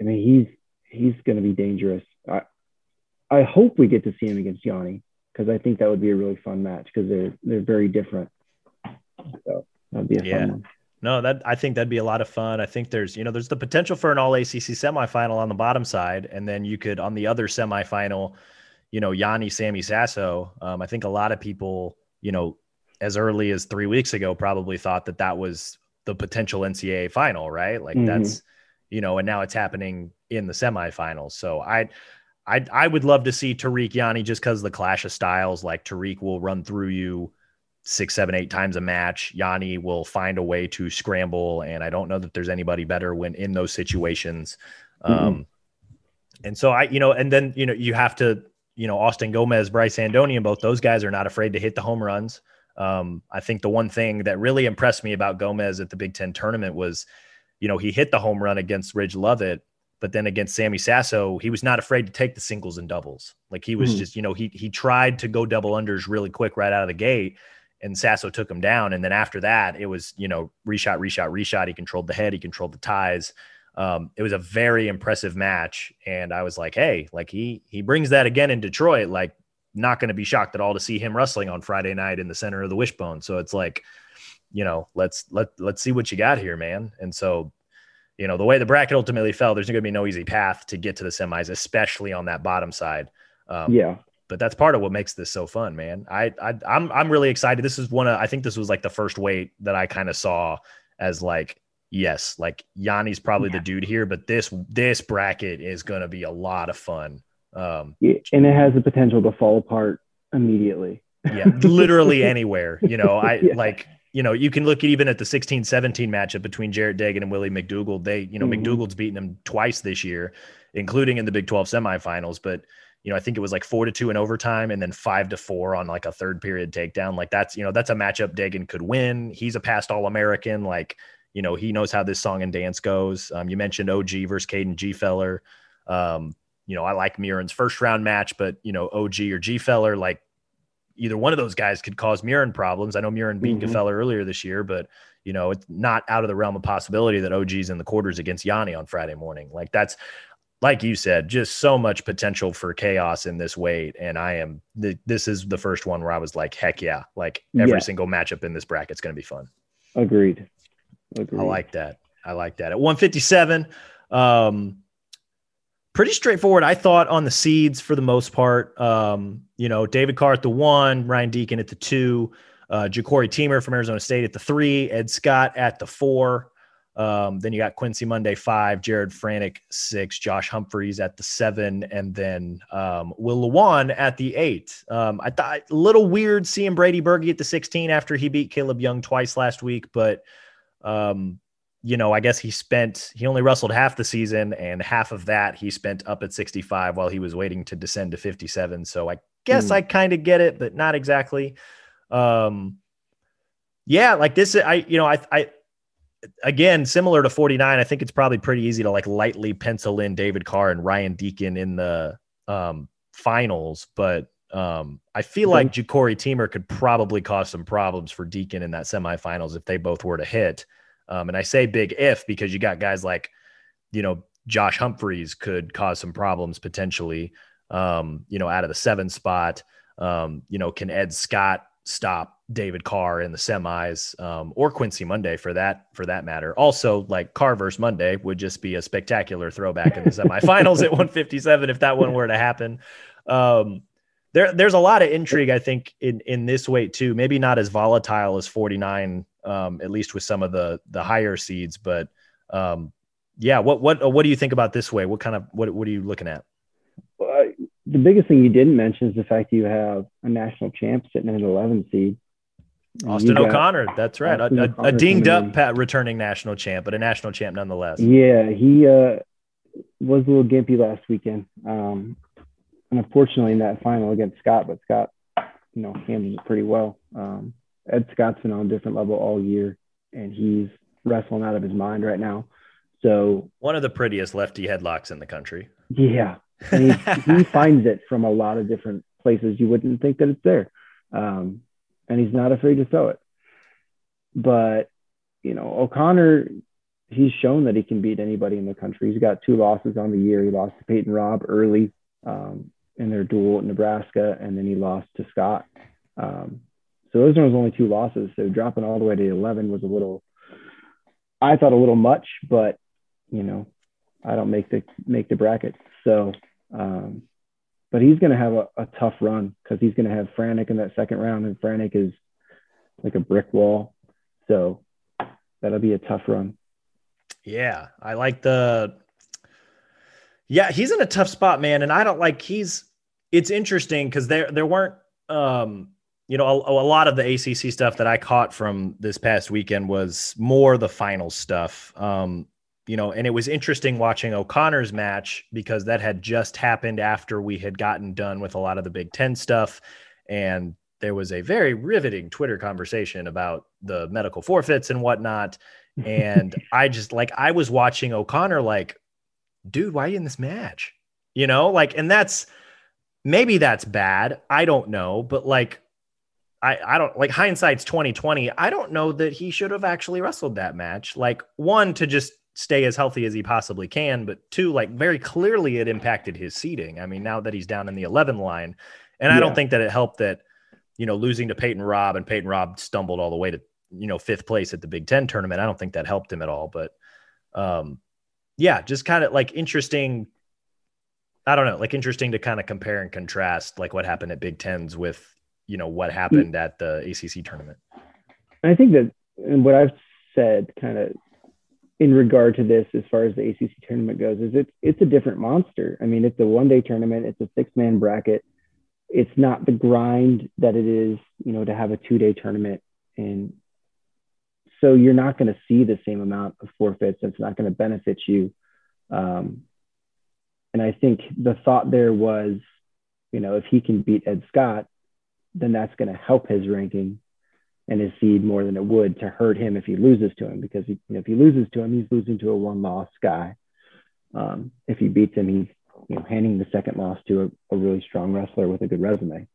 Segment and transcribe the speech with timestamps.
[0.00, 0.56] I mean he's
[0.88, 2.04] he's gonna be dangerous.
[2.28, 2.42] I
[3.30, 5.02] I hope we get to see him against Yianni
[5.32, 8.30] because I think that would be a really fun match because they're they're very different.
[9.46, 10.38] So that'd be a yeah.
[10.40, 10.64] fun one.
[11.02, 12.60] No, that I think that'd be a lot of fun.
[12.60, 15.54] I think there's, you know, there's the potential for an all ACC semifinal on the
[15.54, 18.34] bottom side, and then you could on the other semifinal,
[18.92, 20.52] you know, Yianni, Sammy Sasso.
[20.62, 22.56] Um, I think a lot of people, you know,
[23.00, 27.50] as early as three weeks ago, probably thought that that was the potential NCAA final,
[27.50, 27.82] right?
[27.82, 28.06] Like mm-hmm.
[28.06, 28.42] that's,
[28.88, 31.32] you know, and now it's happening in the semifinals.
[31.32, 31.88] So I,
[32.46, 35.64] I, I would love to see Tariq Yianni just because the clash of styles.
[35.64, 37.32] Like Tariq will run through you
[37.82, 39.34] six, seven, eight times a match.
[39.36, 43.14] Yianni will find a way to scramble, and I don't know that there's anybody better
[43.14, 44.56] when in those situations.
[45.04, 45.26] Mm-hmm.
[45.26, 45.46] Um,
[46.44, 48.42] and so I, you know, and then you know you have to,
[48.76, 51.82] you know, Austin Gomez, Bryce Andonian, both those guys are not afraid to hit the
[51.82, 52.40] home runs.
[52.76, 56.14] Um, I think the one thing that really impressed me about Gomez at the Big
[56.14, 57.06] Ten tournament was,
[57.60, 59.64] you know, he hit the home run against Ridge Lovett,
[60.00, 63.34] but then against Sammy Sasso, he was not afraid to take the singles and doubles.
[63.50, 63.98] Like he was mm.
[63.98, 66.88] just, you know, he he tried to go double unders really quick right out of
[66.88, 67.36] the gate,
[67.82, 68.92] and Sasso took him down.
[68.92, 71.68] And then after that, it was, you know, reshot, reshot, reshot.
[71.68, 73.32] He controlled the head, he controlled the ties.
[73.74, 77.80] Um, it was a very impressive match, and I was like, hey, like he he
[77.80, 79.08] brings that again in Detroit.
[79.08, 79.34] Like
[79.74, 82.28] not going to be shocked at all to see him wrestling on Friday night in
[82.28, 83.22] the center of the wishbone.
[83.22, 83.82] So it's like,
[84.52, 86.92] you know, let's let let's see what you got here, man.
[87.00, 87.52] And so,
[88.18, 90.66] you know, the way the bracket ultimately fell, there's going to be no easy path
[90.66, 93.10] to get to the semis, especially on that bottom side.
[93.48, 93.96] Um, yeah.
[94.32, 96.06] But that's part of what makes this so fun, man.
[96.10, 97.62] I, I I'm I'm really excited.
[97.62, 100.08] This is one of I think this was like the first weight that I kind
[100.08, 100.56] of saw
[100.98, 101.60] as like
[101.90, 103.58] yes, like Yianni's probably yeah.
[103.58, 107.22] the dude here, but this this bracket is going to be a lot of fun.
[107.54, 110.00] Um, yeah, and it has the potential to fall apart
[110.32, 111.02] immediately.
[111.26, 112.80] yeah, literally anywhere.
[112.80, 113.54] You know, I yeah.
[113.54, 116.96] like, you know, you can look at even at the 16 17 matchup between Jarrett
[116.96, 118.04] Degen and Willie McDougald.
[118.04, 118.62] They, you know, mm-hmm.
[118.62, 120.32] McDougald's beaten him twice this year,
[120.72, 122.40] including in the Big 12 semifinals.
[122.42, 122.62] But,
[123.04, 125.28] you know, I think it was like four to two in overtime and then five
[125.30, 127.16] to four on like a third period takedown.
[127.16, 129.30] Like that's, you know, that's a matchup Degen could win.
[129.30, 130.64] He's a past All American.
[130.64, 130.96] Like,
[131.34, 133.32] you know, he knows how this song and dance goes.
[133.34, 135.38] Um, you mentioned OG versus Kaden Gfeller.
[135.88, 136.36] Um,
[136.66, 140.22] you know, I like Murin's first round match, but you know, OG or Gfeller, like
[140.96, 142.94] either one of those guys could cause Murin problems.
[142.94, 143.74] I know Murin beat mm-hmm.
[143.74, 144.88] Gfeller earlier this year, but
[145.24, 148.18] you know, it's not out of the realm of possibility that OG's in the quarters
[148.18, 149.50] against Yianni on Friday morning.
[149.52, 149.96] Like that's
[150.62, 153.96] like you said, just so much potential for chaos in this weight.
[153.98, 157.44] And I am this is the first one where I was like, heck yeah, like
[157.58, 157.78] every yeah.
[157.80, 159.48] single matchup in this bracket is going to be fun.
[159.96, 160.48] Agreed.
[161.18, 161.40] Agreed.
[161.40, 161.98] I like that.
[162.24, 162.70] I like that.
[162.70, 163.66] At 157,
[164.12, 164.78] um,
[165.92, 166.62] pretty straightforward.
[166.62, 168.80] I thought on the seeds for the most part.
[168.80, 172.30] Um, you know, David Carr at the one, Ryan Deakin at the two,
[172.70, 176.51] uh, Jacori Teemer from Arizona State at the three, Ed Scott at the four.
[176.94, 181.84] Um, then you got Quincy Monday five, Jared Franek six, Josh Humphreys at the seven,
[181.84, 184.84] and then um, Will Lewan at the eight.
[184.90, 188.50] Um, I thought a little weird seeing Brady Berge at the 16 after he beat
[188.50, 190.22] Caleb Young twice last week, but
[190.82, 191.38] um,
[191.82, 195.24] you know, I guess he spent, he only wrestled half the season and half of
[195.26, 198.84] that he spent up at 65 while he was waiting to descend to 57.
[198.84, 199.72] So I guess mm.
[199.72, 201.56] I kind of get it, but not exactly.
[202.10, 202.78] Um,
[203.84, 205.50] yeah, like this, I, you know, I, I,
[206.44, 210.14] again, similar to 49, I think it's probably pretty easy to like lightly pencil in
[210.14, 212.18] David Carr and Ryan Deakin in the
[212.48, 215.54] um, finals, but um, I feel mm-hmm.
[215.54, 219.78] like Jacori Teemer could probably cause some problems for Deakin in that semifinals if they
[219.78, 220.66] both were to hit.
[221.08, 223.30] Um, and I say big if because you got guys like,
[223.92, 227.32] you know, Josh Humphreys could cause some problems potentially,
[227.70, 229.62] um, you know, out of the seven spot.
[229.98, 235.04] Um, you know, can Ed Scott stop David Carr in the semis um, or Quincy
[235.04, 236.54] Monday for that for that matter.
[236.54, 240.90] Also, like Carr versus Monday would just be a spectacular throwback in the semifinals at
[240.92, 242.78] 157 if that one were to happen.
[243.26, 243.82] Um,
[244.34, 247.14] there, there's a lot of intrigue, I think, in in this weight too.
[247.14, 251.36] Maybe not as volatile as 49 um, at least with some of the the higher
[251.36, 251.76] seeds.
[251.76, 252.08] But
[252.50, 252.92] um,
[253.38, 255.06] yeah, what what what do you think about this way?
[255.06, 256.44] What kind of what what are you looking at?
[257.92, 261.28] The biggest thing you didn't mention is the fact you have a national champ sitting
[261.28, 262.16] at an 11 seed.
[263.06, 264.40] Austin O'Connor, that's right.
[264.40, 268.00] A, a, a, dinged up Pat returning national champ, but a national champ nonetheless.
[268.00, 269.16] Yeah, he uh,
[270.00, 271.46] was a little gimpy last weekend.
[271.66, 272.16] Um,
[272.90, 275.10] and unfortunately in that final against Scott, but Scott,
[275.74, 276.98] you know, handled it pretty well.
[277.14, 277.52] Um,
[277.90, 279.76] Ed Scott's been on a different level all year,
[280.14, 280.68] and he's
[281.04, 282.46] wrestling out of his mind right now.
[283.02, 285.68] So one of the prettiest lefty headlocks in the country.
[285.88, 286.36] Yeah,
[286.70, 289.58] he, he finds it from a lot of different places.
[289.58, 290.70] You wouldn't think that it's there,
[291.12, 291.62] um,
[292.08, 293.18] and he's not afraid to throw it.
[294.34, 294.90] But
[295.42, 296.48] you know, O'Connor,
[297.10, 299.12] he's shown that he can beat anybody in the country.
[299.12, 300.42] He's got two losses on the year.
[300.42, 301.92] He lost to Peyton Robb early
[302.26, 305.66] um, in their duel at Nebraska, and then he lost to Scott.
[306.16, 306.60] Um,
[307.12, 308.30] so those are only two losses.
[308.36, 310.22] So dropping all the way to 11 was a little,
[311.40, 312.78] I thought a little much, but
[313.30, 313.66] you know,
[314.24, 315.74] I don't make the make the bracket.
[316.04, 316.32] So,
[316.72, 317.22] um,
[317.90, 320.70] but he's going to have a, a, tough run because he's going to have Franek
[320.70, 322.12] in that second round, and Franek is
[323.02, 323.94] like a brick wall.
[324.48, 324.80] So
[325.60, 326.56] that'll be a tough run.
[327.44, 328.96] Yeah, I like the.
[330.48, 332.84] Yeah, he's in a tough spot, man, and I don't like he's.
[333.30, 334.94] It's interesting because there there weren't
[335.28, 335.88] um
[336.28, 339.50] you know, a, a, lot of the ACC stuff that I caught from this past
[339.50, 341.92] weekend was more the final stuff.
[341.94, 342.46] Um,
[342.86, 347.40] you know, and it was interesting watching O'Connor's match because that had just happened after
[347.40, 349.80] we had gotten done with a lot of the Big Ten stuff.
[350.28, 355.58] And there was a very riveting Twitter conversation about the medical forfeits and whatnot.
[356.04, 358.96] And I just like I was watching O'Connor like,
[359.68, 360.92] dude, why are you in this match?
[361.34, 362.46] You know, like, and that's
[363.24, 364.40] maybe that's bad.
[364.50, 365.80] I don't know, but like
[366.60, 368.50] I, I don't like hindsight's 2020.
[368.50, 371.16] I don't know that he should have actually wrestled that match.
[371.16, 375.18] Like one to just stay as healthy as he possibly can, but two, like very
[375.18, 377.00] clearly it impacted his seating.
[377.00, 378.76] I mean, now that he's down in the 11 line,
[379.20, 379.36] and yeah.
[379.36, 380.40] I don't think that it helped that,
[380.98, 384.06] you know, losing to Peyton Robb and Peyton Robb stumbled all the way to, you
[384.06, 385.60] know, fifth place at the Big Ten tournament.
[385.60, 386.92] I don't think that helped him at all, but,
[387.54, 387.98] um,
[388.58, 390.26] yeah, just kind of like interesting.
[391.46, 394.38] I don't know, like interesting to kind of compare and contrast like what happened at
[394.38, 395.26] Big Tens with,
[395.66, 397.78] you know, what happened at the ACC tournament.
[398.62, 399.90] I think that, and what I've
[400.36, 401.12] said kind of
[402.02, 405.06] in regard to this as far as the ACC tournament goes is it's it's a
[405.06, 405.96] different monster.
[406.02, 408.44] I mean, it's a one day tournament, it's a six man bracket.
[409.08, 412.82] It's not the grind that it is, you know, to have a two day tournament,
[413.16, 413.52] and
[414.80, 417.20] so you're not going to see the same amount of forfeits.
[417.22, 418.52] It's not going to benefit you.
[419.08, 419.62] Um,
[420.72, 422.56] and I think the thought there was,
[423.30, 424.86] you know, if he can beat Ed Scott,
[425.54, 427.20] then that's going to help his ranking
[427.88, 430.60] and his seed more than it would to hurt him if he loses to him
[430.60, 433.08] because he, you know, if he loses to him, he's losing to a one loss
[433.22, 433.56] guy.
[434.34, 435.74] Um, if he beats him, he's
[436.08, 439.02] you know handing the second loss to a, a, really strong wrestler with a good
[439.02, 439.46] resume.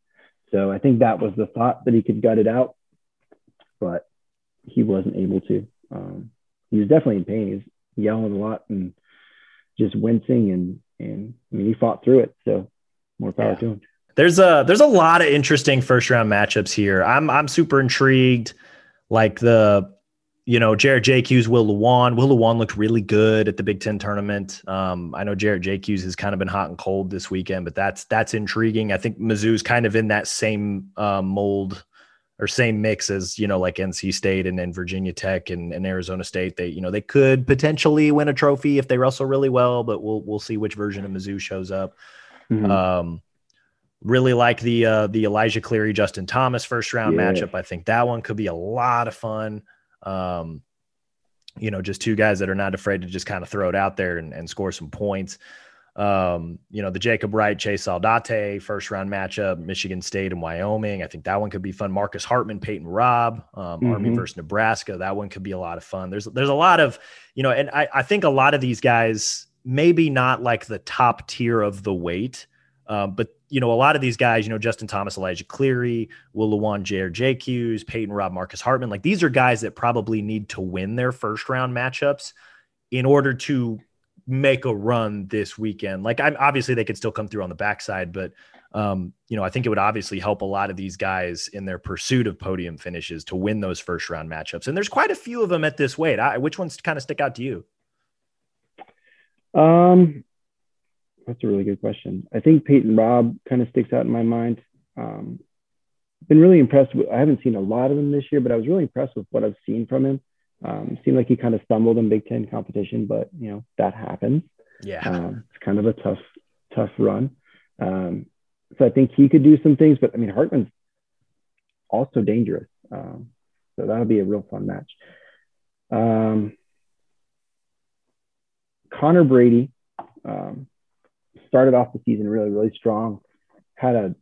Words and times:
So 0.52 0.72
I 0.72 0.78
think 0.78 1.00
that 1.00 1.20
was 1.20 1.34
the 1.36 1.48
thought 1.48 1.86
that 1.86 1.94
he 1.94 2.04
could 2.04 2.22
gut 2.22 2.38
it 2.38 2.48
out, 2.48 2.76
but 3.80 4.08
he 4.64 4.84
wasn't 4.84 5.18
able 5.18 5.42
to. 5.42 5.68
Um, 5.92 6.32
he 6.70 6.80
was 6.80 6.88
definitely 6.88 7.18
in 7.18 7.26
pain. 7.26 7.48
He 7.48 7.54
was 7.56 7.64
yelling 7.96 8.34
a 8.34 8.38
lot 8.38 8.66
and 8.70 8.94
just 9.80 9.96
wincing 9.96 10.52
and 10.52 10.80
and 11.00 11.34
I 11.52 11.56
mean 11.56 11.68
he 11.68 11.74
fought 11.74 12.04
through 12.04 12.20
it. 12.20 12.36
So 12.46 12.70
more 13.20 13.32
power 13.32 13.54
yeah. 13.54 13.60
to 13.60 13.66
him 13.66 13.82
there's 14.18 14.40
a 14.40 14.64
there's 14.66 14.82
a 14.82 14.88
lot 14.88 15.22
of 15.22 15.28
interesting 15.28 15.80
first 15.80 16.10
round 16.10 16.30
matchups 16.30 16.74
here. 16.74 17.04
I'm 17.04 17.30
I'm 17.30 17.48
super 17.48 17.80
intrigued. 17.80 18.54
Like 19.10 19.40
the 19.40 19.94
you 20.46 20.60
know 20.60 20.76
Jarrett 20.76 21.06
Jacques, 21.06 21.48
Will 21.48 21.68
Lewan. 21.68 22.16
Will 22.16 22.30
Lewan 22.30 22.58
looked 22.58 22.76
really 22.76 23.00
good 23.00 23.48
at 23.48 23.58
the 23.58 23.64
Big 23.64 23.80
Ten 23.80 24.00
tournament. 24.00 24.64
Um, 24.68 25.14
I 25.14 25.24
know 25.24 25.36
Jarrett 25.36 25.64
Jacques 25.64 25.86
has 25.86 26.16
kind 26.16 26.34
of 26.34 26.40
been 26.40 26.48
hot 26.48 26.70
and 26.70 26.80
cold 26.80 27.12
this 27.12 27.30
weekend, 27.30 27.64
but 27.64 27.76
that's 27.76 28.06
that's 28.06 28.34
intriguing. 28.34 28.92
I 28.92 28.98
think 28.98 29.20
Mizzou's 29.20 29.62
kind 29.62 29.86
of 29.86 29.96
in 29.96 30.08
that 30.08 30.28
same 30.28 30.90
uh, 30.98 31.22
mold 31.22 31.86
or 32.40 32.48
same 32.48 32.82
mix 32.82 33.12
as 33.12 33.38
you 33.38 33.48
know 33.48 33.60
like 33.60 33.76
NC 33.76 34.16
State 34.16 34.48
and 34.48 34.58
then 34.58 34.74
Virginia 34.74 35.14
Tech 35.14 35.52
and, 35.52 35.72
and 35.72 35.86
Arizona 35.86 36.24
State. 36.24 36.58
They 36.58 36.70
you 36.70 36.82
know 36.82 36.90
they 36.90 37.02
could 37.02 37.46
potentially 37.46 38.12
win 38.12 38.30
a 38.30 38.34
trophy 38.34 38.80
if 38.80 38.88
they 38.88 38.98
wrestle 38.98 39.28
really 39.28 39.50
well, 39.50 39.84
but 39.84 40.02
we'll 40.02 40.24
we'll 40.24 40.40
see 40.40 40.58
which 40.58 40.74
version 40.74 41.06
of 41.06 41.12
Mizzou 41.12 41.40
shows 41.40 41.70
up. 41.70 41.94
Mm-hmm. 42.50 42.72
Um, 42.72 43.22
Really 44.04 44.34
like 44.34 44.62
the 44.62 44.86
uh, 44.86 45.08
the 45.08 45.26
Elijah 45.26 45.60
Cleary 45.60 45.92
Justin 45.92 46.28
Thomas 46.28 46.64
first 46.64 46.94
round 46.94 47.16
yeah. 47.16 47.32
matchup. 47.32 47.56
I 47.56 47.64
think 47.64 47.86
that 47.86 48.08
one 48.08 48.22
could 48.22 48.38
be 48.38 48.48
a 48.48 48.54
lot 48.54 49.08
of 49.08 49.16
fun. 49.16 49.64
Um, 50.04 50.62
you 51.60 51.72
know, 51.72 51.82
just 51.82 52.02
two 52.02 52.16
guys 52.16 52.40
that 52.40 52.50
are 52.50 52.56
not 52.56 52.76
afraid 52.76 53.02
to 53.02 53.08
just 53.08 53.26
kind 53.26 53.42
of 53.42 53.50
throw 53.50 53.70
it 53.70 53.76
out 53.76 53.98
there 53.98 54.20
and, 54.20 54.34
and 54.34 54.48
score 54.48 54.72
some 54.72 54.92
points. 54.92 55.40
Um, 55.96 56.60
you 56.70 56.84
know, 56.84 56.92
the 56.92 57.00
Jacob 57.00 57.34
Wright, 57.34 57.58
Chase 57.58 57.88
Saldate 57.88 58.62
first 58.62 58.92
round 58.92 59.10
matchup, 59.10 59.58
Michigan 59.58 60.00
State 60.04 60.32
and 60.32 60.40
Wyoming. 60.40 61.02
I 61.02 61.08
think 61.08 61.24
that 61.24 61.42
one 61.42 61.50
could 61.50 61.64
be 61.64 61.72
fun. 61.72 61.92
Marcus 61.92 62.24
Hartman, 62.24 62.60
Peyton 62.60 62.88
Robb, 62.88 63.44
um, 63.56 63.80
mm-hmm. 63.80 63.92
Army 63.94 64.10
versus 64.12 64.38
Nebraska. 64.38 64.98
That 64.98 65.16
one 65.16 65.30
could 65.30 65.42
be 65.42 65.52
a 65.52 65.58
lot 65.58 65.78
of 65.78 65.84
fun. 65.84 66.12
There's 66.12 66.26
there's 66.26 66.50
a 66.50 66.54
lot 66.54 66.80
of, 66.80 67.00
you 67.34 67.42
know, 67.42 67.50
and 67.50 67.72
I, 67.72 67.88
I 67.92 68.04
think 68.04 68.24
a 68.24 68.30
lot 68.30 68.54
of 68.54 68.62
these 68.62 68.80
guys, 68.80 69.48
maybe 69.66 70.12
not 70.12 70.44
like 70.44 70.68
the 70.68 70.78
top 70.78 71.28
tier 71.28 71.60
of 71.62 71.82
the 71.82 71.96
weight, 71.96 72.46
um, 72.86 73.16
but 73.16 73.30
you 73.50 73.60
know, 73.60 73.72
a 73.72 73.76
lot 73.76 73.96
of 73.96 74.02
these 74.02 74.18
guys, 74.18 74.46
you 74.46 74.50
know, 74.50 74.58
Justin 74.58 74.88
Thomas, 74.88 75.18
Elijah 75.18 75.44
Cleary, 75.44 76.10
Will 76.34 76.50
Lewan, 76.50 76.84
J.R. 76.84 77.10
JQs, 77.10 77.88
Peyton 77.88 78.14
Robb, 78.14 78.34
Marcus 78.34 78.62
Hartman, 78.62 78.90
like 78.90 79.04
these 79.04 79.24
are 79.24 79.30
guys 79.30 79.62
that 79.62 79.76
probably 79.76 80.22
need 80.22 80.50
to 80.50 80.62
win 80.62 80.96
their 80.96 81.12
first 81.12 81.48
round 81.48 81.76
matchups 81.76 82.34
in 82.92 83.06
order 83.06 83.34
to 83.34 83.80
make 84.28 84.66
a 84.66 84.76
run 84.76 85.28
this 85.28 85.58
weekend. 85.58 86.04
Like 86.04 86.20
I'm 86.20 86.36
obviously 86.40 86.76
they 86.76 86.84
could 86.84 86.98
still 86.98 87.12
come 87.12 87.28
through 87.28 87.44
on 87.44 87.50
the 87.50 87.56
backside, 87.56 88.12
but 88.12 88.34
um, 88.74 89.14
you 89.30 89.38
know, 89.38 89.44
I 89.44 89.50
think 89.50 89.66
it 89.66 89.70
would 89.70 89.78
obviously 89.78 90.20
help 90.20 90.42
a 90.42 90.46
lot 90.46 90.70
of 90.70 90.76
these 90.76 90.98
guys 90.98 91.48
in 91.48 91.66
their 91.66 91.80
pursuit 91.80 92.28
of 92.28 92.38
podium 92.38 92.78
finishes 92.78 93.24
to 93.26 93.36
win 93.36 93.62
those 93.62 93.80
first 93.80 94.10
round 94.10 94.30
matchups. 94.30 94.68
And 94.68 94.76
there's 94.76 94.90
quite 94.90 95.10
a 95.10 95.16
few 95.16 95.42
of 95.42 95.50
them 95.50 95.64
at 95.64 95.78
this 95.78 95.98
weight. 95.98 96.20
I, 96.20 96.38
which 96.38 96.60
ones 96.60 96.78
kind 96.78 96.98
of 96.98 97.04
stick 97.04 97.22
out 97.22 97.36
to 97.36 97.44
you? 97.44 97.66
Um, 99.54 100.26
that's 101.28 101.44
a 101.44 101.48
really 101.48 101.66
good 101.66 101.82
question. 101.82 102.26
I 102.34 102.40
think 102.40 102.66
Peyton 102.66 102.96
Robb 102.96 103.36
kind 103.48 103.62
of 103.62 103.70
sticks 103.70 103.92
out 103.94 104.06
in 104.06 104.12
my 104.12 104.24
mind. 104.24 104.62
Um, 104.96 105.40
been 106.28 106.40
really 106.40 106.60
impressed 106.60 106.96
with, 106.96 107.08
I 107.10 107.20
haven't 107.20 107.44
seen 107.44 107.56
a 107.56 107.60
lot 107.60 107.92
of 107.92 107.98
him 107.98 108.12
this 108.12 108.24
year, 108.32 108.42
but 108.42 108.52
I 108.52 108.56
was 108.56 108.68
really 108.68 108.84
impressed 108.84 109.16
with 109.16 109.28
what 109.30 109.44
I've 109.44 109.56
seen 109.66 109.86
from 109.86 110.06
him. 110.06 110.22
Um, 110.66 110.98
seemed 111.06 111.18
like 111.18 111.28
he 111.28 111.36
kind 111.36 111.54
of 111.54 111.62
stumbled 111.66 111.98
in 111.98 112.10
Big 112.10 112.26
Ten 112.26 112.48
competition, 112.48 113.06
but 113.06 113.30
you 113.38 113.52
know, 113.52 113.66
that 113.78 113.94
happens. 113.94 114.42
Yeah. 114.82 115.08
Um, 115.08 115.44
it's 115.50 115.64
kind 115.64 115.78
of 115.78 115.86
a 115.86 115.94
tough, 115.94 116.18
tough 116.74 116.90
run. 116.98 117.36
Um, 117.80 118.26
so 118.78 118.86
I 118.86 118.90
think 118.90 119.12
he 119.16 119.30
could 119.30 119.44
do 119.44 119.62
some 119.62 119.76
things, 119.76 119.98
but 120.02 120.12
I 120.14 120.18
mean, 120.18 120.30
Hartman's 120.30 120.70
also 121.90 122.22
dangerous. 122.22 122.68
Um, 122.92 123.30
so 123.76 123.86
that'll 123.86 124.06
be 124.06 124.20
a 124.20 124.26
real 124.26 124.46
fun 124.50 124.66
match. 124.66 124.92
Um, 125.92 126.58
Connor 128.92 129.24
Brady, 129.24 129.72
um, 130.26 130.68
started 131.48 131.74
off 131.74 131.94
the 131.94 132.02
season 132.06 132.28
really, 132.28 132.50
really 132.50 132.72
strong, 132.76 133.20
had 133.76 133.96
a 133.96 134.16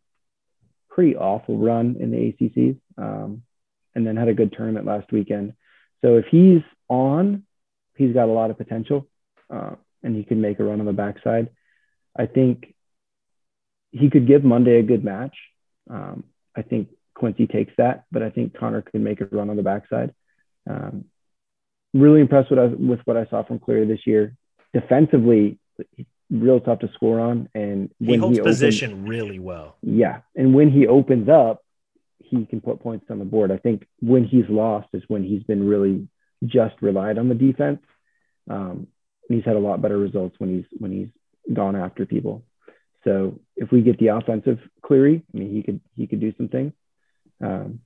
pretty 0.90 1.16
awful 1.16 1.58
run 1.58 1.98
in 2.00 2.12
the 2.12 2.18
ACCs, 2.18 2.80
um, 2.98 3.44
and 3.94 4.06
then 4.06 4.16
had 4.16 4.28
a 4.28 4.34
good 4.34 4.54
tournament 4.54 4.86
last 4.86 5.12
weekend. 5.12 5.54
So 6.04 6.18
if 6.18 6.26
he's 6.30 6.62
on, 6.90 7.44
he's 7.96 8.14
got 8.14 8.30
a 8.30 8.32
lot 8.32 8.52
of 8.52 8.58
potential, 8.58 9.08
uh, 9.54 9.76
and 10.04 10.16
he 10.16 10.24
can 10.24 10.42
make 10.42 10.60
a 10.60 10.64
run 10.64 10.80
on 10.80 10.86
the 10.86 10.94
backside. 10.94 11.50
I 12.18 12.28
think 12.28 12.74
he 13.92 14.10
could 14.10 14.28
give 14.28 14.44
Monday 14.44 14.80
a 14.80 14.84
good 14.84 15.04
match. 15.04 15.36
Um, 15.90 16.26
I 16.56 16.62
think 16.62 16.90
Quincy 17.14 17.48
takes 17.48 17.74
that, 17.78 18.06
but 18.12 18.22
I 18.24 18.30
think 18.30 18.58
Connor 18.58 18.82
could 18.82 19.02
make 19.02 19.22
a 19.22 19.26
run 19.26 19.50
on 19.50 19.56
the 19.56 19.64
backside. 19.64 20.14
Um, 20.70 21.06
really 21.94 22.22
impressed 22.22 22.52
with, 22.52 22.74
with 22.74 23.00
what 23.06 23.18
I 23.18 23.26
saw 23.28 23.44
from 23.44 23.60
Cleary 23.60 23.86
this 23.86 24.06
year. 24.06 24.36
Defensively, 24.74 25.58
real 26.30 26.60
tough 26.60 26.80
to 26.80 26.92
score 26.94 27.20
on. 27.20 27.50
And 27.54 27.92
when 28.00 28.10
he 28.10 28.18
holds 28.18 28.38
he 28.38 28.42
opens, 28.42 28.56
position 28.56 29.06
really 29.08 29.40
well. 29.40 29.76
Yeah, 29.82 30.22
and 30.36 30.54
when 30.54 30.72
he 30.72 30.88
opens 30.88 31.30
up, 31.30 31.64
he 32.20 32.46
can 32.46 32.62
put 32.62 32.82
points 32.82 33.06
on 33.10 33.20
the 33.20 33.26
board. 33.26 33.52
I 33.52 33.58
think 33.58 33.88
when 34.02 34.26
he's 34.26 34.50
lost 34.50 34.88
is 34.94 35.04
when 35.08 35.24
he's 35.24 35.44
been 35.44 35.68
really 35.68 36.08
just 36.44 36.76
relied 36.82 37.18
on 37.18 37.30
the 37.30 37.36
defense. 37.36 37.80
Um, 38.50 38.88
he's 39.30 39.46
had 39.46 39.56
a 39.56 39.60
lot 39.60 39.82
better 39.82 39.98
results 39.98 40.36
when 40.40 40.56
he's 40.56 40.66
when 40.80 40.92
he's 40.92 41.10
gone 41.54 41.76
after 41.76 42.06
people. 42.06 42.44
So 43.04 43.40
if 43.56 43.72
we 43.72 43.82
get 43.82 44.00
the 44.00 44.08
offensive 44.08 44.60
Cleary, 44.82 45.24
I 45.34 45.38
mean 45.38 45.54
he 45.54 45.64
could 45.64 45.82
he 45.96 46.08
could 46.08 46.20
do 46.20 46.34
some 46.38 46.48
things. 46.48 46.74
Um, 47.42 47.82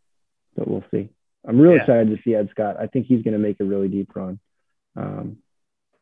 but 0.56 0.68
we'll 0.68 0.84
see. 0.92 1.10
I'm 1.48 1.60
really 1.60 1.76
yeah. 1.76 1.82
excited 1.82 2.10
to 2.10 2.22
see 2.24 2.36
Ed 2.36 2.50
Scott. 2.52 2.78
I 2.80 2.88
think 2.88 3.08
he's 3.08 3.24
going 3.24 3.34
to 3.34 3.40
make 3.40 3.60
a 3.60 3.64
really 3.64 3.88
deep 3.88 4.16
run. 4.16 4.40
Um, 4.96 5.38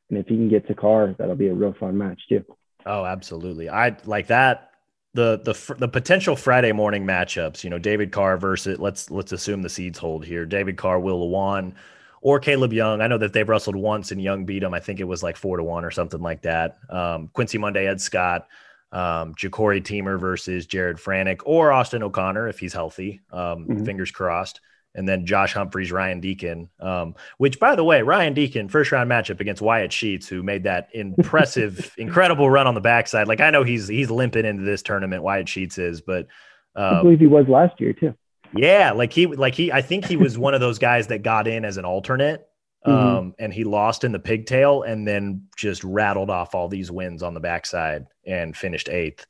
and 0.09 0.19
if 0.19 0.27
he 0.27 0.35
can 0.35 0.49
get 0.49 0.67
to 0.67 0.73
Carr, 0.73 1.15
that'll 1.17 1.35
be 1.35 1.47
a 1.47 1.53
real 1.53 1.73
fun 1.79 1.97
match 1.97 2.21
too. 2.29 2.43
Oh, 2.85 3.03
absolutely. 3.05 3.69
I 3.69 3.97
like 4.05 4.27
that. 4.27 4.71
The 5.13 5.39
the 5.43 5.75
the 5.75 5.87
potential 5.87 6.35
Friday 6.35 6.71
morning 6.71 7.05
matchups. 7.05 7.63
You 7.63 7.69
know, 7.69 7.79
David 7.79 8.11
Carr 8.11 8.37
versus 8.37 8.79
let's 8.79 9.09
let's 9.11 9.31
assume 9.31 9.61
the 9.61 9.69
seeds 9.69 9.97
hold 9.97 10.25
here. 10.25 10.45
David 10.45 10.77
Carr, 10.77 10.99
Will 10.99 11.27
Lewan, 11.29 11.73
or 12.21 12.39
Caleb 12.39 12.71
Young. 12.71 13.01
I 13.01 13.07
know 13.07 13.17
that 13.17 13.33
they've 13.33 13.47
wrestled 13.47 13.75
once 13.75 14.11
and 14.11 14.21
Young 14.21 14.45
beat 14.45 14.63
him. 14.63 14.73
I 14.73 14.79
think 14.79 14.99
it 14.99 15.05
was 15.05 15.23
like 15.23 15.35
four 15.35 15.57
to 15.57 15.63
one 15.63 15.83
or 15.83 15.91
something 15.91 16.21
like 16.21 16.43
that. 16.43 16.77
Um, 16.89 17.29
Quincy 17.33 17.57
Monday, 17.57 17.87
Ed 17.87 17.99
Scott. 17.99 18.47
um, 18.91 19.35
Jacori 19.35 19.81
Teemer 19.81 20.19
versus 20.19 20.65
Jared 20.65 20.97
Franek 20.97 21.41
or 21.45 21.71
Austin 21.71 22.03
O'Connor 22.03 22.47
if 22.47 22.59
he's 22.59 22.73
healthy. 22.73 23.21
Um, 23.31 23.65
mm-hmm. 23.65 23.85
Fingers 23.85 24.11
crossed. 24.11 24.61
And 24.97 25.07
then 25.07 25.25
Josh 25.25 25.53
Humphreys, 25.53 25.91
Ryan 25.91 26.19
Deakin. 26.19 26.69
um, 26.81 27.15
which 27.37 27.59
by 27.59 27.75
the 27.75 27.83
way, 27.83 28.01
Ryan 28.01 28.33
Deakin 28.33 28.67
first 28.67 28.91
round 28.91 29.09
matchup 29.09 29.39
against 29.39 29.61
Wyatt 29.61 29.93
Sheets, 29.93 30.27
who 30.27 30.43
made 30.43 30.63
that 30.63 30.89
impressive, 30.93 31.93
incredible 31.97 32.49
run 32.49 32.67
on 32.67 32.73
the 32.73 32.81
backside. 32.81 33.27
Like 33.27 33.39
I 33.39 33.51
know 33.51 33.63
he's 33.63 33.87
he's 33.87 34.11
limping 34.11 34.45
into 34.45 34.63
this 34.63 34.81
tournament, 34.81 35.23
Wyatt 35.23 35.47
Sheets 35.47 35.77
is, 35.77 36.01
but 36.01 36.27
uh, 36.75 36.99
I 36.99 37.01
believe 37.03 37.19
he 37.19 37.27
was 37.27 37.47
last 37.47 37.79
year 37.79 37.93
too. 37.93 38.13
Yeah, 38.53 38.91
like 38.91 39.13
he 39.13 39.27
like 39.27 39.55
he 39.55 39.71
I 39.71 39.81
think 39.81 40.05
he 40.05 40.17
was 40.17 40.37
one 40.37 40.53
of 40.53 40.59
those 40.59 40.79
guys 40.79 41.07
that 41.07 41.21
got 41.21 41.47
in 41.47 41.63
as 41.63 41.77
an 41.77 41.85
alternate 41.85 42.47
Mm-hmm. 42.87 43.17
Um, 43.17 43.35
and 43.37 43.53
he 43.53 43.65
lost 43.65 44.03
in 44.03 44.13
the 44.13 44.19
pigtail 44.19 44.83
and 44.83 45.05
then 45.05 45.47
just 45.57 45.83
rattled 45.83 46.29
off 46.29 46.55
all 46.55 46.69
these 46.69 46.89
wins 46.89 47.21
on 47.21 47.33
the 47.33 47.39
backside 47.39 48.05
and 48.25 48.55
finished 48.55 48.87
eighth. 48.87 49.25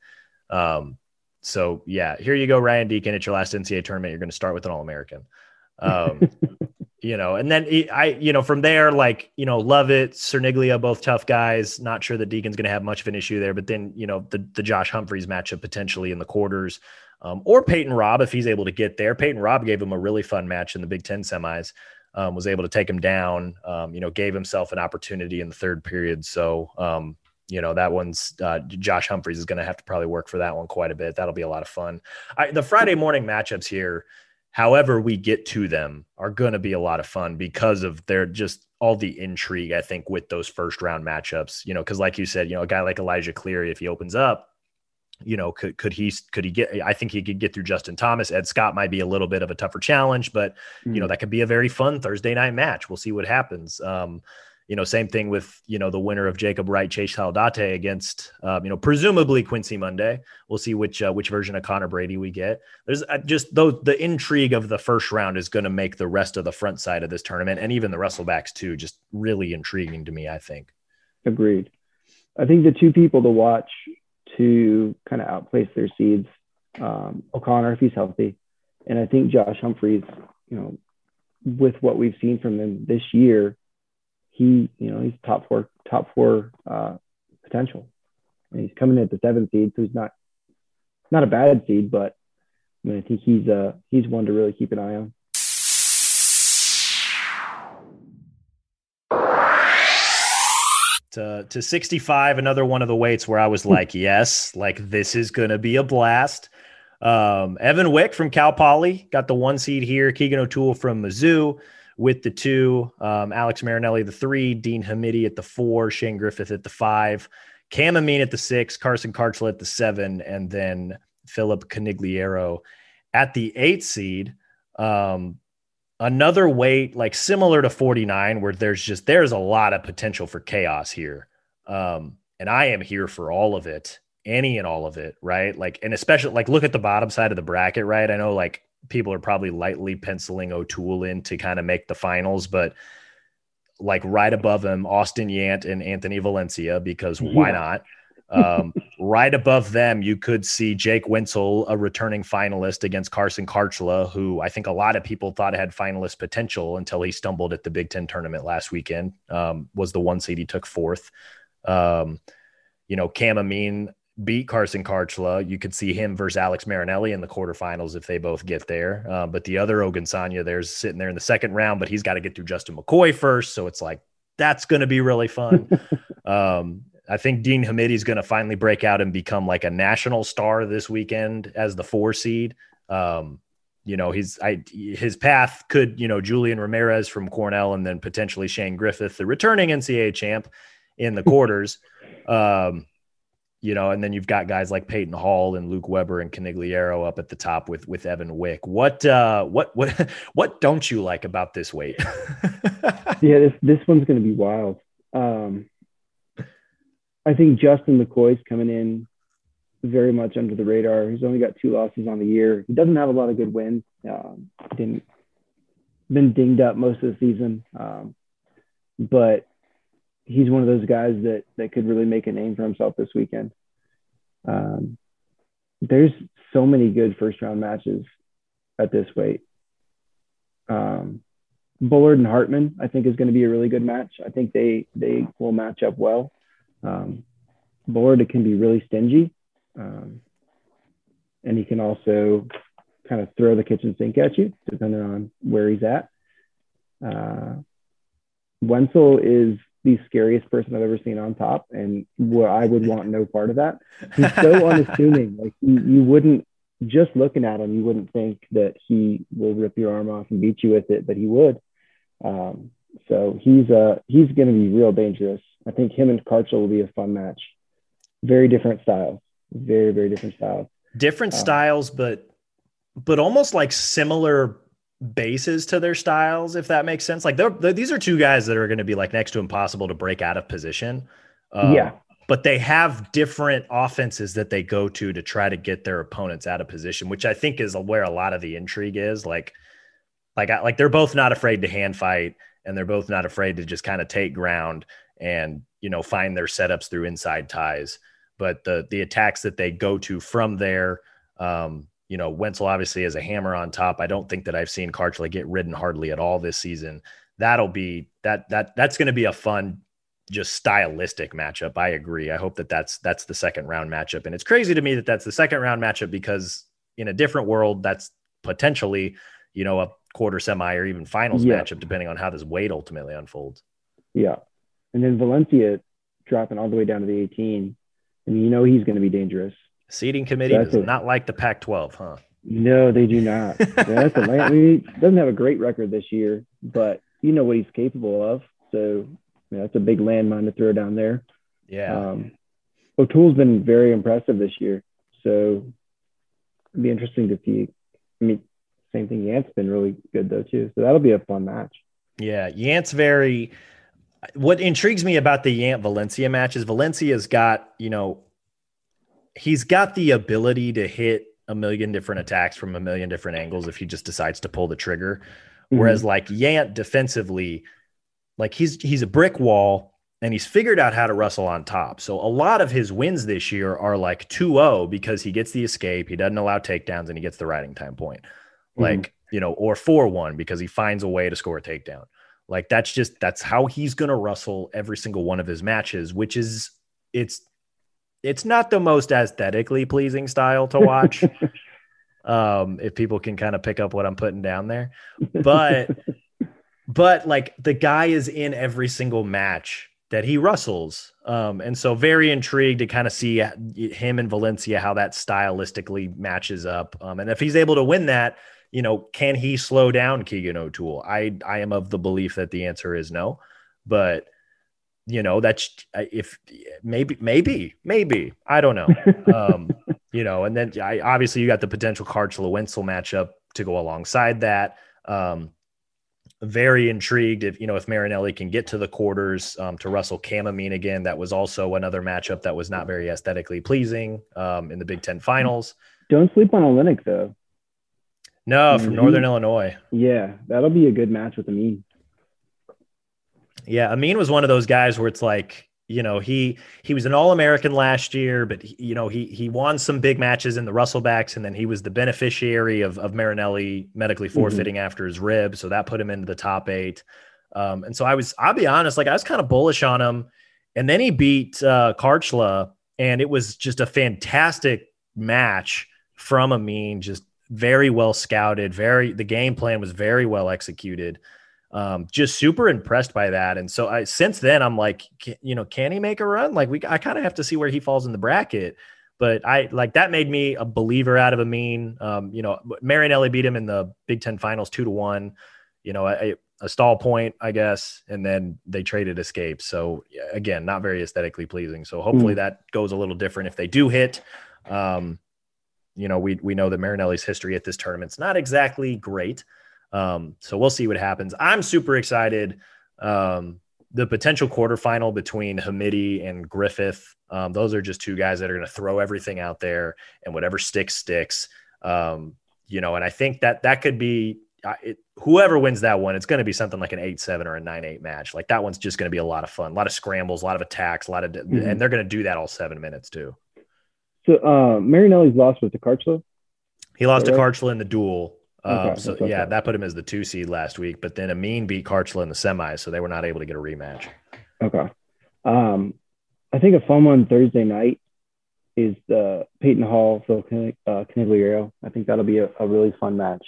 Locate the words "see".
52.96-53.12, 60.58-60.74, 150.44-150.74, 165.74-165.92, 347.44-347.68, 403.12-403.40, 477.44-477.56, 500.70-500.86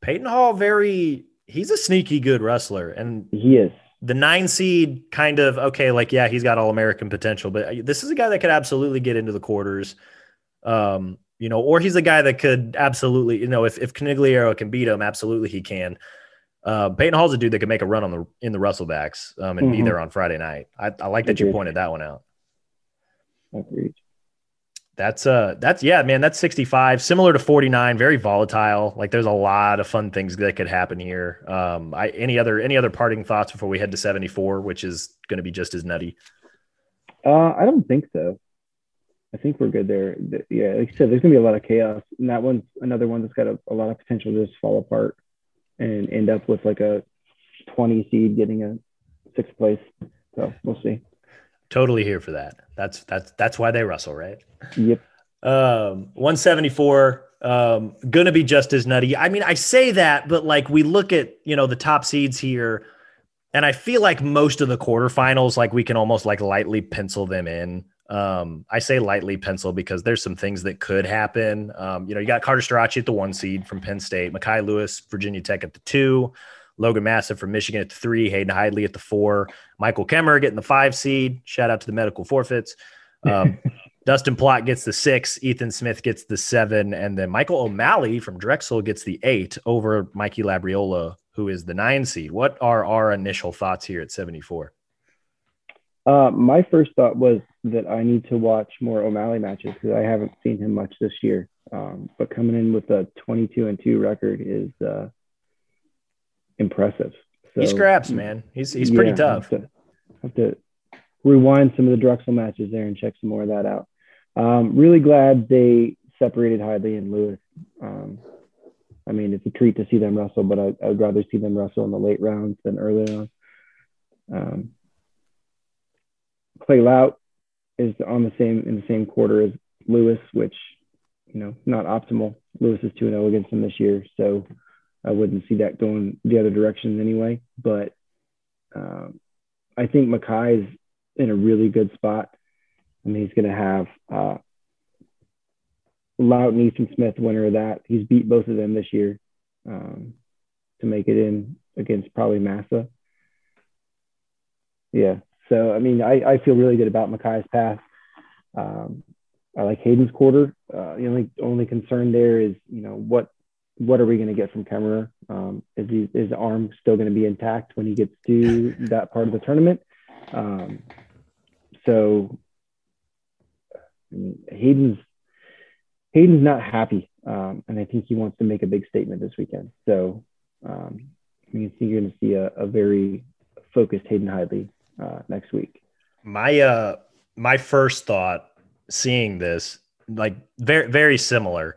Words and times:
Peyton 0.00 0.26
Hall, 0.26 0.52
very 0.52 1.24
he's 1.46 1.70
a 1.70 1.76
sneaky 1.76 2.20
good 2.20 2.42
wrestler, 2.42 2.90
and 2.90 3.28
he 3.30 3.56
is 3.56 3.72
the 4.02 4.14
nine 4.14 4.48
seed. 4.48 5.04
Kind 5.10 5.38
of 5.38 5.58
okay, 5.58 5.92
like 5.92 6.12
yeah, 6.12 6.28
he's 6.28 6.42
got 6.42 6.58
all 6.58 6.70
American 6.70 7.08
potential, 7.08 7.50
but 7.50 7.86
this 7.86 8.02
is 8.02 8.10
a 8.10 8.14
guy 8.14 8.28
that 8.28 8.40
could 8.40 8.50
absolutely 8.50 9.00
get 9.00 9.16
into 9.16 9.32
the 9.32 9.40
quarters. 9.40 9.94
Um, 10.62 11.18
you 11.38 11.48
know, 11.48 11.60
or 11.60 11.80
he's 11.80 11.96
a 11.96 12.02
guy 12.02 12.22
that 12.22 12.38
could 12.38 12.76
absolutely, 12.78 13.38
you 13.38 13.48
know, 13.48 13.64
if 13.64 13.78
if 13.78 13.92
Conigliaro 13.92 14.56
can 14.56 14.70
beat 14.70 14.88
him, 14.88 15.02
absolutely 15.02 15.48
he 15.48 15.60
can. 15.60 15.98
Uh, 16.64 16.90
Peyton 16.90 17.14
Hall's 17.14 17.32
a 17.32 17.38
dude 17.38 17.52
that 17.52 17.60
could 17.60 17.68
make 17.68 17.82
a 17.82 17.86
run 17.86 18.02
on 18.02 18.10
the 18.10 18.26
in 18.40 18.52
the 18.52 18.58
wrestlebacks 18.58 19.38
um, 19.40 19.58
and 19.58 19.68
mm-hmm. 19.68 19.76
be 19.76 19.82
there 19.82 20.00
on 20.00 20.10
Friday 20.10 20.38
night. 20.38 20.66
I, 20.78 20.92
I 21.00 21.06
like 21.08 21.26
that 21.26 21.32
Agreed. 21.32 21.46
you 21.46 21.52
pointed 21.52 21.76
that 21.76 21.90
one 21.90 22.02
out. 22.02 22.22
Agreed. 23.54 23.94
That's 24.96 25.26
uh 25.26 25.56
that's 25.58 25.82
yeah, 25.82 26.02
man, 26.02 26.22
that's 26.22 26.38
65, 26.38 27.02
similar 27.02 27.34
to 27.34 27.38
49, 27.38 27.98
very 27.98 28.16
volatile. 28.16 28.94
Like 28.96 29.10
there's 29.10 29.26
a 29.26 29.30
lot 29.30 29.78
of 29.78 29.86
fun 29.86 30.10
things 30.10 30.36
that 30.36 30.56
could 30.56 30.68
happen 30.68 30.98
here. 30.98 31.44
Um 31.46 31.92
I 31.92 32.08
any 32.08 32.38
other 32.38 32.58
any 32.58 32.78
other 32.78 32.88
parting 32.88 33.22
thoughts 33.22 33.52
before 33.52 33.68
we 33.68 33.78
head 33.78 33.90
to 33.90 33.98
74, 33.98 34.62
which 34.62 34.84
is 34.84 35.14
going 35.28 35.36
to 35.36 35.42
be 35.42 35.50
just 35.50 35.74
as 35.74 35.84
nutty? 35.84 36.16
Uh 37.24 37.52
I 37.52 37.66
don't 37.66 37.86
think 37.86 38.06
so. 38.14 38.40
I 39.34 39.38
think 39.38 39.60
we're 39.60 39.68
good 39.68 39.88
there. 39.88 40.16
Yeah, 40.48 40.74
like 40.74 40.94
I 40.94 40.96
said, 40.96 41.10
there's 41.10 41.20
gonna 41.20 41.34
be 41.34 41.38
a 41.38 41.42
lot 41.42 41.54
of 41.54 41.62
chaos. 41.62 42.02
And 42.18 42.30
that 42.30 42.42
one's 42.42 42.62
another 42.80 43.06
one 43.08 43.22
that's 43.22 43.34
got 43.34 43.46
a, 43.46 43.58
a 43.68 43.74
lot 43.74 43.90
of 43.90 43.98
potential 43.98 44.32
to 44.32 44.46
just 44.46 44.58
fall 44.60 44.78
apart 44.78 45.16
and 45.78 46.08
end 46.10 46.30
up 46.30 46.48
with 46.48 46.64
like 46.64 46.80
a 46.80 47.02
20 47.74 48.08
seed 48.10 48.36
getting 48.36 48.62
a 48.62 48.78
sixth 49.34 49.56
place. 49.56 49.80
So 50.34 50.52
we'll 50.64 50.80
see. 50.82 51.00
Totally 51.68 52.04
here 52.04 52.20
for 52.20 52.32
that. 52.32 52.56
That's 52.76 53.04
that's 53.04 53.32
that's 53.32 53.58
why 53.58 53.72
they 53.72 53.82
wrestle, 53.82 54.14
right? 54.14 54.38
Yep. 54.76 55.00
Um, 55.42 56.10
174. 56.14 57.24
Um, 57.42 57.96
gonna 58.08 58.32
be 58.32 58.44
just 58.44 58.72
as 58.72 58.86
nutty. 58.86 59.16
I 59.16 59.28
mean, 59.28 59.42
I 59.42 59.54
say 59.54 59.90
that, 59.92 60.28
but 60.28 60.44
like 60.44 60.68
we 60.68 60.82
look 60.82 61.12
at 61.12 61.34
you 61.44 61.56
know 61.56 61.66
the 61.66 61.76
top 61.76 62.04
seeds 62.04 62.38
here, 62.38 62.86
and 63.52 63.66
I 63.66 63.72
feel 63.72 64.00
like 64.00 64.22
most 64.22 64.60
of 64.60 64.68
the 64.68 64.78
quarterfinals, 64.78 65.56
like 65.56 65.72
we 65.72 65.84
can 65.84 65.96
almost 65.96 66.24
like 66.24 66.40
lightly 66.40 66.80
pencil 66.80 67.26
them 67.26 67.48
in. 67.48 67.84
Um, 68.08 68.64
I 68.70 68.78
say 68.78 68.98
lightly 68.98 69.36
pencil 69.36 69.72
because 69.72 70.02
there's 70.02 70.22
some 70.22 70.36
things 70.36 70.62
that 70.62 70.80
could 70.80 71.06
happen. 71.06 71.72
Um, 71.76 72.08
you 72.08 72.14
know, 72.14 72.20
you 72.20 72.26
got 72.26 72.42
Carter 72.42 72.62
Starocci 72.62 72.98
at 72.98 73.06
the 73.06 73.12
one 73.12 73.32
seed 73.32 73.66
from 73.66 73.80
Penn 73.80 74.00
State, 74.00 74.32
Mekhi 74.32 74.64
Lewis, 74.64 75.00
Virginia 75.10 75.40
Tech 75.40 75.64
at 75.64 75.74
the 75.74 75.80
two, 75.80 76.32
Logan 76.78 77.02
Massa 77.02 77.36
from 77.36 77.52
Michigan 77.52 77.80
at 77.80 77.88
the 77.88 77.94
three, 77.94 78.30
Hayden 78.30 78.54
Hidlay 78.54 78.84
at 78.84 78.92
the 78.92 78.98
four, 78.98 79.48
Michael 79.78 80.06
Kemerer 80.06 80.40
getting 80.40 80.56
the 80.56 80.62
five 80.62 80.94
seed. 80.94 81.40
Shout 81.44 81.70
out 81.70 81.80
to 81.80 81.86
the 81.86 81.92
medical 81.92 82.24
forfeits. 82.24 82.76
Um, 83.24 83.58
Dustin 84.06 84.36
Plott 84.36 84.66
gets 84.66 84.84
the 84.84 84.92
six, 84.92 85.42
Ethan 85.42 85.72
Smith 85.72 86.00
gets 86.00 86.24
the 86.24 86.36
seven, 86.36 86.94
and 86.94 87.18
then 87.18 87.28
Michael 87.28 87.62
O'Malley 87.62 88.20
from 88.20 88.38
Drexel 88.38 88.80
gets 88.80 89.02
the 89.02 89.18
eight 89.24 89.58
over 89.66 90.08
Mikey 90.14 90.44
Labriola, 90.44 91.16
who 91.32 91.48
is 91.48 91.64
the 91.64 91.74
nine 91.74 92.04
seed. 92.04 92.30
What 92.30 92.56
are 92.60 92.84
our 92.84 93.10
initial 93.10 93.50
thoughts 93.50 93.84
here 93.84 94.00
at 94.00 94.12
74? 94.12 94.72
Uh, 96.06 96.30
my 96.30 96.62
first 96.70 96.92
thought 96.94 97.16
was 97.16 97.40
that 97.64 97.88
I 97.88 98.04
need 98.04 98.28
to 98.28 98.36
watch 98.36 98.72
more 98.80 99.02
O'Malley 99.02 99.40
matches 99.40 99.74
because 99.74 99.90
I 99.90 100.00
haven't 100.00 100.32
seen 100.42 100.58
him 100.58 100.72
much 100.72 100.94
this 101.00 101.12
year. 101.22 101.48
Um, 101.72 102.08
but 102.16 102.30
coming 102.30 102.54
in 102.54 102.72
with 102.72 102.88
a 102.90 103.08
22 103.24 103.66
and 103.66 103.80
2 103.82 103.98
record 103.98 104.40
is 104.40 104.70
uh, 104.86 105.08
impressive. 106.58 107.12
So, 107.54 107.60
he 107.60 107.66
scraps, 107.66 108.10
man. 108.10 108.44
He's 108.52 108.72
he's 108.72 108.90
pretty 108.90 109.10
yeah, 109.10 109.16
tough. 109.16 109.50
Have 109.50 109.62
to, 109.62 109.70
have 110.22 110.34
to, 110.34 110.56
rewind 111.24 111.72
some 111.74 111.86
of 111.86 111.90
the 111.90 111.96
Drexel 111.96 112.32
matches 112.32 112.70
there 112.70 112.84
and 112.84 112.96
check 112.96 113.14
some 113.20 113.30
more 113.30 113.42
of 113.42 113.48
that 113.48 113.66
out. 113.66 113.88
Um, 114.36 114.76
really 114.76 115.00
glad 115.00 115.48
they 115.48 115.96
separated 116.20 116.60
Hidlay 116.60 116.96
and 116.98 117.10
Lewis. 117.10 117.40
Um, 117.82 118.18
I 119.08 119.12
mean, 119.12 119.32
it's 119.32 119.46
a 119.46 119.50
treat 119.50 119.76
to 119.76 119.86
see 119.90 119.98
them 119.98 120.16
wrestle, 120.16 120.44
but 120.44 120.58
I, 120.58 120.74
I, 120.84 120.88
would 120.88 121.00
rather 121.00 121.24
see 121.30 121.38
them 121.38 121.58
wrestle 121.58 121.84
in 121.84 121.90
the 121.90 121.98
late 121.98 122.20
rounds 122.20 122.58
than 122.64 122.78
early 122.78 123.12
on. 123.12 123.30
Um, 124.32 124.70
Clay 126.64 126.80
Lautt 126.80 127.18
is 127.78 127.94
on 128.06 128.24
the 128.24 128.32
same 128.38 128.64
in 128.66 128.76
the 128.76 128.84
same 128.88 129.06
quarter 129.06 129.42
as 129.42 129.50
Lewis, 129.86 130.18
which 130.32 130.54
you 131.26 131.40
know 131.40 131.54
not 131.66 131.86
optimal. 131.86 132.36
Lewis 132.60 132.80
is 132.82 132.92
two 132.98 133.06
and 133.06 133.14
zero 133.14 133.24
oh 133.24 133.28
against 133.28 133.50
him 133.50 133.62
this 133.62 133.78
year, 133.78 134.04
so 134.16 134.46
I 135.04 135.10
wouldn't 135.10 135.44
see 135.48 135.56
that 135.56 135.78
going 135.78 136.18
the 136.24 136.38
other 136.38 136.50
direction 136.50 137.00
anyway. 137.00 137.40
But 137.62 137.94
um, 138.74 139.20
I 139.76 139.86
think 139.86 140.08
Mekhi 140.08 140.62
is 140.62 140.78
in 141.16 141.30
a 141.30 141.34
really 141.34 141.68
good 141.68 141.92
spot. 141.94 142.30
I 143.04 143.08
mean, 143.08 143.26
he's 143.26 143.34
going 143.34 143.50
to 143.50 143.56
have 143.56 143.86
uh, 144.12 144.38
Lautt 146.18 146.54
and 146.54 146.88
Smith, 146.94 147.14
winner 147.18 147.46
of 147.46 147.52
that. 147.52 147.82
He's 147.86 148.06
beat 148.06 148.28
both 148.28 148.48
of 148.48 148.56
them 148.56 148.74
this 148.74 148.92
year 148.92 149.20
um, 149.68 150.14
to 150.80 150.86
make 150.86 151.08
it 151.08 151.16
in 151.16 151.56
against 151.76 152.12
probably 152.14 152.38
Massa. 152.38 152.88
Yeah. 154.92 155.16
So, 155.48 155.72
I 155.72 155.78
mean, 155.78 156.02
I, 156.02 156.22
I 156.22 156.38
feel 156.38 156.56
really 156.56 156.76
good 156.76 156.88
about 156.88 157.10
Mekhi's 157.10 157.46
path. 157.52 157.78
Um, 158.56 159.02
I 159.56 159.62
like 159.62 159.80
Hayden's 159.80 160.10
quarter. 160.10 160.54
Uh, 160.72 160.96
the 160.96 161.06
only 161.06 161.30
only 161.40 161.66
concern 161.66 162.12
there 162.12 162.40
is, 162.40 162.54
you 162.68 162.82
know, 162.82 162.94
what 162.94 163.30
what 163.78 164.00
are 164.00 164.06
we 164.06 164.16
going 164.16 164.28
to 164.28 164.34
get 164.34 164.52
from 164.52 164.64
Kemerer? 164.64 165.10
Um, 165.28 165.62
is 165.76 165.88
he, 165.88 166.08
his 166.12 166.32
arm 166.32 166.70
still 166.80 166.96
going 166.96 167.08
to 167.08 167.14
be 167.14 167.26
intact 167.26 167.72
when 167.74 167.86
he 167.86 167.94
gets 167.94 168.12
to 168.26 168.74
that 168.90 169.12
part 169.12 169.26
of 169.28 169.32
the 169.32 169.38
tournament? 169.38 169.80
Um, 170.32 170.82
so 171.84 172.38
I 173.74 174.16
mean, 174.16 174.38
Hayden's 174.48 174.98
Hayden's 176.12 176.42
not 176.42 176.62
happy, 176.62 177.10
um, 177.26 177.62
and 177.68 177.78
I 177.78 177.84
think 177.84 178.06
he 178.08 178.14
wants 178.14 178.38
to 178.38 178.44
make 178.44 178.62
a 178.62 178.66
big 178.66 178.86
statement 178.88 179.20
this 179.20 179.32
weekend. 179.38 179.70
So 179.86 180.24
um, 180.66 181.10
I 181.48 181.52
think 181.52 181.74
you're 181.78 182.00
going 182.00 182.12
to 182.12 182.18
see 182.18 182.34
a, 182.34 182.46
a, 182.46 182.66
very 182.66 183.24
focused 183.74 184.06
Hayden 184.06 184.26
Hidlay 184.26 184.70
uh, 185.02 185.20
next 185.28 185.52
week. 185.52 185.82
My 186.22 186.60
uh, 186.60 186.96
my 187.36 187.56
first 187.56 188.06
thought 188.06 188.48
seeing 188.90 189.38
this, 189.38 189.78
like 190.08 190.36
very 190.58 190.90
very 190.90 191.18
similar, 191.18 191.76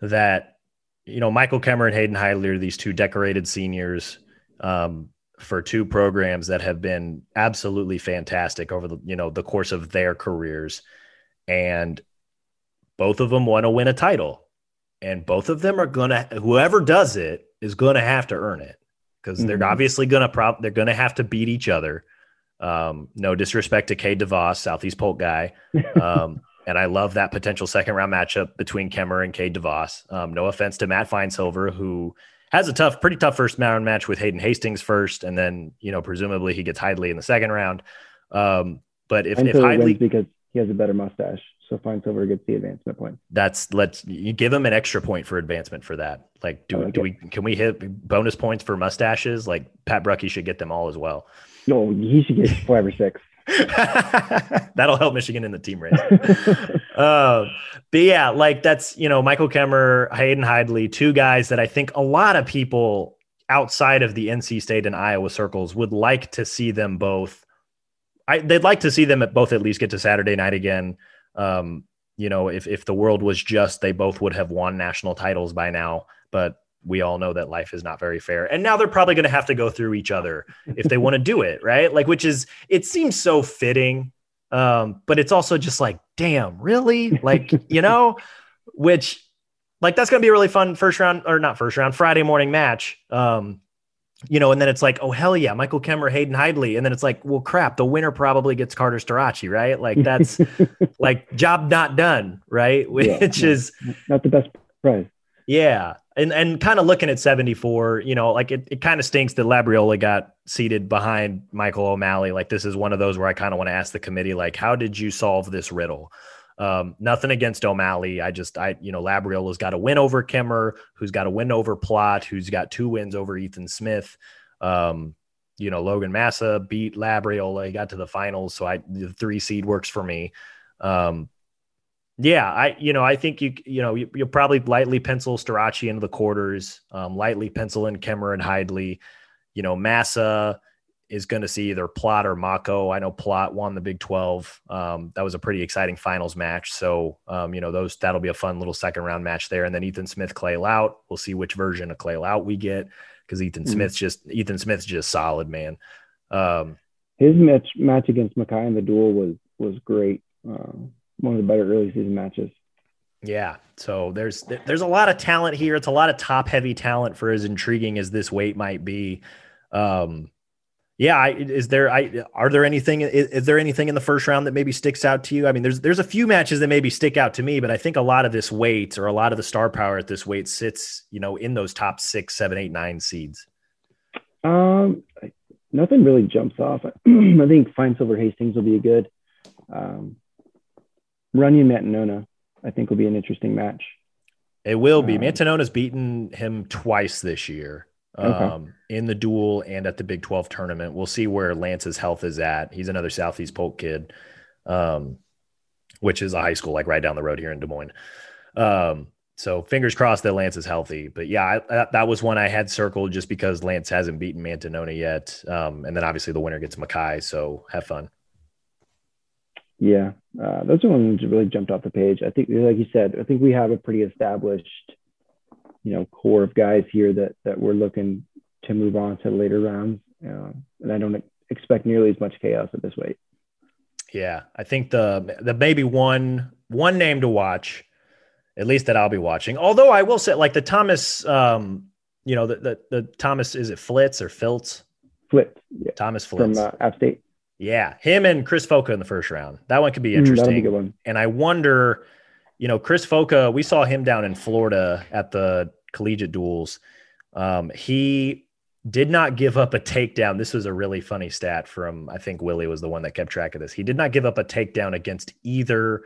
that 0.00 0.58
you 1.06 1.20
know 1.20 1.30
Michael 1.30 1.60
Kemerer 1.60 1.86
and 1.86 2.16
Hayden 2.16 2.46
are 2.46 2.58
these 2.58 2.76
two 2.76 2.92
decorated 2.92 3.46
seniors. 3.48 4.18
Um, 4.60 5.10
for 5.40 5.60
two 5.62 5.84
programs 5.84 6.46
that 6.46 6.62
have 6.62 6.80
been 6.80 7.22
absolutely 7.36 7.98
fantastic 7.98 8.70
over 8.70 8.88
the 8.88 8.98
you 9.04 9.16
know 9.16 9.30
the 9.30 9.42
course 9.42 9.72
of 9.72 9.90
their 9.90 10.14
careers 10.14 10.82
and 11.48 12.00
both 12.96 13.20
of 13.20 13.30
them 13.30 13.46
want 13.46 13.64
to 13.64 13.70
win 13.70 13.88
a 13.88 13.92
title 13.92 14.44
and 15.02 15.26
both 15.26 15.48
of 15.48 15.60
them 15.60 15.80
are 15.80 15.86
gonna 15.86 16.22
whoever 16.40 16.80
does 16.80 17.16
it 17.16 17.44
is 17.60 17.74
gonna 17.74 18.00
have 18.00 18.28
to 18.28 18.34
earn 18.34 18.60
it 18.60 18.76
because 19.22 19.38
mm-hmm. 19.38 19.48
they're 19.48 19.64
obviously 19.64 20.06
gonna 20.06 20.28
prop 20.28 20.62
they're 20.62 20.70
gonna 20.70 20.94
have 20.94 21.14
to 21.14 21.24
beat 21.24 21.48
each 21.48 21.68
other 21.68 22.04
um, 22.64 23.08
no 23.14 23.34
disrespect 23.34 23.88
to 23.88 23.94
Cade 23.94 24.20
DeVos, 24.20 24.56
Southeast 24.56 24.98
Polk 24.98 25.18
guy. 25.18 25.52
Um, 26.00 26.40
and 26.66 26.78
I 26.78 26.86
love 26.86 27.14
that 27.14 27.30
potential 27.30 27.66
second 27.66 27.94
round 27.94 28.10
matchup 28.10 28.56
between 28.56 28.88
Kemmer 28.88 29.22
and 29.22 29.34
Cade 29.34 29.54
DeVos. 29.54 30.10
Um, 30.10 30.32
no 30.32 30.46
offense 30.46 30.78
to 30.78 30.86
Matt 30.86 31.10
Finesilver, 31.10 31.70
who 31.70 32.14
has 32.52 32.68
a 32.68 32.72
tough, 32.72 33.02
pretty 33.02 33.16
tough 33.16 33.36
first 33.36 33.58
round 33.58 33.84
match 33.84 34.08
with 34.08 34.18
Hayden 34.18 34.40
Hastings 34.40 34.80
first, 34.80 35.24
and 35.24 35.36
then 35.36 35.72
you 35.80 35.92
know 35.92 36.00
presumably 36.00 36.54
he 36.54 36.62
gets 36.62 36.78
Hidlay 36.78 37.10
in 37.10 37.16
the 37.16 37.22
second 37.22 37.52
round. 37.52 37.82
Um, 38.32 38.80
but 39.08 39.26
if, 39.26 39.38
if 39.38 39.56
Hidlay 39.56 39.98
because 39.98 40.24
he 40.54 40.58
has 40.58 40.70
a 40.70 40.74
better 40.74 40.94
mustache, 40.94 41.42
so 41.68 41.76
Finesilver 41.76 42.26
gets 42.26 42.46
the 42.46 42.54
advancement 42.54 42.98
point. 42.98 43.18
That's 43.30 43.72
let's 43.74 44.04
you 44.06 44.32
give 44.32 44.52
him 44.52 44.64
an 44.64 44.72
extra 44.72 45.02
point 45.02 45.26
for 45.26 45.36
advancement 45.36 45.84
for 45.84 45.96
that. 45.96 46.28
Like, 46.42 46.66
do, 46.68 46.82
like 46.82 46.94
do 46.94 47.02
we 47.02 47.12
can 47.12 47.44
we 47.44 47.56
hit 47.56 48.08
bonus 48.08 48.36
points 48.36 48.64
for 48.64 48.76
mustaches? 48.76 49.46
Like 49.46 49.66
Pat 49.84 50.02
Brucki 50.02 50.30
should 50.30 50.46
get 50.46 50.58
them 50.58 50.72
all 50.72 50.88
as 50.88 50.96
well. 50.96 51.26
No, 51.66 51.90
he 51.90 52.22
should 52.24 52.36
get 52.36 52.50
five 52.66 52.86
or 52.86 52.92
six. 52.92 53.20
That'll 54.76 54.96
help 54.96 55.14
Michigan 55.14 55.44
in 55.44 55.50
the 55.50 55.58
team 55.58 55.80
race. 55.80 55.98
uh, 56.96 57.46
but 57.90 58.00
yeah, 58.00 58.30
like 58.30 58.62
that's 58.62 58.96
you 58.96 59.08
know 59.08 59.22
Michael 59.22 59.48
Kemmer, 59.48 60.14
Hayden 60.14 60.44
Hidlay, 60.44 60.90
two 60.90 61.12
guys 61.12 61.50
that 61.50 61.60
I 61.60 61.66
think 61.66 61.94
a 61.94 62.02
lot 62.02 62.36
of 62.36 62.46
people 62.46 63.18
outside 63.48 64.02
of 64.02 64.14
the 64.14 64.28
NC 64.28 64.62
State 64.62 64.86
and 64.86 64.96
Iowa 64.96 65.28
circles 65.28 65.74
would 65.74 65.92
like 65.92 66.32
to 66.32 66.44
see 66.44 66.70
them 66.70 66.96
both. 66.96 67.44
I 68.26 68.38
they'd 68.38 68.64
like 68.64 68.80
to 68.80 68.90
see 68.90 69.04
them 69.04 69.22
at 69.22 69.34
both 69.34 69.52
at 69.52 69.62
least 69.62 69.80
get 69.80 69.90
to 69.90 69.98
Saturday 69.98 70.36
night 70.36 70.54
again. 70.54 70.96
Um, 71.34 71.84
you 72.16 72.30
know, 72.30 72.48
if 72.48 72.66
if 72.66 72.86
the 72.86 72.94
world 72.94 73.22
was 73.22 73.42
just, 73.42 73.82
they 73.82 73.92
both 73.92 74.20
would 74.22 74.34
have 74.34 74.50
won 74.50 74.78
national 74.78 75.14
titles 75.14 75.52
by 75.52 75.70
now. 75.70 76.06
But 76.30 76.56
we 76.84 77.00
all 77.00 77.18
know 77.18 77.32
that 77.32 77.48
life 77.48 77.72
is 77.72 77.82
not 77.82 77.98
very 77.98 78.18
fair. 78.18 78.46
And 78.46 78.62
now 78.62 78.76
they're 78.76 78.88
probably 78.88 79.14
going 79.14 79.24
to 79.24 79.30
have 79.30 79.46
to 79.46 79.54
go 79.54 79.70
through 79.70 79.94
each 79.94 80.10
other 80.10 80.46
if 80.66 80.86
they 80.86 80.98
want 80.98 81.14
to 81.14 81.18
do 81.18 81.42
it, 81.42 81.62
right? 81.62 81.92
Like, 81.92 82.06
which 82.06 82.24
is, 82.24 82.46
it 82.68 82.84
seems 82.84 83.20
so 83.20 83.42
fitting. 83.42 84.12
Um, 84.50 85.02
but 85.06 85.18
it's 85.18 85.32
also 85.32 85.58
just 85.58 85.80
like, 85.80 85.98
damn, 86.16 86.60
really? 86.60 87.10
Like, 87.22 87.52
you 87.68 87.82
know, 87.82 88.18
which, 88.74 89.26
like, 89.80 89.96
that's 89.96 90.10
going 90.10 90.20
to 90.20 90.24
be 90.24 90.28
a 90.28 90.32
really 90.32 90.48
fun 90.48 90.74
first 90.74 91.00
round 91.00 91.22
or 91.26 91.38
not 91.38 91.58
first 91.58 91.76
round, 91.76 91.94
Friday 91.94 92.22
morning 92.22 92.50
match. 92.50 92.98
Um, 93.10 93.60
you 94.28 94.40
know, 94.40 94.52
and 94.52 94.60
then 94.60 94.68
it's 94.68 94.82
like, 94.82 94.98
oh 95.02 95.10
hell 95.10 95.36
yeah, 95.36 95.54
Michael 95.54 95.80
Kemerer, 95.80 96.10
Hayden 96.10 96.34
Hidlay. 96.34 96.76
and 96.76 96.84
then 96.84 96.92
it's 96.92 97.02
like, 97.02 97.24
well, 97.24 97.40
crap, 97.40 97.76
the 97.76 97.84
winner 97.84 98.10
probably 98.10 98.54
gets 98.54 98.74
Carter 98.74 98.96
Starocci, 98.98 99.50
right? 99.50 99.78
Like 99.80 100.02
that's 100.02 100.40
like 100.98 101.34
job 101.34 101.68
not 101.70 101.96
done, 101.96 102.40
right? 102.48 102.90
Which 102.90 103.42
yeah, 103.42 103.48
is 103.48 103.72
not 104.08 104.22
the 104.22 104.28
best 104.28 104.48
prize. 104.82 105.06
Yeah, 105.46 105.94
and 106.16 106.32
and 106.32 106.60
kind 106.60 106.78
of 106.78 106.86
looking 106.86 107.10
at 107.10 107.18
74, 107.18 108.00
you 108.00 108.14
know, 108.14 108.32
like 108.32 108.52
it, 108.52 108.68
it 108.70 108.80
kind 108.80 109.00
of 109.00 109.06
stinks 109.06 109.34
that 109.34 109.46
Labriola 109.46 109.98
got 109.98 110.34
seated 110.46 110.88
behind 110.88 111.42
Michael 111.50 111.86
O'Malley. 111.86 112.32
Like 112.32 112.48
this 112.48 112.64
is 112.64 112.76
one 112.76 112.92
of 112.92 112.98
those 112.98 113.18
where 113.18 113.26
I 113.26 113.32
kind 113.32 113.52
of 113.52 113.58
want 113.58 113.68
to 113.68 113.72
ask 113.72 113.92
the 113.92 113.98
committee, 113.98 114.34
like, 114.34 114.56
how 114.56 114.76
did 114.76 114.98
you 114.98 115.10
solve 115.10 115.50
this 115.50 115.72
riddle? 115.72 116.12
Um, 116.56 116.94
nothing 117.00 117.32
against 117.32 117.64
O'Malley. 117.64 118.20
I 118.20 118.30
just, 118.30 118.56
I, 118.58 118.76
you 118.80 118.92
know, 118.92 119.02
Labriola's 119.02 119.58
got 119.58 119.74
a 119.74 119.78
win 119.78 119.98
over 119.98 120.22
Kemerer, 120.22 120.72
who's 120.94 121.10
got 121.10 121.26
a 121.26 121.30
win 121.30 121.50
over 121.50 121.76
Plott, 121.76 122.22
who's 122.22 122.48
got 122.48 122.70
two 122.70 122.88
wins 122.88 123.16
over 123.16 123.36
Ethan 123.36 123.66
Smith. 123.66 124.16
Um, 124.60 125.16
you 125.58 125.70
know, 125.70 125.82
Logan 125.82 126.12
Massa 126.12 126.60
beat 126.60 126.94
Labriola. 126.94 127.66
He 127.66 127.72
got 127.72 127.90
to 127.90 127.96
the 127.96 128.06
finals. 128.06 128.54
So 128.54 128.66
I, 128.66 128.82
the 128.88 129.12
three 129.12 129.40
seed 129.40 129.64
works 129.64 129.88
for 129.88 130.02
me. 130.02 130.32
Um, 130.80 131.28
Yeah, 132.16 132.50
I 132.50 132.76
you 132.78 132.92
know 132.92 133.04
I 133.04 133.16
think 133.16 133.40
you 133.40 133.54
you 133.64 133.82
know 133.82 133.94
you, 133.94 134.08
will 134.14 134.26
probably 134.26 134.60
lightly 134.60 135.00
pencil 135.00 135.36
Starocci 135.36 135.88
into 135.88 136.00
the 136.00 136.08
quarters, 136.08 136.80
um, 136.92 137.16
lightly 137.16 137.50
pencil 137.50 137.86
in 137.86 137.96
Kemerer 137.96 138.34
and. 138.34 139.00
You 139.56 139.62
know, 139.62 139.76
Massa 139.76 140.60
is 141.08 141.26
going 141.26 141.42
to 141.42 141.48
see 141.48 141.70
either 141.70 141.86
Plott 141.86 142.24
or 142.24 142.34
Mocco. 142.34 142.94
I 142.94 142.98
know 142.98 143.12
Plott 143.12 143.52
won 143.52 143.74
the 143.74 143.80
Big 143.80 144.00
Twelve. 144.00 144.60
Um, 144.68 145.12
that 145.14 145.22
was 145.22 145.34
a 145.34 145.38
pretty 145.38 145.62
exciting 145.62 145.96
finals 145.96 146.34
match. 146.34 146.72
So 146.72 147.18
um, 147.28 147.54
you 147.54 147.60
know 147.60 147.70
those 147.70 147.96
that'll 147.96 148.20
be 148.20 148.28
a 148.28 148.34
fun 148.34 148.58
little 148.58 148.74
second 148.74 149.04
round 149.04 149.22
match 149.22 149.48
there. 149.48 149.64
And 149.64 149.74
then 149.74 149.84
Ethan 149.84 150.06
Smith, 150.06 150.34
Clay 150.34 150.56
Lautt. 150.56 150.96
We'll 151.08 151.16
see 151.16 151.34
which 151.34 151.54
version 151.54 151.90
of 151.90 151.98
Clay 151.98 152.16
Lautt 152.16 152.44
we 152.44 152.56
get 152.56 152.88
because 153.26 153.42
Ethan 153.42 153.64
mm-hmm. 153.64 153.72
Smith's 153.72 153.96
just 153.96 154.28
Ethan 154.28 154.58
Smith's 154.58 154.84
just 154.84 155.10
solid 155.10 155.48
man. 155.48 155.76
Um, 156.30 156.78
His 157.18 157.36
match 157.36 157.68
match 157.76 158.08
against 158.08 158.36
Mekhi 158.36 158.66
in 158.66 158.74
the 158.74 158.82
duel 158.82 159.12
was 159.12 159.36
was 159.58 159.78
great. 159.84 160.22
Uh, 160.48 160.72
one 161.24 161.34
of 161.34 161.40
the 161.40 161.46
better 161.46 161.72
early 161.72 161.88
season 161.88 162.14
matches. 162.14 162.50
Yeah. 163.22 163.56
So 163.76 164.12
there's 164.12 164.44
there's 164.66 164.82
a 164.82 164.86
lot 164.86 165.08
of 165.08 165.16
talent 165.16 165.56
here. 165.56 165.74
It's 165.74 165.86
a 165.86 165.92
lot 165.92 166.10
of 166.10 166.16
top 166.16 166.48
heavy 166.48 166.74
talent 166.74 167.16
for 167.16 167.30
as 167.30 167.44
intriguing 167.44 167.98
as 167.98 168.10
this 168.10 168.30
weight 168.30 168.56
might 168.56 168.84
be. 168.84 169.22
Um, 169.72 170.30
yeah, 170.96 171.16
I, 171.16 171.30
is 171.30 171.68
there 171.68 171.90
I 171.90 172.24
are 172.34 172.48
there 172.50 172.64
anything 172.64 173.00
is, 173.00 173.26
is, 173.28 173.46
there 173.46 173.58
anything 173.58 173.88
in 173.88 173.96
the 173.96 174.00
first 174.00 174.28
round 174.28 174.46
that 174.46 174.52
maybe 174.52 174.70
sticks 174.70 175.04
out 175.04 175.24
to 175.24 175.34
you? 175.34 175.48
I 175.48 175.52
mean, 175.52 175.64
there's 175.64 175.80
there's 175.80 175.98
a 175.98 176.04
few 176.04 176.28
matches 176.28 176.60
that 176.60 176.68
maybe 176.68 176.88
stick 176.88 177.16
out 177.16 177.34
to 177.34 177.42
me, 177.42 177.58
but 177.58 177.70
I 177.70 177.76
think 177.76 177.96
a 177.96 178.00
lot 178.00 178.24
of 178.24 178.30
this 178.30 178.52
weight 178.52 178.96
or 178.96 179.06
a 179.06 179.12
lot 179.12 179.32
of 179.32 179.36
the 179.36 179.42
star 179.42 179.68
power 179.70 179.98
at 179.98 180.06
this 180.06 180.24
weight 180.24 180.46
sits, 180.46 181.02
you 181.10 181.18
know, 181.18 181.34
in 181.34 181.54
those 181.54 181.74
top 181.74 181.98
six, 181.98 182.36
seven, 182.36 182.58
eight, 182.58 182.70
nine 182.70 183.00
seeds. 183.00 183.44
Um, 184.44 185.02
nothing 185.72 186.04
really 186.04 186.22
jumps 186.22 186.60
off. 186.60 186.82
I 187.06 187.46
think 187.48 187.74
Finesilver 187.74 188.16
Hastings 188.16 188.54
will 188.54 188.62
be 188.62 188.76
a 188.76 188.80
good. 188.80 189.08
Um, 189.72 190.16
Runyon 191.34 191.68
Mantanona, 191.68 192.26
I 192.64 192.70
think, 192.70 192.88
will 192.88 192.96
be 192.96 193.06
an 193.06 193.16
interesting 193.16 193.54
match. 193.54 193.82
It 194.64 194.76
will 194.76 195.02
be. 195.02 195.16
Um, 195.16 195.22
Mantanona's 195.22 195.68
beaten 195.68 196.30
him 196.32 196.64
twice 196.66 197.20
this 197.20 197.48
year 197.48 197.86
um, 198.16 198.32
okay. 198.32 198.64
in 198.88 199.06
the 199.06 199.14
duel 199.14 199.62
and 199.66 199.86
at 199.86 199.96
the 199.96 200.04
Big 200.04 200.22
12 200.22 200.48
tournament. 200.48 200.94
We'll 200.94 201.06
see 201.06 201.26
where 201.26 201.54
Lance's 201.54 201.98
health 201.98 202.24
is 202.24 202.38
at. 202.38 202.72
He's 202.72 202.88
another 202.88 203.10
Southeast 203.10 203.54
Polk 203.54 203.78
kid, 203.78 204.12
um, 204.64 205.18
which 206.00 206.22
is 206.22 206.32
a 206.32 206.40
high 206.40 206.54
school 206.54 206.72
like 206.72 206.86
right 206.86 207.02
down 207.02 207.16
the 207.16 207.22
road 207.22 207.38
here 207.38 207.52
in 207.52 207.60
Des 207.60 207.66
Moines. 207.66 207.92
Um, 208.56 209.08
so 209.36 209.62
fingers 209.62 209.96
crossed 209.96 210.22
that 210.22 210.32
Lance 210.32 210.56
is 210.56 210.64
healthy. 210.64 211.08
But 211.08 211.26
yeah, 211.26 211.60
I, 211.68 211.86
that 211.92 212.08
was 212.08 212.22
one 212.22 212.38
I 212.38 212.48
had 212.48 212.70
circled 212.70 213.12
just 213.12 213.28
because 213.28 213.64
Lance 213.64 213.88
hasn't 213.88 214.20
beaten 214.20 214.42
Mantanona 214.42 214.96
yet. 214.96 215.42
Um, 215.48 215.84
and 215.84 215.96
then 215.96 216.04
obviously 216.04 216.32
the 216.32 216.40
winner 216.40 216.60
gets 216.60 216.76
Mekhi. 216.76 217.22
So 217.22 217.66
have 217.70 217.84
fun. 217.84 218.08
Yeah, 219.78 220.12
uh, 220.42 220.64
those 220.64 220.84
are 220.84 220.88
ones 220.88 221.20
that 221.20 221.28
really 221.28 221.46
jumped 221.46 221.70
off 221.70 221.82
the 221.82 221.90
page. 221.90 222.20
I 222.24 222.30
think, 222.30 222.48
like 222.48 222.78
you 222.78 222.86
said, 222.92 223.16
I 223.18 223.24
think 223.24 223.42
we 223.42 223.52
have 223.52 223.70
a 223.70 223.76
pretty 223.76 224.02
established, 224.02 224.92
you 225.82 225.92
know, 225.92 226.04
core 226.06 226.44
of 226.44 226.54
guys 226.54 226.84
here 226.92 227.12
that 227.12 227.34
that 227.44 227.58
we're 227.58 227.72
looking 227.72 228.24
to 228.64 228.74
move 228.74 228.96
on 228.96 229.18
to 229.18 229.30
later 229.30 229.60
rounds, 229.60 230.00
uh, 230.24 230.52
and 230.80 230.92
I 230.92 230.98
don't 230.98 231.22
expect 231.50 231.86
nearly 231.86 232.10
as 232.10 232.20
much 232.20 232.34
chaos 232.40 232.68
at 232.72 232.82
this 232.82 232.96
weight. 232.96 233.18
Yeah, 234.12 234.42
I 234.54 234.62
think 234.62 234.90
the 234.90 235.36
the 235.40 235.54
maybe 235.54 235.82
one 235.82 236.52
one 236.68 236.96
name 236.96 237.20
to 237.22 237.28
watch, 237.28 237.84
at 238.56 238.66
least 238.66 238.86
that 238.86 238.96
I'll 238.96 239.08
be 239.08 239.18
watching. 239.18 239.58
Although 239.58 239.90
I 239.90 240.02
will 240.02 240.20
say, 240.20 240.34
like 240.34 240.52
the 240.52 240.62
Thomas, 240.62 241.26
um, 241.26 241.88
you 242.24 242.36
know, 242.36 242.46
the 242.46 242.56
the, 242.56 242.78
the 242.90 243.02
Thomas 243.18 243.56
is 243.56 243.70
it 243.70 243.78
Flitz 243.78 244.22
or 244.22 244.28
Filtz? 244.28 244.84
Flitz, 245.32 245.56
yeah. 245.70 245.90
Thomas 245.96 246.24
Flitz 246.24 246.54
from 246.54 246.58
uh, 246.58 246.70
App 246.80 246.94
State. 246.94 247.23
Yeah, 247.64 247.94
him 247.98 248.26
and 248.26 248.44
Chris 248.44 248.66
Foca 248.66 248.90
in 248.90 248.98
the 248.98 249.06
first 249.06 249.30
round. 249.30 249.58
That 249.68 249.80
one 249.80 249.90
could 249.90 250.02
be 250.02 250.14
interesting. 250.14 250.64
Mm, 250.64 250.84
be. 250.84 250.92
And 251.06 251.16
I 251.16 251.28
wonder, 251.28 252.04
you 252.58 252.68
know, 252.68 252.78
Chris 252.78 253.06
Foca, 253.06 253.50
we 253.50 253.62
saw 253.62 253.84
him 253.84 254.04
down 254.04 254.26
in 254.26 254.34
Florida 254.34 255.06
at 255.10 255.30
the 255.30 255.72
collegiate 255.92 256.30
duels. 256.30 256.78
Um, 257.32 257.70
he 257.74 258.44
did 258.88 259.08
not 259.08 259.36
give 259.36 259.56
up 259.56 259.72
a 259.72 259.80
takedown. 259.80 260.36
This 260.36 260.52
was 260.52 260.66
a 260.66 260.74
really 260.74 261.00
funny 261.00 261.30
stat 261.30 261.66
from 261.66 262.10
I 262.10 262.18
think 262.18 262.42
Willie 262.42 262.66
was 262.66 262.82
the 262.82 262.88
one 262.90 263.00
that 263.00 263.14
kept 263.14 263.30
track 263.30 263.54
of 263.54 263.62
this. 263.62 263.72
He 263.72 263.82
did 263.82 263.96
not 263.96 264.12
give 264.12 264.26
up 264.26 264.36
a 264.36 264.44
takedown 264.44 264.94
against 264.94 265.32
either 265.42 266.02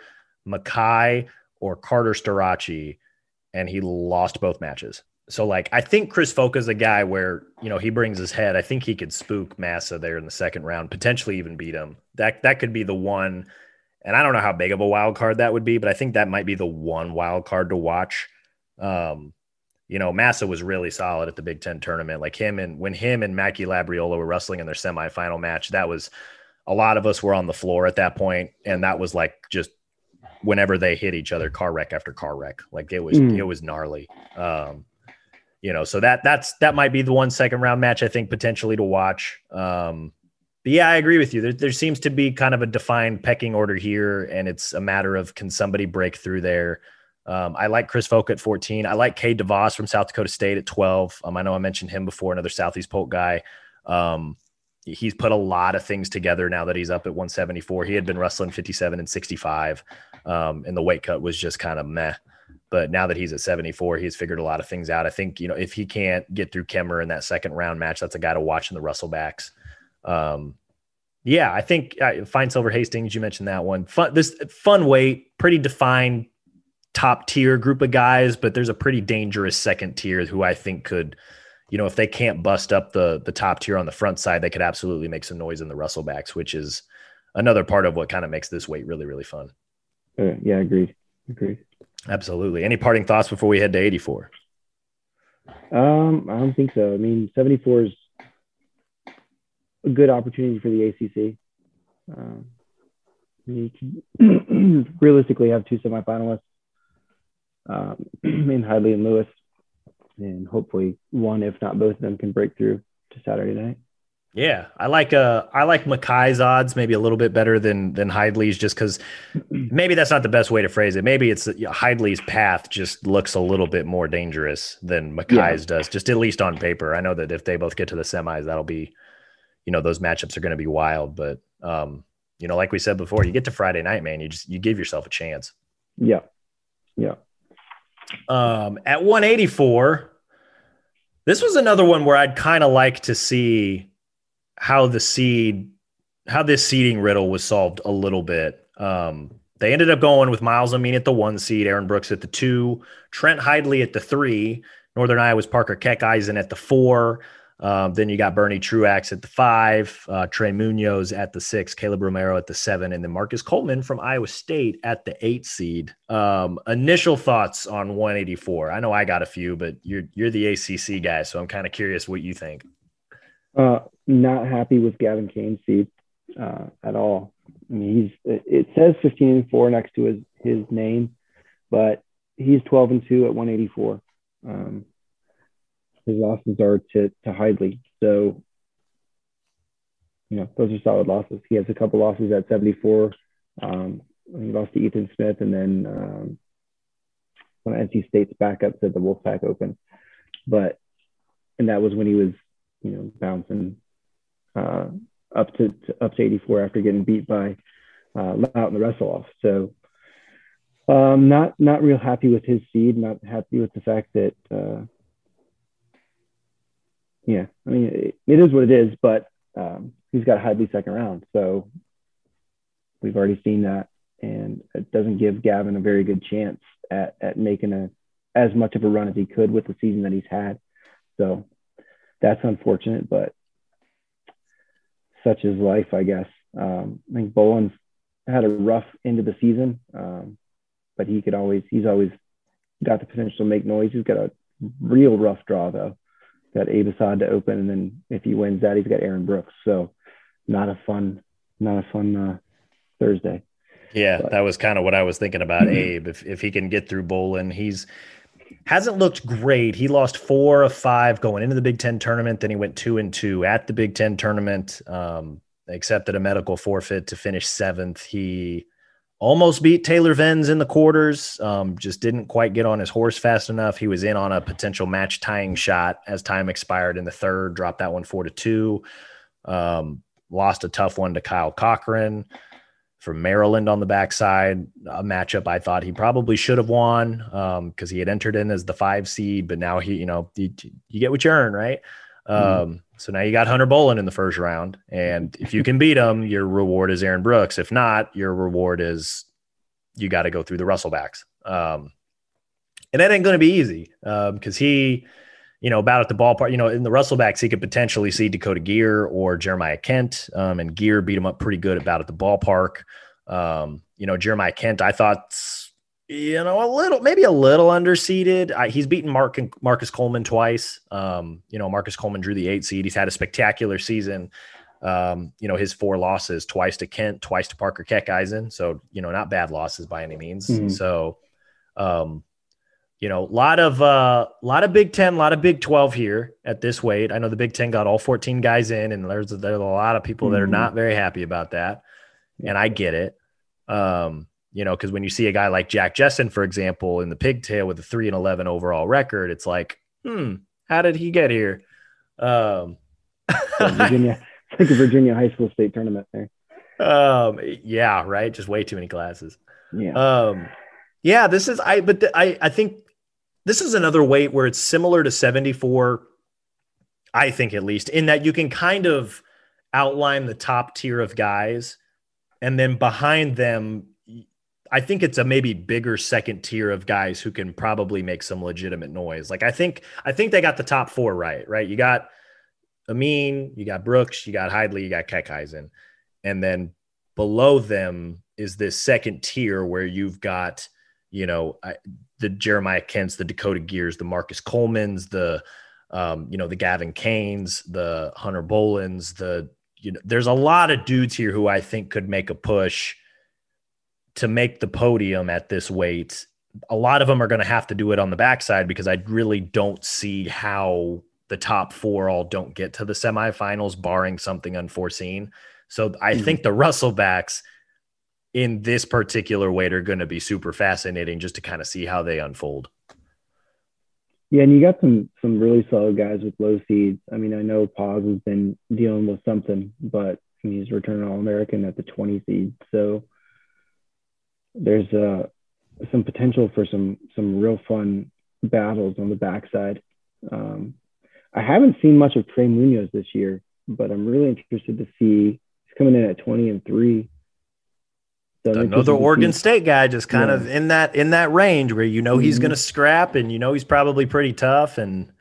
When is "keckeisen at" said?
155.75-156.51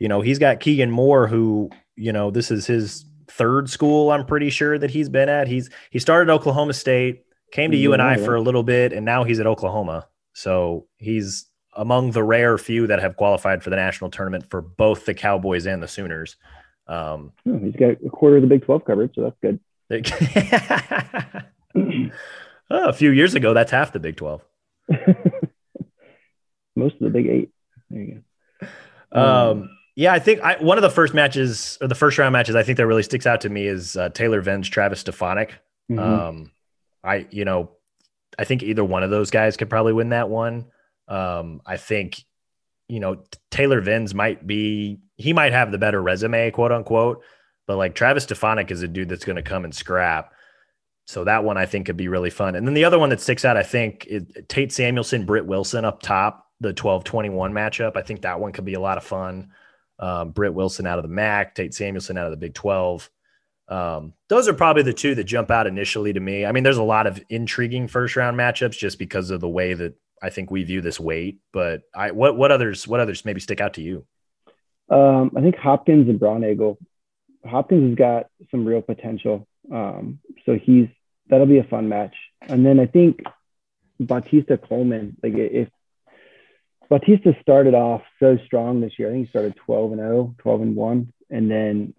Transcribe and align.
you 0.00 0.08
know, 0.08 0.22
he's 0.22 0.40
got 0.40 0.58
Keegan 0.58 0.90
Moore, 0.90 1.28
who, 1.28 1.70
you 1.94 2.12
know, 2.12 2.32
this 2.32 2.50
is 2.50 2.66
his 2.66 3.04
third 3.28 3.70
school, 3.70 4.10
I'm 4.10 4.26
pretty 4.26 4.50
sure 4.50 4.76
that 4.78 4.90
he's 4.90 5.08
been 5.08 5.28
at. 5.28 5.46
He's 5.46 5.70
he 5.90 6.00
started 6.00 6.32
Oklahoma 6.32 6.72
State, 6.72 7.22
came 7.52 7.70
to 7.70 7.76
yeah, 7.76 7.90
UNI 7.90 8.24
for 8.24 8.34
a 8.34 8.40
little 8.40 8.64
bit, 8.64 8.92
and 8.92 9.04
now 9.04 9.22
he's 9.22 9.38
at 9.38 9.46
Oklahoma. 9.46 10.08
So 10.32 10.86
he's 10.96 11.46
among 11.76 12.10
the 12.10 12.24
rare 12.24 12.58
few 12.58 12.88
that 12.88 12.98
have 13.00 13.16
qualified 13.16 13.62
for 13.62 13.70
the 13.70 13.76
national 13.76 14.10
tournament 14.10 14.50
for 14.50 14.60
both 14.60 15.04
the 15.04 15.14
Cowboys 15.14 15.66
and 15.66 15.82
the 15.82 15.88
Sooners. 15.88 16.36
Um, 16.88 17.32
oh, 17.46 17.58
he's 17.58 17.76
got 17.76 17.90
a 18.04 18.10
quarter 18.10 18.36
of 18.36 18.42
the 18.42 18.48
Big 18.48 18.64
12 18.64 18.84
coverage, 18.84 19.14
so 19.14 19.22
that's 19.22 19.36
good. 19.40 19.60
oh, 21.76 22.10
a 22.70 22.92
few 22.92 23.10
years 23.10 23.34
ago, 23.34 23.54
that's 23.54 23.70
half 23.70 23.92
the 23.92 24.00
Big 24.00 24.16
12. 24.16 24.42
Most 26.76 26.94
of 26.94 27.00
the 27.00 27.10
Big 27.10 27.26
Eight. 27.26 27.50
There 27.90 28.02
you 28.02 28.22
go. 29.12 29.20
Um, 29.20 29.70
yeah, 29.96 30.12
I 30.12 30.18
think 30.18 30.40
I, 30.40 30.56
one 30.62 30.78
of 30.78 30.82
the 30.82 30.90
first 30.90 31.14
matches 31.14 31.76
or 31.80 31.88
the 31.88 31.94
first 31.94 32.16
round 32.16 32.32
matches 32.32 32.54
I 32.54 32.62
think 32.62 32.78
that 32.78 32.86
really 32.86 33.02
sticks 33.02 33.26
out 33.26 33.42
to 33.42 33.48
me 33.48 33.66
is 33.66 33.96
uh, 33.96 34.08
Taylor 34.10 34.40
Venz, 34.40 34.70
Travis 34.70 35.00
Stefanik. 35.00 35.58
Mm-hmm. 35.90 35.98
Um, 35.98 36.52
I, 37.02 37.26
you 37.30 37.44
know, 37.44 37.70
I 38.38 38.44
think 38.44 38.62
either 38.62 38.84
one 38.84 39.02
of 39.02 39.10
those 39.10 39.30
guys 39.30 39.56
could 39.56 39.68
probably 39.68 39.92
win 39.92 40.10
that 40.10 40.28
one. 40.28 40.66
Um, 41.08 41.60
I 41.66 41.76
think, 41.76 42.22
you 42.88 43.00
know, 43.00 43.24
Taylor 43.50 43.82
Venz 43.82 44.14
might 44.14 44.46
be, 44.46 45.00
he 45.16 45.32
might 45.32 45.52
have 45.52 45.72
the 45.72 45.78
better 45.78 46.00
resume, 46.00 46.50
quote 46.50 46.72
unquote, 46.72 47.22
but 47.66 47.76
like 47.76 47.94
Travis 47.94 48.24
Stefanik 48.24 48.70
is 48.70 48.82
a 48.82 48.88
dude 48.88 49.08
that's 49.08 49.24
going 49.24 49.36
to 49.36 49.42
come 49.42 49.64
and 49.64 49.74
scrap. 49.74 50.32
So 51.10 51.24
that 51.24 51.42
one 51.42 51.58
I 51.58 51.66
think 51.66 51.86
could 51.86 51.96
be 51.96 52.06
really 52.06 52.30
fun. 52.30 52.54
And 52.54 52.64
then 52.64 52.74
the 52.74 52.84
other 52.84 52.96
one 52.96 53.08
that 53.08 53.20
sticks 53.20 53.44
out, 53.44 53.56
I 53.56 53.64
think, 53.64 54.08
Tate 54.46 54.70
Samuelson, 54.72 55.26
Britt 55.26 55.44
Wilson 55.44 55.84
up 55.84 56.02
top, 56.02 56.46
the 56.60 56.72
12 56.72 57.02
21 57.02 57.52
matchup. 57.52 57.96
I 57.96 58.02
think 58.02 58.22
that 58.22 58.38
one 58.38 58.52
could 58.52 58.64
be 58.64 58.74
a 58.74 58.80
lot 58.80 58.96
of 58.96 59.02
fun. 59.02 59.50
Um, 59.98 60.30
Britt 60.30 60.54
Wilson 60.54 60.86
out 60.86 61.00
of 61.00 61.02
the 61.02 61.08
MAC, 61.08 61.56
Tate 61.56 61.74
Samuelson 61.74 62.16
out 62.16 62.26
of 62.26 62.30
the 62.30 62.36
Big 62.36 62.54
12. 62.54 63.10
Um, 63.66 64.12
those 64.28 64.46
are 64.46 64.52
probably 64.52 64.84
the 64.84 64.92
two 64.92 65.16
that 65.16 65.24
jump 65.24 65.50
out 65.50 65.66
initially 65.66 66.12
to 66.12 66.20
me. 66.20 66.46
I 66.46 66.52
mean, 66.52 66.62
there's 66.62 66.76
a 66.76 66.82
lot 66.84 67.08
of 67.08 67.20
intriguing 67.28 67.88
first 67.88 68.14
round 68.14 68.38
matchups 68.38 68.78
just 68.78 68.96
because 68.96 69.30
of 69.30 69.40
the 69.40 69.48
way 69.48 69.74
that 69.74 69.94
I 70.22 70.30
think 70.30 70.52
we 70.52 70.62
view 70.62 70.80
this 70.80 71.00
weight. 71.00 71.40
But 71.52 71.82
I 71.92 72.12
what 72.12 72.36
what 72.36 72.52
others 72.52 72.86
what 72.86 73.00
others 73.00 73.24
maybe 73.24 73.40
stick 73.40 73.60
out 73.60 73.74
to 73.74 73.82
you? 73.82 74.06
Um, 74.88 75.32
I 75.36 75.40
think 75.40 75.56
Hopkins 75.56 76.08
and 76.08 76.20
Braunagel. 76.20 76.76
Hopkins 77.44 77.90
has 77.90 77.98
got 77.98 78.26
some 78.52 78.64
real 78.64 78.82
potential. 78.82 79.48
Um, 79.72 80.20
so 80.46 80.56
he's 80.56 80.86
that'll 81.30 81.46
be 81.46 81.58
a 81.58 81.64
fun 81.64 81.88
match. 81.88 82.14
And 82.42 82.64
then 82.66 82.78
I 82.80 82.86
think 82.86 83.22
Bautista 83.98 84.58
Coleman, 84.58 85.16
like 85.22 85.34
if 85.36 85.68
Bautista 86.88 87.36
started 87.40 87.74
off 87.74 88.02
so 88.18 88.36
strong 88.44 88.80
this 88.80 88.98
year, 88.98 89.08
I 89.08 89.12
think 89.12 89.26
he 89.26 89.30
started 89.30 89.54
12 89.64 89.92
and 89.92 90.00
0, 90.00 90.34
12 90.38 90.60
and 90.60 90.76
1, 90.76 91.12
and 91.30 91.50
then 91.50 91.94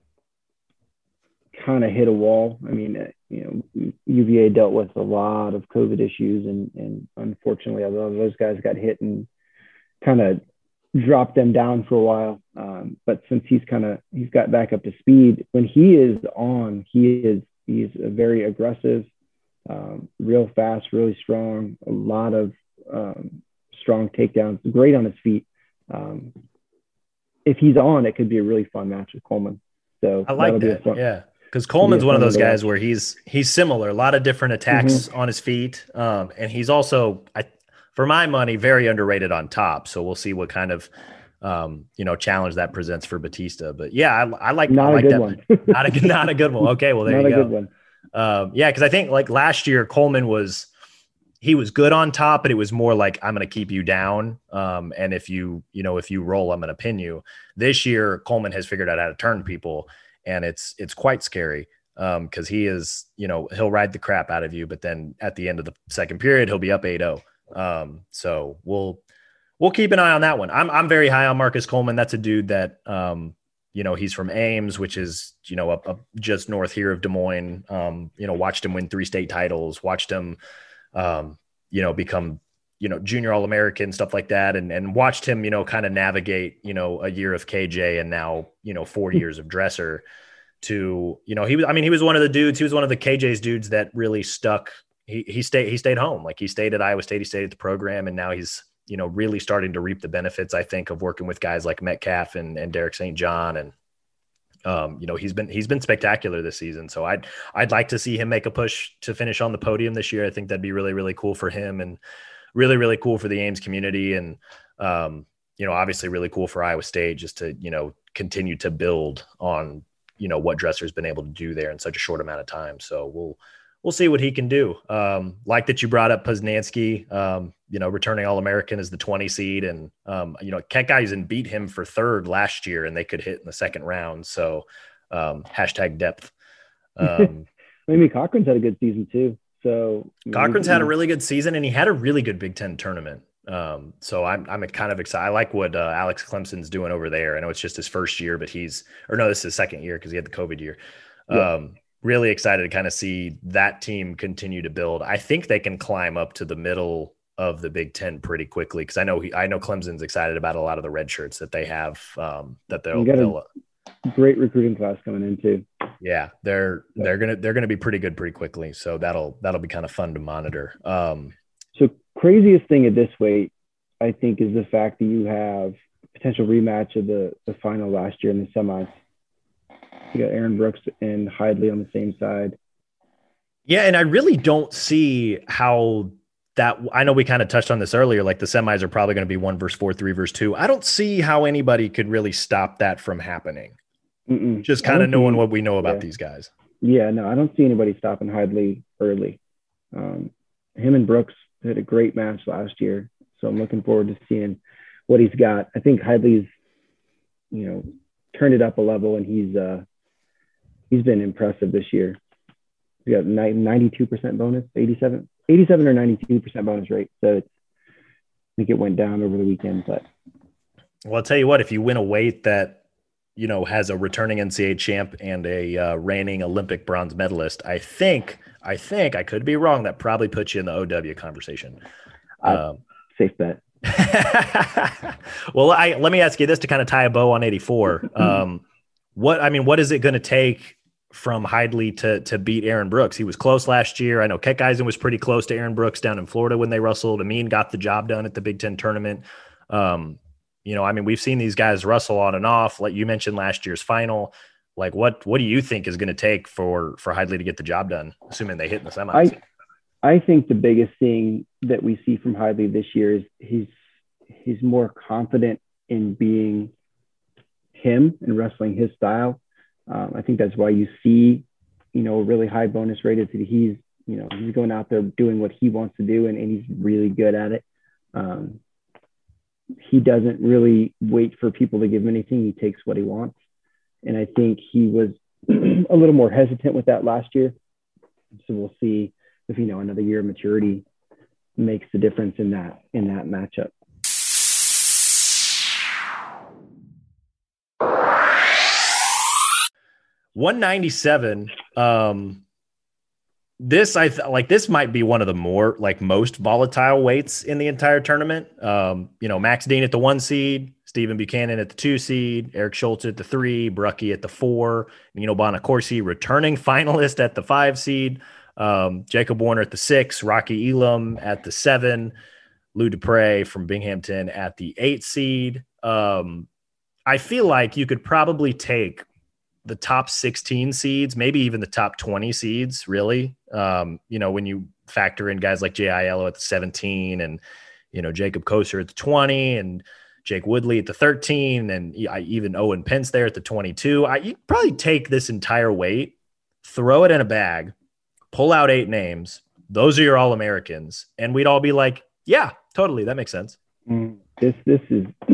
kind 1.66 1.84
of 1.84 1.92
hit 1.92 2.08
a 2.08 2.12
wall. 2.12 2.60
I 2.68 2.72
mean, 2.72 2.98
uh, 2.98 3.12
you 3.30 3.64
know, 3.76 3.94
UVA 4.06 4.50
dealt 4.50 4.74
with 4.74 4.90
a 4.96 5.02
lot 5.02 5.54
of 5.54 5.70
COVID 5.70 6.00
issues, 6.00 6.46
and 6.46 6.72
and 6.76 7.08
unfortunately, 7.16 7.84
a 7.84 7.90
lot 7.90 8.08
of 8.08 8.16
those 8.16 8.36
guys 8.36 8.60
got 8.62 8.76
hit 8.76 9.00
and 9.02 9.28
kind 10.04 10.22
of 10.22 10.42
dropped 10.98 11.36
them 11.36 11.54
down 11.54 11.86
for 11.88 11.96
a 11.96 12.02
while. 12.02 12.42
Um, 12.58 12.98
but 13.06 13.22
since 13.30 13.44
he's 13.48 13.62
kind 13.70 13.86
of 13.86 14.00
he's 14.14 14.30
got 14.30 14.52
back 14.52 14.74
up 14.74 14.84
to 14.84 14.94
speed, 15.00 15.46
when 15.52 15.66
he 15.66 15.96
is 15.96 16.18
on, 16.36 16.86
he 16.92 17.08
is 17.08 17.44
he's 17.66 17.90
a 18.02 18.10
very 18.10 18.44
aggressive, 18.44 19.06
um, 19.70 20.10
real 20.20 20.50
fast, 20.56 20.88
really 20.92 21.18
strong. 21.22 21.78
A 21.88 21.92
lot 21.92 22.34
of 22.34 22.54
um, 22.92 23.42
strong 23.82 24.10
takedowns. 24.10 24.60
Great 24.72 24.96
on 24.96 25.06
his 25.06 25.16
feet. 25.24 25.46
Um, 25.94 26.34
if 27.46 27.58
he's 27.58 27.78
on, 27.78 28.06
it 28.06 28.16
could 28.16 28.30
be 28.30 28.38
a 28.38 28.44
really 28.44 28.66
fun 28.66 28.90
match 28.90 29.12
with 29.14 29.24
Coleman. 29.24 29.60
So 30.02 30.26
I 30.28 30.34
like 30.34 30.60
that. 30.60 30.94
Yeah 30.96 31.24
because 31.52 31.66
Coleman's 31.66 32.06
one 32.06 32.16
of 32.16 32.22
those 32.22 32.38
guys 32.38 32.64
where 32.64 32.78
he's 32.78 33.18
he's 33.26 33.50
similar, 33.50 33.90
a 33.90 33.94
lot 33.94 34.16
of 34.16 34.24
different 34.24 34.54
attacks 34.54 34.94
mm-hmm. 34.94 35.20
on 35.20 35.28
his 35.28 35.40
feet, 35.40 35.86
um, 35.94 36.32
and 36.38 36.50
he's 36.50 36.70
also, 36.70 37.26
I, 37.36 37.44
for 37.94 38.06
my 38.06 38.26
money, 38.26 38.56
very 38.56 38.88
underrated 38.88 39.34
on 39.34 39.50
top. 39.50 39.88
So 39.88 40.02
we'll 40.02 40.16
see 40.16 40.32
what 40.32 40.48
kind 40.48 40.72
of 40.72 40.90
um, 41.42 41.86
you 41.98 42.06
know 42.06 42.16
challenge 42.16 42.56
that 42.56 42.72
presents 42.72 43.06
for 43.06 43.20
Bautista. 43.20 43.74
But 43.74 43.94
yeah, 43.94 44.14
I, 44.14 44.50
I 44.50 44.52
like 44.52 44.70
not 44.70 44.92
I 44.92 44.94
like 44.94 45.06
a 45.06 45.08
good 45.08 45.12
that. 45.12 45.22
one. 45.22 45.60
not 45.68 45.86
a 45.86 46.08
not 46.08 46.30
a 46.30 46.34
good 46.34 46.54
one. 46.54 46.68
Okay, 46.70 46.94
well 46.94 47.04
there 47.04 47.22
not 47.22 47.30
you 47.30 47.36
go. 47.36 47.68
Um, 48.14 48.52
yeah, 48.54 48.70
because 48.70 48.84
I 48.84 48.90
think 48.90 49.10
like 49.10 49.30
last 49.30 49.68
year 49.68 49.86
Coleman 49.86 50.28
was 50.28 50.68
he 51.40 51.56
was 51.56 51.72
good 51.72 51.92
on 51.92 52.12
top, 52.12 52.44
but 52.44 52.52
it 52.52 52.56
was 52.56 52.72
more 52.72 52.94
like 52.94 53.18
I'm 53.24 53.34
going 53.34 53.48
to 53.48 53.52
keep 53.52 53.72
you 53.72 53.82
down. 53.82 54.40
Um, 54.52 54.94
and 54.98 55.14
if 55.14 55.30
you 55.30 55.64
you 55.72 55.84
know 55.84 55.98
if 55.98 56.12
you 56.12 56.22
roll, 56.22 56.52
I'm 56.52 56.60
going 56.60 56.68
to 56.70 56.76
pin 56.76 57.00
you. 57.00 57.24
This 57.56 57.86
year 57.86 58.20
Coleman 58.26 58.52
has 58.52 58.68
figured 58.68 58.90
out 58.90 59.00
how 59.00 59.08
to 59.08 59.16
turn 59.16 59.44
people 59.44 59.88
and 60.26 60.46
it's 60.46 60.76
it's 60.78 60.94
quite 60.94 61.24
scary 61.24 61.68
Um, 61.98 62.26
because 62.26 62.50
um, 62.50 62.56
he 62.56 62.68
is 62.68 63.06
you 63.18 63.28
know 63.28 63.48
he'll 63.54 63.72
ride 63.72 63.94
the 63.94 64.00
crap 64.00 64.30
out 64.30 64.44
of 64.44 64.54
you, 64.54 64.68
but 64.68 64.82
then 64.82 65.16
at 65.20 65.36
the 65.36 65.50
end 65.50 65.60
of 65.60 65.66
the 65.66 65.74
second 65.90 66.20
period 66.20 66.48
he'll 66.48 66.60
be 66.60 66.72
up 66.72 66.84
8-0. 66.84 67.22
Um, 67.56 68.02
so 68.12 68.58
we'll 68.64 69.00
we'll 69.60 69.72
keep 69.72 69.92
an 69.92 70.00
eye 70.00 70.12
on 70.12 70.22
that 70.22 70.38
one. 70.38 70.52
I'm 70.52 70.70
I'm 70.70 70.88
very 70.88 71.10
high 71.10 71.28
on 71.28 71.38
Marcus 71.38 71.66
Coleman. 71.66 71.96
That's 71.96 72.14
a 72.14 72.18
dude 72.18 72.50
that 72.50 72.80
um, 72.86 73.36
you 73.74 73.84
know 73.84 73.96
he's 73.96 74.14
from 74.14 74.30
Ames, 74.30 74.78
which 74.78 74.98
is 74.98 75.34
you 75.46 75.56
know 75.56 75.70
up, 75.70 75.88
up 75.88 76.06
just 76.20 76.50
north 76.50 76.72
here 76.72 76.92
of 76.92 77.02
Des 77.02 77.10
Moines. 77.10 77.64
Um, 77.70 78.12
you 78.18 78.28
know 78.28 78.34
watched 78.34 78.66
him 78.66 78.74
win 78.74 78.90
three 78.90 79.06
state 79.06 79.30
titles, 79.30 79.84
watched 79.84 80.12
him 80.12 80.38
um, 80.94 81.38
you 81.70 81.82
know 81.82 81.94
become 81.94 82.40
you 82.82 82.90
know, 82.90 82.98
junior 82.98 83.32
All 83.32 83.44
American, 83.44 83.92
stuff 83.92 84.12
like 84.12 84.30
that, 84.30 84.56
and 84.56 84.72
and 84.72 84.96
watched 84.96 85.24
him, 85.24 85.46
you 85.46 85.52
know, 85.52 85.64
kind 85.64 85.86
of 85.86 85.92
navigate, 85.92 86.58
you 86.64 86.74
know, 86.74 87.04
a 87.04 87.10
year 87.10 87.32
of 87.32 87.46
KJ 87.46 88.02
and 88.02 88.10
now, 88.10 88.48
you 88.64 88.74
know, 88.74 88.86
four 88.86 89.12
hmm. 89.12 89.20
years 89.20 89.38
of 89.38 89.48
Dresser 89.48 90.04
to, 90.64 91.20
you 91.24 91.36
know, 91.36 91.46
he 91.46 91.56
was 91.56 91.66
I 91.66 91.74
mean, 91.74 91.84
he 91.84 91.92
was 91.92 92.02
one 92.02 92.16
of 92.16 92.24
the 92.24 92.30
dudes, 92.30 92.58
he 92.58 92.64
was 92.64 92.74
one 92.74 92.82
of 92.82 92.90
the 92.90 92.98
KJ's 92.98 93.40
dudes 93.40 93.70
that 93.70 93.92
really 93.94 94.24
stuck. 94.24 94.72
He 95.06 95.24
he 95.28 95.44
stayed 95.44 95.70
he 95.70 95.78
stayed 95.78 96.00
home. 96.00 96.24
Like 96.24 96.40
he 96.40 96.48
stayed 96.48 96.74
at 96.74 96.82
Iowa 96.82 97.04
State, 97.04 97.22
he 97.22 97.26
stayed 97.26 97.44
at 97.44 97.52
the 97.52 97.56
program, 97.56 98.08
and 98.08 98.16
now 98.16 98.32
he's, 98.32 98.64
you 98.88 98.98
know, 98.98 99.08
really 99.08 99.40
starting 99.40 99.74
to 99.74 99.80
reap 99.80 100.02
the 100.02 100.08
benefits, 100.08 100.54
I 100.54 100.64
think, 100.64 100.90
of 100.90 101.02
working 101.02 101.28
with 101.28 101.40
guys 101.40 101.66
like 101.66 101.82
Metcalf 101.82 102.36
and 102.36 102.58
and 102.58 102.74
Derek 102.74 102.94
St. 102.94 103.18
John 103.18 103.58
and 103.58 103.74
um, 104.66 104.98
you 105.00 105.08
know 105.08 105.16
he's 105.16 105.34
been 105.34 105.48
he's 105.48 105.68
been 105.68 105.82
spectacular 105.82 106.42
this 106.42 106.58
season. 106.58 106.90
So 106.90 107.06
I'd 107.06 107.28
I'd 107.54 107.72
like 107.72 107.90
to 107.90 108.00
see 108.00 108.18
him 108.18 108.30
make 108.30 108.46
a 108.46 108.52
push 108.52 108.92
to 109.02 109.16
finish 109.16 109.42
on 109.42 109.52
the 109.52 109.58
podium 109.58 109.94
this 109.94 110.12
year. 110.12 110.26
I 110.26 110.30
think 110.30 110.50
that'd 110.50 110.62
be 110.62 110.72
really 110.72 110.94
really 110.94 111.14
cool 111.14 111.36
for 111.36 111.50
him 111.50 111.82
and 111.82 111.98
really 112.54 112.78
really 112.78 112.98
cool 112.98 113.18
for 113.18 113.28
the 113.28 113.40
Ames 113.40 113.60
community 113.60 114.14
and 114.14 114.38
um, 114.80 115.26
you 115.58 115.66
know 115.66 115.74
obviously 115.74 116.10
really 116.10 116.30
cool 116.30 116.48
for 116.48 116.64
Iowa 116.64 116.84
State 116.84 117.18
just 117.18 117.38
to 117.40 117.54
you 117.54 117.72
know 117.72 117.94
continue 118.14 118.58
to 118.58 118.70
build 118.70 119.26
on 119.40 119.84
you 120.18 120.28
know 120.28 120.38
what 120.38 120.58
Dresser's 120.58 120.92
been 120.92 121.06
able 121.06 121.24
to 121.24 121.30
do 121.30 121.54
there 121.54 121.72
in 121.72 121.80
such 121.80 121.96
a 121.96 122.00
short 122.00 122.22
amount 122.22 122.42
of 122.42 122.46
time. 122.46 122.80
So 122.80 123.08
we'll 123.08 123.38
we'll 123.84 123.92
see 123.92 124.08
what 124.08 124.20
he 124.20 124.32
can 124.32 124.48
do. 124.48 124.76
Um, 124.90 125.38
like 125.46 125.68
that 125.68 125.82
you 125.82 125.88
brought 125.88 126.12
up 126.12 126.26
Poznanski, 126.26 127.12
um, 127.12 127.54
you 127.70 127.80
know, 127.80 127.90
returning 127.90 128.26
All 128.26 128.38
American 128.38 128.80
as 128.80 128.90
the 128.90 128.98
20 128.98 129.28
seed, 129.28 129.64
and 129.64 129.92
um, 130.06 130.38
you 130.42 130.52
know, 130.52 130.62
Keckeisen 130.62 131.28
beat 131.28 131.48
him 131.48 131.68
for 131.68 131.86
third 131.86 132.28
last 132.28 132.68
year, 132.68 132.86
and 132.86 132.96
they 132.96 133.04
could 133.04 133.22
hit 133.22 133.40
in 133.40 133.46
the 133.46 133.54
second 133.54 133.84
round. 133.84 134.26
So 134.26 134.64
um, 135.10 135.44
hashtag 135.44 135.98
depth. 135.98 136.32
Um, 136.98 137.46
Maybe 137.88 138.10
Cochran's 138.10 138.48
had 138.48 138.58
a 138.58 138.60
good 138.60 138.76
season 138.82 139.08
too. 139.10 139.38
So 139.64 140.12
Cochran's 140.30 140.68
had 140.68 140.82
a 140.82 140.86
really 140.86 141.08
good 141.08 141.24
season, 141.24 141.56
and 141.56 141.64
he 141.64 141.72
had 141.72 141.88
a 141.88 141.92
really 141.92 142.22
good 142.22 142.38
Big 142.38 142.54
Ten 142.54 142.76
tournament. 142.76 143.22
Um, 143.48 143.94
so 144.02 144.26
I'm 144.26 144.46
I'm 144.50 144.62
kind 144.68 144.92
of 144.92 145.00
excited. 145.00 145.26
I 145.26 145.30
like 145.30 145.54
what 145.54 145.76
uh, 145.76 145.92
Alex 145.96 146.24
Clemsen's 146.24 146.70
doing 146.70 146.92
over 146.92 147.10
there. 147.10 147.38
I 147.38 147.40
know 147.40 147.50
it's 147.50 147.62
just 147.62 147.78
his 147.78 147.88
first 147.88 148.20
year, 148.20 148.38
but 148.38 148.50
he's 148.50 148.84
or 149.10 149.16
no, 149.16 149.28
this 149.28 149.40
is 149.40 149.44
his 149.44 149.56
second 149.56 149.84
year 149.84 149.98
because 149.98 150.12
he 150.12 150.18
had 150.18 150.26
the 150.26 150.32
COVID 150.32 150.60
year. 150.60 150.78
Yeah. 151.30 151.60
Really 152.04 152.30
excited 152.30 152.64
to 152.64 152.70
kind 152.70 152.88
of 152.88 152.94
see 152.94 153.38
that 153.44 153.82
team 153.82 154.16
continue 154.16 154.62
to 154.64 154.70
build. 154.70 155.02
I 155.02 155.18
think 155.18 155.48
they 155.48 155.60
can 155.60 155.78
climb 155.78 156.18
up 156.18 156.34
to 156.34 156.46
the 156.46 156.56
middle 156.56 157.16
of 157.38 157.62
the 157.62 157.70
Big 157.70 157.94
Ten 157.94 158.20
pretty 158.20 158.46
quickly 158.46 158.84
because 158.84 158.98
I 158.98 159.04
know 159.04 159.20
he, 159.20 159.34
I 159.34 159.48
know 159.48 159.60
Clemsen's 159.60 160.02
excited 160.02 160.38
about 160.38 160.56
a 160.56 160.62
lot 160.62 160.78
of 160.78 160.84
the 160.84 160.90
red 160.90 161.10
shirts 161.10 161.40
that 161.40 161.52
they 161.52 161.66
have 161.66 162.02
um, 162.18 162.58
that 162.70 162.84
they'll, 162.84 163.04
they'll 163.04 163.44
great 164.16 164.38
recruiting 164.38 164.76
class 164.76 164.98
coming 165.06 165.24
in 165.24 165.38
too. 165.38 165.66
Yeah, 166.00 166.30
they're 166.44 166.86
they're 166.96 167.18
gonna 167.18 167.36
they're 167.36 167.54
gonna 167.54 167.68
be 167.68 167.78
pretty 167.78 168.00
good 168.00 168.18
pretty 168.18 168.34
quickly. 168.34 168.74
So 168.74 168.98
that'll 168.98 169.38
that'll 169.42 169.62
be 169.62 169.68
kind 169.68 169.86
of 169.86 169.92
fun 169.92 170.14
to 170.14 170.20
monitor. 170.20 170.74
Um, 170.84 171.34
so 171.78 171.90
craziest 172.18 172.68
thing 172.68 172.86
at 172.86 172.96
this 172.96 173.12
weight, 173.20 173.52
I 174.00 174.12
think, 174.12 174.42
is 174.42 174.54
the 174.54 174.66
fact 174.66 175.00
that 175.00 175.06
you 175.06 175.26
have 175.26 175.76
potential 176.14 176.46
rematch 176.46 176.96
of 176.96 177.08
the 177.08 177.34
the 177.46 177.54
final 177.56 177.90
last 177.90 178.24
year 178.24 178.32
in 178.32 178.40
the 178.40 178.48
semis. 178.60 178.92
You 180.14 180.22
got 180.22 180.32
Aaron 180.32 180.58
Brooks 180.58 180.80
and 181.02 181.30
Hidlay 181.30 181.72
on 181.72 181.80
the 181.80 181.90
same 181.94 182.16
side. 182.20 182.58
Yeah, 183.66 183.84
and 183.84 183.96
I 183.96 184.02
really 184.02 184.38
don't 184.38 184.74
see 184.74 185.40
how 185.48 186.12
that 186.56 186.78
I 186.92 187.04
know 187.04 187.14
we 187.14 187.24
kind 187.24 187.42
of 187.42 187.48
touched 187.48 187.72
on 187.72 187.80
this 187.80 187.94
earlier. 187.94 188.24
Like 188.24 188.40
the 188.40 188.46
semis 188.46 188.82
are 188.82 188.88
probably 188.88 189.16
going 189.16 189.26
to 189.26 189.30
be 189.30 189.38
one 189.38 189.58
versus 189.58 189.78
four, 189.78 189.94
three 189.94 190.12
versus 190.12 190.34
two. 190.34 190.56
I 190.56 190.68
don't 190.68 190.84
see 190.84 191.22
how 191.22 191.46
anybody 191.46 191.90
could 191.90 192.10
really 192.10 192.32
stop 192.32 192.80
that 192.80 193.00
from 193.00 193.20
happening. 193.20 193.78
Mm-mm. 194.30 194.62
Just 194.62 194.84
kind 194.84 195.02
of 195.02 195.10
knowing 195.10 195.36
what 195.36 195.50
we 195.50 195.62
know 195.62 195.78
about 195.78 195.96
yeah. 195.96 196.02
these 196.02 196.18
guys. 196.18 196.50
Yeah, 196.82 197.12
no, 197.12 197.28
I 197.28 197.36
don't 197.36 197.56
see 197.56 197.64
anybody 197.64 197.96
stopping 197.98 198.28
Hidlay 198.28 198.82
early. 199.00 199.40
Um, 199.96 200.32
him 200.76 200.96
and 200.96 201.06
Brooks 201.06 201.34
had 201.64 201.78
a 201.78 201.82
great 201.82 202.16
match 202.16 202.42
last 202.48 202.82
year, 202.82 203.10
so 203.40 203.48
I'm 203.48 203.60
looking 203.60 203.84
forward 203.84 204.08
to 204.08 204.18
seeing 204.28 204.60
what 205.08 205.20
he's 205.20 205.36
got. 205.36 205.70
I 205.76 205.80
think 205.80 206.02
Hidlay's 206.02 206.48
you 207.52 207.66
know, 207.66 207.84
turned 208.38 208.54
it 208.54 208.62
up 208.62 208.78
a 208.78 208.82
level, 208.82 209.18
and 209.18 209.26
he's 209.26 209.56
uh, 209.56 209.84
he's 210.92 211.02
been 211.02 211.22
impressive 211.22 211.72
this 211.72 211.92
year. 211.92 212.16
He 213.06 213.12
got 213.12 213.24
92% 213.24 214.38
bonus, 214.38 214.66
87, 214.76 215.28
87 215.50 215.88
or 215.88 215.94
92% 215.96 216.66
bonus 216.66 216.92
rate. 216.92 217.10
So 217.22 217.38
it's, 217.38 217.48
I 217.88 218.54
think 218.58 218.70
it 218.70 218.78
went 218.78 218.98
down 218.98 219.24
over 219.24 219.36
the 219.36 219.44
weekend, 219.44 219.86
but. 219.88 220.04
Well, 221.06 221.16
I'll 221.16 221.24
tell 221.24 221.38
you 221.38 221.48
what, 221.48 221.62
if 221.62 221.72
you 221.72 221.82
win 221.82 221.98
a 221.98 222.04
weight 222.04 222.44
that, 222.44 222.84
you 223.36 223.48
know, 223.48 223.66
has 223.66 223.90
a 223.90 223.98
returning 223.98 224.38
NCAA 224.38 224.78
champ 224.78 225.16
and 225.20 225.48
a 225.48 225.78
uh, 225.78 225.96
reigning 225.96 226.44
Olympic 226.44 226.86
bronze 226.86 227.16
medalist, 227.16 227.64
I 227.66 227.80
think, 227.80 228.38
I 228.62 228.78
think 228.78 229.16
I 229.16 229.24
could 229.24 229.46
be 229.46 229.56
wrong. 229.56 229.84
That 229.84 229.98
probably 229.98 230.28
puts 230.28 230.54
you 230.54 230.60
in 230.60 230.68
the 230.68 230.74
OW 230.74 231.14
conversation. 231.16 231.80
Um, 232.44 232.80
safe 233.18 233.36
bet. 233.38 233.62
well, 235.56 235.72
I 235.72 235.96
let 236.00 236.12
me 236.12 236.22
ask 236.22 236.40
you 236.40 236.46
this 236.46 236.60
to 236.60 236.68
kind 236.68 236.84
of 236.84 236.88
tie 236.88 237.06
a 237.06 237.10
bow 237.10 237.32
on 237.32 237.42
84. 237.42 238.12
Um, 238.16 238.62
what 239.14 239.42
I 239.42 239.50
mean, 239.50 239.66
what 239.66 239.80
is 239.80 239.92
it 239.92 240.00
going 240.00 240.14
to 240.14 240.20
take 240.20 240.78
from 241.14 241.46
Hidlay 241.46 241.96
to 241.98 242.22
to 242.22 242.38
beat 242.38 242.64
Aaron 242.64 242.90
Brooks? 242.90 243.18
He 243.18 243.24
was 243.24 243.36
close 243.36 243.68
last 243.68 244.00
year. 244.00 244.22
I 244.22 244.28
know 244.28 244.38
Keckeisen 244.38 244.86
was 244.86 244.98
pretty 244.98 245.18
close 245.18 245.46
to 245.48 245.56
Aaron 245.56 245.76
Brooks 245.76 246.02
down 246.02 246.20
in 246.20 246.26
Florida 246.26 246.58
when 246.58 246.70
they 246.70 246.80
wrestled. 246.80 247.22
Amine 247.22 247.48
got 247.48 247.72
the 247.72 247.78
job 247.78 248.08
done 248.08 248.26
at 248.26 248.34
the 248.34 248.42
Big 248.42 248.60
Ten 248.60 248.78
tournament. 248.78 249.22
Um, 249.70 250.20
you 250.64 250.76
know, 250.76 250.84
I 250.84 250.92
mean, 250.92 251.06
we've 251.06 251.20
seen 251.20 251.38
these 251.38 251.56
guys 251.56 251.86
wrestle 251.86 252.20
on 252.20 252.36
and 252.36 252.46
off. 252.46 252.80
Like 252.80 252.94
you 252.94 253.06
mentioned 253.06 253.36
last 253.36 253.66
year's 253.66 253.82
final. 253.82 254.34
Like 254.78 254.96
what 254.96 255.26
what 255.26 255.40
do 255.40 255.44
you 255.44 255.62
think 255.62 255.88
is 255.88 255.98
going 255.98 256.08
to 256.08 256.14
take 256.14 256.48
for 256.48 256.96
for 256.98 257.14
Hidlay 257.14 257.38
to 257.38 257.44
get 257.44 257.58
the 257.58 257.64
job 257.64 257.90
done, 257.90 258.14
assuming 258.30 258.58
they 258.58 258.70
hit 258.70 258.80
in 258.80 258.86
the 258.86 258.92
semis? 258.92 259.14
I 259.14 259.42
I 260.16 260.20
think 260.20 260.48
the 260.48 260.56
biggest 260.56 260.94
thing 261.00 261.46
that 261.64 261.84
we 261.84 262.02
see 262.06 262.18
from 262.18 262.36
Hidlay 262.36 262.72
this 262.72 262.86
year 262.96 263.16
is 263.16 263.24
he's 263.40 263.68
he's 264.28 264.62
more 264.62 264.94
confident 265.08 265.60
in 265.90 266.14
being 266.14 266.72
him 267.74 268.18
and 268.22 268.38
wrestling 268.38 268.76
his 268.76 268.92
style. 268.96 269.42
Um, 269.90 270.14
I 270.16 270.22
think 270.22 270.38
that's 270.40 270.56
why 270.56 270.70
you 270.70 270.88
see, 271.04 271.44
you 271.94 272.04
know, 272.04 272.20
a 272.20 272.24
really 272.24 272.48
high 272.48 272.68
bonus 272.68 273.04
rated. 273.04 273.30
He's, 273.32 273.78
you 274.06 274.18
know, 274.18 274.28
he's 274.38 274.54
going 274.54 274.72
out 274.72 274.90
there 274.90 275.02
doing 275.02 275.40
what 275.40 275.52
he 275.60 275.70
wants 275.70 275.98
to 275.98 276.04
do, 276.04 276.28
and, 276.28 276.38
and 276.38 276.52
he's 276.52 276.66
really 276.70 277.10
good 277.10 277.36
at 277.36 277.52
it. 277.52 277.64
Um, 278.14 278.60
he 279.90 280.00
doesn't 280.00 280.42
really 280.42 280.94
wait 281.00 281.40
for 281.40 281.52
people 281.52 281.80
to 281.80 281.88
give 281.88 282.02
him 282.02 282.10
anything. 282.10 282.44
He 282.44 282.52
takes 282.52 282.82
what 282.86 282.98
he 282.98 283.04
wants, 283.04 283.38
and 284.04 284.18
I 284.18 284.26
think 284.26 284.60
he 284.72 284.88
was 284.88 285.10
a 285.50 285.96
little 285.96 286.14
more 286.14 286.30
hesitant 286.30 286.74
with 286.74 286.86
that 286.86 287.04
last 287.04 287.30
year. 287.34 287.54
So 288.48 288.54
we'll 288.54 288.76
see 288.80 289.14
if 289.48 289.58
you 289.58 289.66
know 289.66 289.80
another 289.80 290.02
year 290.02 290.20
of 290.20 290.26
maturity 290.26 290.86
makes 291.58 291.88
the 291.92 292.00
difference 292.00 292.36
in 292.38 292.52
that 292.52 292.82
in 292.94 293.08
that 293.16 293.26
matchup. 293.26 293.72
197 300.34 301.50
um 301.76 302.44
this 303.60 303.96
i 303.96 304.08
th- 304.08 304.28
like 304.30 304.48
this 304.48 304.70
might 304.70 304.92
be 304.92 305.04
one 305.04 305.22
of 305.22 305.28
the 305.28 305.34
more 305.34 305.76
like 305.78 306.02
most 306.02 306.38
volatile 306.38 307.04
weights 307.04 307.44
in 307.44 307.60
the 307.60 307.68
entire 307.68 308.00
tournament. 308.00 308.48
Um 308.64 309.10
you 309.20 309.28
know 309.28 309.40
max 309.40 309.66
dean 309.66 309.84
at 309.84 309.92
the 309.92 310.00
one 310.00 310.20
seed 310.20 310.74
stephen 310.86 311.18
buchanan 311.18 311.60
at 311.60 311.70
the 311.70 311.76
two 311.76 311.98
seed 311.98 312.52
eric 312.56 312.74
schultz 312.74 313.06
at 313.06 313.18
the 313.18 313.24
three 313.24 313.70
Brucki 313.70 314.14
at 314.14 314.22
the 314.22 314.28
four 314.28 314.88
nino 315.14 315.36
Bonaccorsi 315.36 316.04
returning 316.04 316.56
finalist 316.70 317.24
at 317.24 317.36
the 317.36 317.44
five 317.44 317.78
seed 317.78 318.22
um 318.58 319.06
jacob 319.10 319.42
warner 319.42 319.62
at 319.62 319.72
the 319.72 319.78
six 319.78 320.24
rocky 320.24 320.70
elam 320.70 321.20
at 321.22 321.44
the 321.44 321.52
seven 321.52 322.14
Lou 322.74 322.90
DePrez 322.90 323.48
from 323.48 323.68
binghamton 323.68 324.30
at 324.30 324.56
the 324.56 324.74
eight 324.78 325.04
seed. 325.04 325.64
Um 325.84 326.48
i 327.06 327.18
feel 327.18 327.46
like 327.46 327.78
you 327.78 327.86
could 327.86 328.04
probably 328.04 328.54
take 328.54 329.04
the 329.66 329.76
top 329.76 330.10
16 330.10 330.74
seeds, 330.74 331.16
maybe 331.16 331.40
even 331.42 331.60
the 331.60 331.68
top 331.68 331.98
20 331.98 332.32
seeds, 332.32 332.88
really. 332.88 333.36
Um, 333.52 334.00
you 334.10 334.20
know, 334.20 334.32
when 334.32 334.46
you 334.46 334.68
factor 334.88 335.30
in 335.30 335.38
guys 335.38 335.62
like 335.62 335.76
Aiello 335.76 336.28
at 336.28 336.36
the 336.36 336.40
17 336.40 337.22
and, 337.22 337.40
you 337.92 338.02
know, 338.02 338.12
Jacob 338.12 338.44
Koser 338.46 338.82
at 338.82 338.88
the 338.88 338.94
20 338.94 339.58
and 339.58 339.84
Jake 340.24 340.46
Woodley 340.46 340.80
at 340.80 340.86
the 340.86 340.94
13 340.94 341.70
and 341.70 341.96
even 341.96 342.56
Owen 342.56 342.84
Pence 342.84 343.12
there 343.12 343.26
at 343.26 343.34
the 343.34 343.42
22. 343.42 344.06
I 344.06 344.18
you 344.18 344.36
probably 344.48 344.74
take 344.74 345.10
this 345.10 345.30
entire 345.30 345.72
weight, 345.72 346.18
throw 346.66 347.04
it 347.04 347.12
in 347.12 347.22
a 347.22 347.26
bag, 347.26 347.74
pull 348.32 348.52
out 348.52 348.72
eight 348.72 348.90
names. 348.90 349.42
Those 349.70 350.00
are 350.00 350.04
your 350.04 350.18
all 350.18 350.34
Americans. 350.34 351.08
And 351.18 351.34
we'd 351.34 351.48
all 351.48 351.60
be 351.60 351.72
like, 351.72 352.04
yeah, 352.26 352.52
totally. 352.74 353.06
That 353.06 353.16
makes 353.16 353.32
sense. 353.32 353.58
Mm, 353.90 354.18
this, 354.40 354.54
this 354.66 354.82
is, 354.90 355.06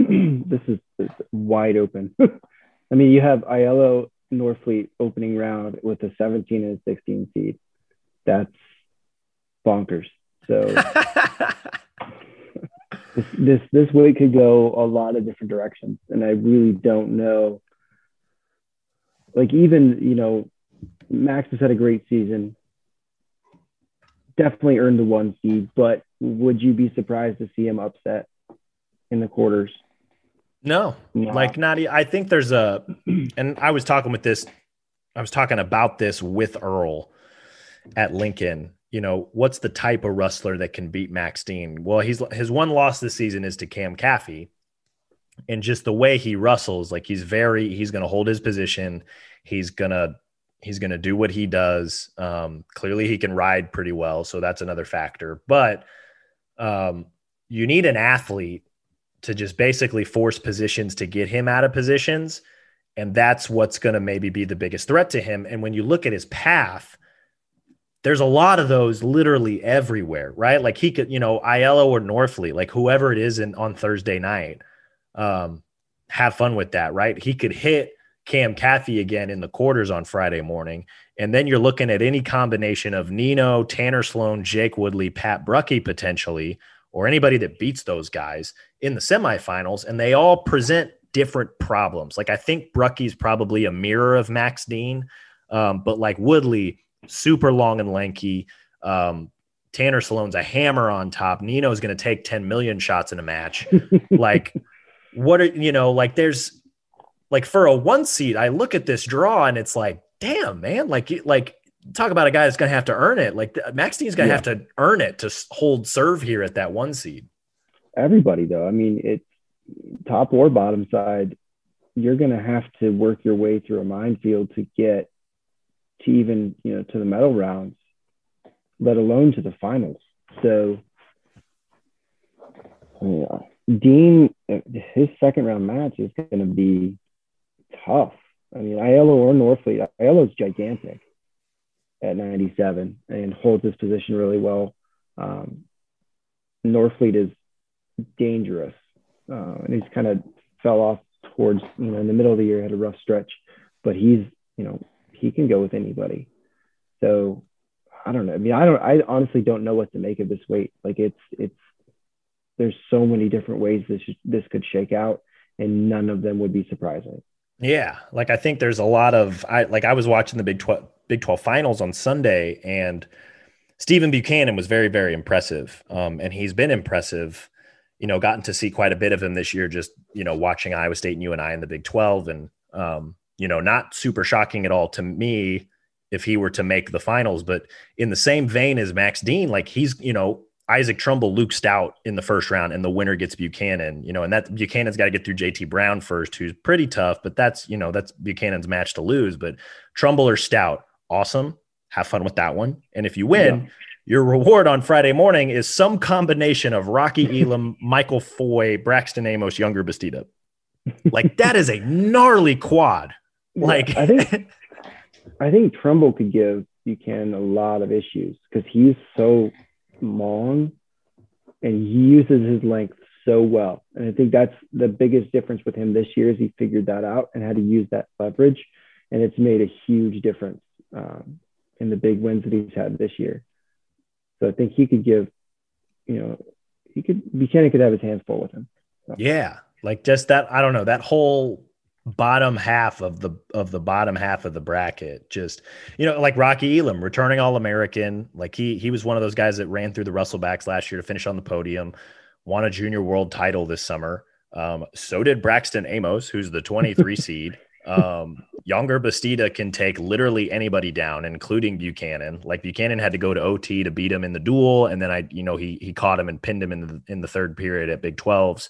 this 0.45 0.62
is 0.68 1.10
wide 1.32 1.78
open. 1.78 2.16
I 2.91 2.95
mean, 2.95 3.12
you 3.12 3.22
have 3.22 3.40
Aiello 3.40 4.10
Norfleet 4.32 4.90
opening 4.99 5.38
round 5.38 5.80
with 5.84 6.04
a 6.04 6.12
17 6.18 6.64
and 6.64 6.78
a 6.78 6.82
16 6.91 7.30
seed. 7.34 7.60
That's 8.26 8.52
bonkers. 9.66 10.08
So 10.48 10.62
this, 13.16 13.26
this 13.38 13.62
this 13.72 13.91
weight 13.94 14.18
could 14.18 14.34
go 14.34 14.74
a 14.76 14.86
lot 14.86 15.16
of 15.16 15.26
different 15.26 15.49
directions, 15.49 15.99
and 16.10 16.24
I 16.24 16.30
really 16.30 16.72
don't 16.72 17.18
know. 17.18 17.62
Like 19.36 19.54
even 19.54 19.99
you 20.02 20.16
know, 20.16 20.49
Max 21.10 21.49
has 21.52 21.60
had 21.60 21.72
a 21.72 21.76
great 21.76 22.06
season. 22.10 22.56
Definitely 24.38 24.78
earned 24.80 24.99
the 24.99 25.04
one 25.04 25.36
seed, 25.41 25.70
but 25.76 26.04
would 26.20 26.62
you 26.62 26.74
be 26.74 26.91
surprised 26.95 27.40
to 27.40 27.49
see 27.56 27.68
him 27.68 27.80
upset 27.80 28.28
in 29.10 29.20
the 29.20 29.28
quarters? 29.28 29.72
No, 30.63 30.95
yeah. 31.13 31.34
like 31.34 31.57
not. 31.57 31.79
I 31.79 32.03
think 32.03 32.29
there's 32.29 32.51
a, 32.51 32.84
and 33.38 33.57
I 33.59 33.71
was 33.71 33.84
talking 33.84 34.11
with 34.11 34.23
this, 34.23 34.45
I 35.15 35.21
was 35.21 35.31
talking 35.31 35.59
about 35.59 35.97
this 35.97 36.21
with 36.21 36.57
Earl 36.61 37.11
at 37.95 38.13
Lincoln. 38.13 38.71
You 38.91 39.01
know, 39.01 39.29
what's 39.34 39.59
the 39.59 39.69
type 39.69 40.05
of 40.05 40.15
wrestler 40.15 40.57
that 40.57 40.73
can 40.73 40.89
beat 40.89 41.11
Max 41.11 41.43
Dean? 41.43 41.84
Well, 41.84 41.99
he's 41.99 42.21
his 42.31 42.49
one 42.49 42.69
loss 42.69 42.99
this 42.99 43.15
season 43.15 43.43
is 43.43 43.57
to 43.57 43.67
Cam 43.67 43.95
Caffey, 43.95 44.49
and 45.47 45.61
just 45.61 45.84
the 45.84 45.93
way 45.93 46.17
he 46.17 46.35
wrestles, 46.35 46.91
like 46.91 47.05
he's 47.05 47.23
very, 47.23 47.73
he's 47.73 47.91
going 47.91 48.01
to 48.01 48.07
hold 48.07 48.27
his 48.27 48.39
position. 48.39 49.03
He's 49.43 49.71
gonna, 49.71 50.15
he's 50.61 50.79
gonna 50.79 50.97
do 50.97 51.15
what 51.15 51.31
he 51.31 51.47
does. 51.47 52.09
Um, 52.17 52.63
clearly, 52.73 53.07
he 53.07 53.17
can 53.17 53.34
ride 53.34 53.71
pretty 53.71 53.91
well, 53.91 54.23
so 54.23 54.39
that's 54.39 54.61
another 54.61 54.85
factor. 54.85 55.41
But 55.47 55.84
um, 56.57 57.07
you 57.49 57.67
need 57.67 57.85
an 57.85 57.97
athlete 57.97 58.66
to 59.28 59.36
just 59.36 59.58
basically 59.58 60.06
force 60.06 60.40
positions 60.40 60.95
to 60.95 61.06
get 61.06 61.28
him 61.28 61.49
out 61.49 61.66
of 61.66 61.74
positions. 61.74 62.41
And 62.95 63.14
that's 63.14 63.49
what's 63.49 63.78
going 63.78 63.91
to 63.91 63.99
maybe 63.99 64.30
be 64.30 64.45
the 64.45 64.56
biggest 64.56 64.88
threat 64.88 65.10
to 65.10 65.22
him. 65.22 65.45
And 65.45 65.62
when 65.62 65.74
you 65.74 65.84
look 65.84 66.06
at 66.06 66.14
his 66.14 66.24
path, 66.28 66.98
there's 68.04 68.22
a 68.22 68.26
lot 68.26 68.58
of 68.58 68.70
those 68.70 69.04
literally 69.04 69.62
everywhere, 69.62 70.32
right? 70.38 70.62
Like 70.62 70.78
he 70.78 70.94
could, 70.94 71.12
you 71.12 71.20
know, 71.20 71.41
Aiello 71.41 71.88
or 71.88 71.99
Norfleet, 71.99 72.54
like 72.54 72.72
whoever 72.72 73.12
it 73.12 73.18
is 73.18 73.40
in 73.40 73.54
on 73.56 73.76
Thursday 73.76 74.18
night, 74.18 74.62
um, 75.14 75.62
have 76.08 76.36
fun 76.36 76.56
with 76.56 76.72
that, 76.72 76.94
right? 76.94 77.22
He 77.22 77.34
could 77.34 77.52
hit 77.52 77.91
Cam 78.26 78.56
Caffey 78.56 79.02
again 79.02 79.30
in 79.30 79.41
the 79.41 79.49
quarters 79.49 79.91
on 79.91 80.06
Friday 80.06 80.40
morning. 80.40 80.86
And 81.20 81.34
then 81.34 81.48
you're 81.48 81.60
looking 81.60 81.90
at 81.90 82.02
any 82.02 82.22
combination 82.22 82.94
of 82.94 83.12
Nino, 83.12 83.66
Tanner 83.66 84.04
Sloan, 84.04 84.45
Jake 84.45 84.78
Woodley, 84.78 85.10
Pat 85.10 85.45
Brucki 85.45 85.84
potentially, 85.84 86.60
or 86.98 87.06
anybody 87.07 87.38
that 87.38 87.60
beats 87.60 87.84
those 87.84 88.10
guys 88.10 88.56
in 88.82 88.95
the 88.95 88.99
semifinals, 88.99 89.86
and 89.86 89.99
they 89.99 90.14
all 90.14 90.38
present 90.38 90.90
different 91.14 91.52
problems. 91.60 92.18
Like 92.18 92.32
I 92.32 92.36
think 92.36 92.74
Brucki's 92.74 93.14
probably 93.14 93.65
a 93.65 93.72
mirror 93.72 94.15
of 94.15 94.32
Max 94.32 94.65
Dean, 94.65 95.06
um, 95.52 95.84
but 95.84 95.99
like 95.99 96.18
Woodley, 96.18 96.80
super 97.06 97.53
long 97.53 97.80
and 97.80 97.94
lanky. 97.94 98.48
Um, 98.82 99.30
Tanner 99.74 100.02
Sloan's 100.02 100.34
a 100.34 100.41
hammer 100.41 100.90
on 100.90 101.11
top. 101.11 101.44
Nino's 101.44 101.80
going 101.80 101.95
to 101.95 102.03
take 102.03 102.24
10 102.24 102.48
million 102.48 102.80
shots 102.80 103.11
in 103.11 103.19
a 103.19 103.24
match. 103.24 103.68
like, 104.10 104.56
what 105.14 105.40
are 105.40 105.45
you 105.45 105.72
know? 105.72 105.91
Like, 105.91 106.15
there's 106.15 106.64
like 107.30 107.45
for 107.45 107.68
a 107.68 107.76
one 107.76 108.06
seed, 108.06 108.36
I 108.38 108.48
look 108.48 108.74
at 108.74 108.88
this 108.88 109.06
draw 109.06 109.45
and 109.45 109.56
it's 109.56 109.76
like, 109.76 110.02
damn, 110.19 110.61
man, 110.61 110.88
like, 110.88 111.11
like 111.26 111.57
talk 111.93 112.11
about 112.11 112.27
a 112.27 112.31
guy 112.31 112.45
that's 112.45 112.57
going 112.57 112.69
to 112.69 112.76
have 112.76 112.85
to 112.85 112.93
earn 112.93 113.19
it. 113.19 113.35
Like 113.35 113.57
Max 113.73 113.97
Dean's 113.97 114.15
going 114.15 114.27
to 114.27 114.31
yeah. 114.31 114.35
have 114.35 114.43
to 114.43 114.65
earn 114.77 115.01
it 115.01 115.19
to 115.19 115.34
hold 115.51 115.88
serve 115.88 116.22
here 116.22 116.43
at 116.43 116.55
that 116.55 116.72
one 116.72 116.93
seed. 116.93 117.27
Everybody 117.95 118.45
though, 118.45 118.68
I 118.68 118.72
mean, 118.72 119.01
it's 119.03 119.26
top 120.07 120.34
or 120.34 120.49
bottom 120.49 120.88
side. 120.91 121.38
You're 121.95 122.15
going 122.15 122.31
to 122.31 122.41
have 122.41 122.64
to 122.80 122.89
work 122.89 123.19
your 123.23 123.35
way 123.35 123.59
through 123.59 123.81
a 123.81 123.85
minefield 123.85 124.53
to 124.55 124.68
get 124.77 125.09
to 126.03 126.11
even 126.11 126.55
you 126.64 126.76
know 126.76 126.84
to 126.84 126.99
the 126.99 127.05
medal 127.05 127.34
rounds, 127.34 127.76
let 128.80 128.97
alone 128.97 129.34
to 129.34 129.41
the 129.41 129.53
finals. 129.59 130.01
So, 130.43 130.77
yeah, 133.01 133.39
Dean, 133.68 134.34
his 134.47 135.09
second 135.19 135.45
round 135.45 135.65
match 135.65 135.95
is 135.97 136.11
going 136.15 136.39
to 136.39 136.53
be 136.53 136.97
tough. 137.85 138.14
I 138.55 138.59
mean, 138.59 138.77
Aiello 138.77 139.09
or 139.09 139.34
Norfleet, 139.34 139.88
Aiello's 139.99 140.34
gigantic 140.35 141.01
at 142.02 142.15
97 142.15 142.98
and 143.10 143.34
holds 143.34 143.64
his 143.64 143.76
position 143.76 144.15
really 144.15 144.38
well. 144.38 144.76
Um, 145.18 145.64
Norfleet 146.65 147.15
is 147.15 147.30
dangerous, 148.18 148.74
uh, 149.32 149.56
and 149.64 149.74
he's 149.74 149.91
kind 149.94 150.07
of 150.07 150.24
fell 150.61 150.80
off 150.80 150.99
towards 151.36 151.61
you 151.78 151.91
know 151.91 151.99
in 151.99 152.07
the 152.07 152.14
middle 152.14 152.32
of 152.32 152.38
the 152.38 152.45
year 152.45 152.61
had 152.61 152.72
a 152.72 152.78
rough 152.78 152.95
stretch, 153.02 153.32
but 153.84 153.95
he's 153.95 154.26
you 154.57 154.64
know 154.64 154.84
he 155.14 155.32
can 155.32 155.48
go 155.48 155.61
with 155.61 155.74
anybody. 155.74 156.28
So 156.99 157.44
I 158.06 158.11
don't 158.11 158.26
know. 158.26 158.34
I 158.34 158.38
mean, 158.38 158.53
I 158.53 158.65
don't. 158.65 158.82
I 158.82 158.99
honestly 159.07 159.41
don't 159.41 159.64
know 159.64 159.76
what 159.76 159.91
to 159.94 159.99
make 159.99 160.19
of 160.19 160.30
this 160.30 160.40
weight. 160.48 160.74
Like 160.84 160.99
it's 160.99 161.18
it's 161.32 161.56
there's 162.57 162.76
so 162.90 163.06
many 163.06 163.30
different 163.30 163.61
ways 163.61 163.84
this 163.88 164.02
this 164.26 164.44
could 164.52 164.65
shake 164.72 164.91
out, 164.91 165.22
and 165.57 165.90
none 165.90 166.10
of 166.10 166.22
them 166.22 166.40
would 166.40 166.53
be 166.53 166.68
surprising. 166.69 167.22
Yeah, 167.59 167.97
like 168.11 168.29
I 168.29 168.38
think 168.38 168.59
there's 168.59 168.79
a 168.79 168.84
lot 168.84 169.13
of 169.13 169.45
I 169.49 169.63
like 169.63 169.85
I 169.85 169.93
was 169.93 170.07
watching 170.07 170.38
the 170.38 170.43
Big 170.43 170.59
Twelve 170.59 170.88
Big 171.07 171.21
Twelve 171.21 171.41
finals 171.41 171.81
on 171.81 171.93
Sunday, 171.93 172.59
and 172.63 173.07
Stephen 173.77 174.11
Buchanan 174.11 174.55
was 174.55 174.67
very 174.67 174.88
very 174.88 175.13
impressive, 175.13 175.84
um, 175.89 176.19
and 176.19 176.34
he's 176.34 176.53
been 176.53 176.71
impressive. 176.71 177.49
You 177.99 178.05
know, 178.07 178.19
gotten 178.19 178.43
to 178.43 178.53
see 178.53 178.69
quite 178.69 178.91
a 178.91 178.97
bit 178.97 179.11
of 179.11 179.23
him 179.23 179.34
this 179.34 179.55
year, 179.55 179.67
just 179.67 179.91
you 180.13 180.23
know, 180.23 180.35
watching 180.35 180.75
Iowa 180.75 180.95
State 180.95 181.13
and 181.13 181.23
UNI 181.23 181.53
in 181.53 181.61
the 181.61 181.67
Big 181.67 181.84
Twelve, 181.84 182.27
and 182.27 182.49
um, 182.73 183.15
you 183.38 183.47
know, 183.47 183.59
not 183.59 183.95
super 183.95 184.23
shocking 184.23 184.65
at 184.65 184.71
all 184.71 184.89
to 184.89 185.01
me 185.01 185.67
if 186.11 186.23
he 186.23 186.38
were 186.38 186.49
to 186.51 186.63
make 186.63 186.91
the 186.91 186.99
finals. 186.99 187.43
But 187.43 187.63
in 187.97 188.09
the 188.09 188.15
same 188.15 188.47
vein 188.47 188.77
as 188.77 188.93
Max 188.93 189.21
Dean, 189.21 189.49
like 189.49 189.67
he's, 189.67 189.99
you 189.99 190.13
know, 190.13 190.43
Isaac 190.69 190.98
Trumbull, 190.98 191.34
Luke 191.34 191.53
Stout 191.53 191.95
in 192.03 192.15
the 192.15 192.22
first 192.22 192.52
round, 192.52 192.73
and 192.73 192.84
the 192.84 192.89
winner 192.89 193.15
gets 193.15 193.35
Buchanan, 193.35 194.03
you 194.03 194.11
know, 194.11 194.23
and 194.23 194.34
that 194.34 194.53
Buchanan's 194.53 194.98
got 194.98 195.06
to 195.06 195.11
get 195.11 195.23
through 195.23 195.35
JT 195.35 195.69
Brown 195.69 196.02
first, 196.02 196.35
who's 196.35 196.53
pretty 196.53 196.88
tough, 196.88 197.19
but 197.23 197.35
that's, 197.35 197.69
you 197.69 197.77
know, 197.77 197.91
that's 197.91 198.11
Buchanan's 198.11 198.68
match 198.68 198.94
to 198.95 199.02
lose. 199.02 199.38
But 199.38 199.56
Trumbull 199.94 200.27
or 200.27 200.35
Stout, 200.35 200.84
awesome. 201.10 201.57
Have 201.89 202.07
fun 202.07 202.23
with 202.23 202.35
that 202.35 202.56
one. 202.56 202.84
And 202.94 203.06
if 203.06 203.15
you 203.15 203.27
win, 203.27 203.61
yeah. 203.61 203.69
your 204.06 204.23
reward 204.26 204.68
on 204.68 204.81
Friday 204.81 205.14
morning 205.14 205.52
is 205.52 205.69
some 205.69 205.99
combination 205.99 206.73
of 206.73 206.89
Rocky 206.89 207.41
Elam, 207.41 207.77
Michael 207.81 208.19
Foy, 208.19 208.77
Braxton 208.77 209.26
Amos, 209.26 209.57
Yonger 209.57 209.85
Bastida. 209.85 210.26
Like 211.11 211.38
that 211.38 211.56
is 211.56 211.69
a 211.69 211.80
gnarly 211.80 212.56
quad. 212.56 213.14
Like 213.56 213.95
I 213.98 214.06
think 214.06 214.49
I 215.39 215.52
think 215.52 215.73
Trumbull 215.73 216.14
could 216.14 216.31
give 216.31 216.65
Buchanan 216.85 217.34
a 217.34 217.39
lot 217.39 217.81
of 217.81 217.91
issues 217.91 218.38
because 218.49 218.69
he's 218.72 218.95
so 219.15 219.52
long 220.02 220.72
and 221.61 221.74
he 221.74 221.94
uses 221.94 222.45
his 222.45 222.64
length 222.64 222.98
so 223.26 223.41
well. 223.41 223.84
And 223.95 224.07
I 224.07 224.11
think 224.11 224.32
that's 224.32 224.56
the 224.72 224.88
biggest 224.88 225.32
difference 225.32 225.61
with 225.65 225.76
him 225.76 225.94
this 225.94 226.07
year 226.15 226.32
is 226.32 226.38
he 226.38 226.53
figured 226.57 226.86
that 226.86 227.03
out 227.03 227.30
and 227.34 227.44
how 227.44 227.53
to 227.53 227.61
use 227.61 227.88
that 227.91 228.07
leverage. 228.19 228.64
And 229.11 229.22
it's 229.22 229.38
made 229.38 229.61
a 229.61 229.72
huge 229.86 230.22
difference 230.22 230.61
um, 230.95 231.40
in 231.80 231.90
the 231.90 231.95
big 231.95 232.22
wins 232.22 232.44
that 232.44 232.53
he's 232.53 232.74
had 232.76 232.98
this 232.98 233.11
year. 233.18 233.44
So 234.40 234.48
I 234.48 234.52
think 234.52 234.74
he 234.74 234.88
could 234.88 235.03
give, 235.03 235.28
you 236.06 236.19
know, 236.19 236.45
he 236.94 237.02
could 237.02 237.22
Buchanan 237.38 237.72
could 237.72 237.82
have 237.82 237.91
his 237.91 238.02
hands 238.02 238.22
full 238.26 238.41
with 238.41 238.52
him. 238.52 238.68
So. 239.07 239.15
Yeah, 239.18 239.60
like 239.84 240.03
just 240.03 240.30
that. 240.30 240.52
I 240.52 240.61
don't 240.61 240.74
know 240.74 240.86
that 240.86 241.02
whole 241.02 241.64
bottom 242.15 242.55
half 242.55 243.01
of 243.01 243.19
the 243.19 243.31
of 243.53 243.71
the 243.71 243.79
bottom 243.79 244.15
half 244.15 244.45
of 244.45 244.53
the 244.53 244.61
bracket 244.61 245.29
just 245.29 245.61
you 245.97 246.05
know 246.05 246.21
like 246.21 246.38
rocky 246.38 246.79
elam 246.79 247.03
returning 247.03 247.38
all 247.38 247.57
american 247.57 248.29
like 248.34 248.55
he 248.55 248.77
he 248.77 248.91
was 248.91 249.03
one 249.03 249.17
of 249.17 249.21
those 249.21 249.35
guys 249.35 249.57
that 249.57 249.67
ran 249.67 249.91
through 249.91 250.05
the 250.05 250.11
wrestlebacks 250.11 250.67
last 250.67 250.89
year 250.89 251.01
to 251.01 251.05
finish 251.05 251.27
on 251.27 251.35
the 251.35 251.41
podium 251.41 251.93
won 252.47 252.63
a 252.63 252.69
junior 252.69 253.01
world 253.01 253.31
title 253.31 253.65
this 253.65 253.81
summer. 253.81 254.23
Um, 254.53 254.85
so 254.95 255.21
did 255.21 255.41
braxton 255.41 255.85
amos 255.85 256.29
who's 256.29 256.49
the 256.49 256.61
23 256.61 257.15
seed. 257.17 257.57
Um, 257.85 258.43
yonger 258.67 258.99
bastida 258.99 259.53
can 259.53 259.71
take 259.71 259.99
literally 259.99 260.51
anybody 260.51 260.91
down 260.91 261.25
including 261.25 261.77
buchanan. 261.77 262.41
Like 262.43 262.63
buchanan 262.63 262.99
had 262.99 263.11
to 263.11 263.17
go 263.17 263.34
to 263.34 263.41
ot 263.41 263.84
to 263.84 263.91
beat 263.91 264.11
him 264.11 264.23
in 264.23 264.34
the 264.34 264.39
duel 264.39 264.88
and 264.88 265.01
then 265.01 265.11
i 265.11 265.27
you 265.29 265.43
know 265.43 265.57
he 265.57 265.77
he 265.81 265.93
caught 265.93 266.19
him 266.19 266.29
and 266.29 266.41
pinned 266.41 266.63
him 266.63 266.71
in 266.71 266.88
the 266.88 267.01
in 267.07 267.21
the 267.21 267.27
third 267.27 267.55
period 267.55 267.89
at 267.89 268.01
big 268.01 268.17
12s 268.17 268.69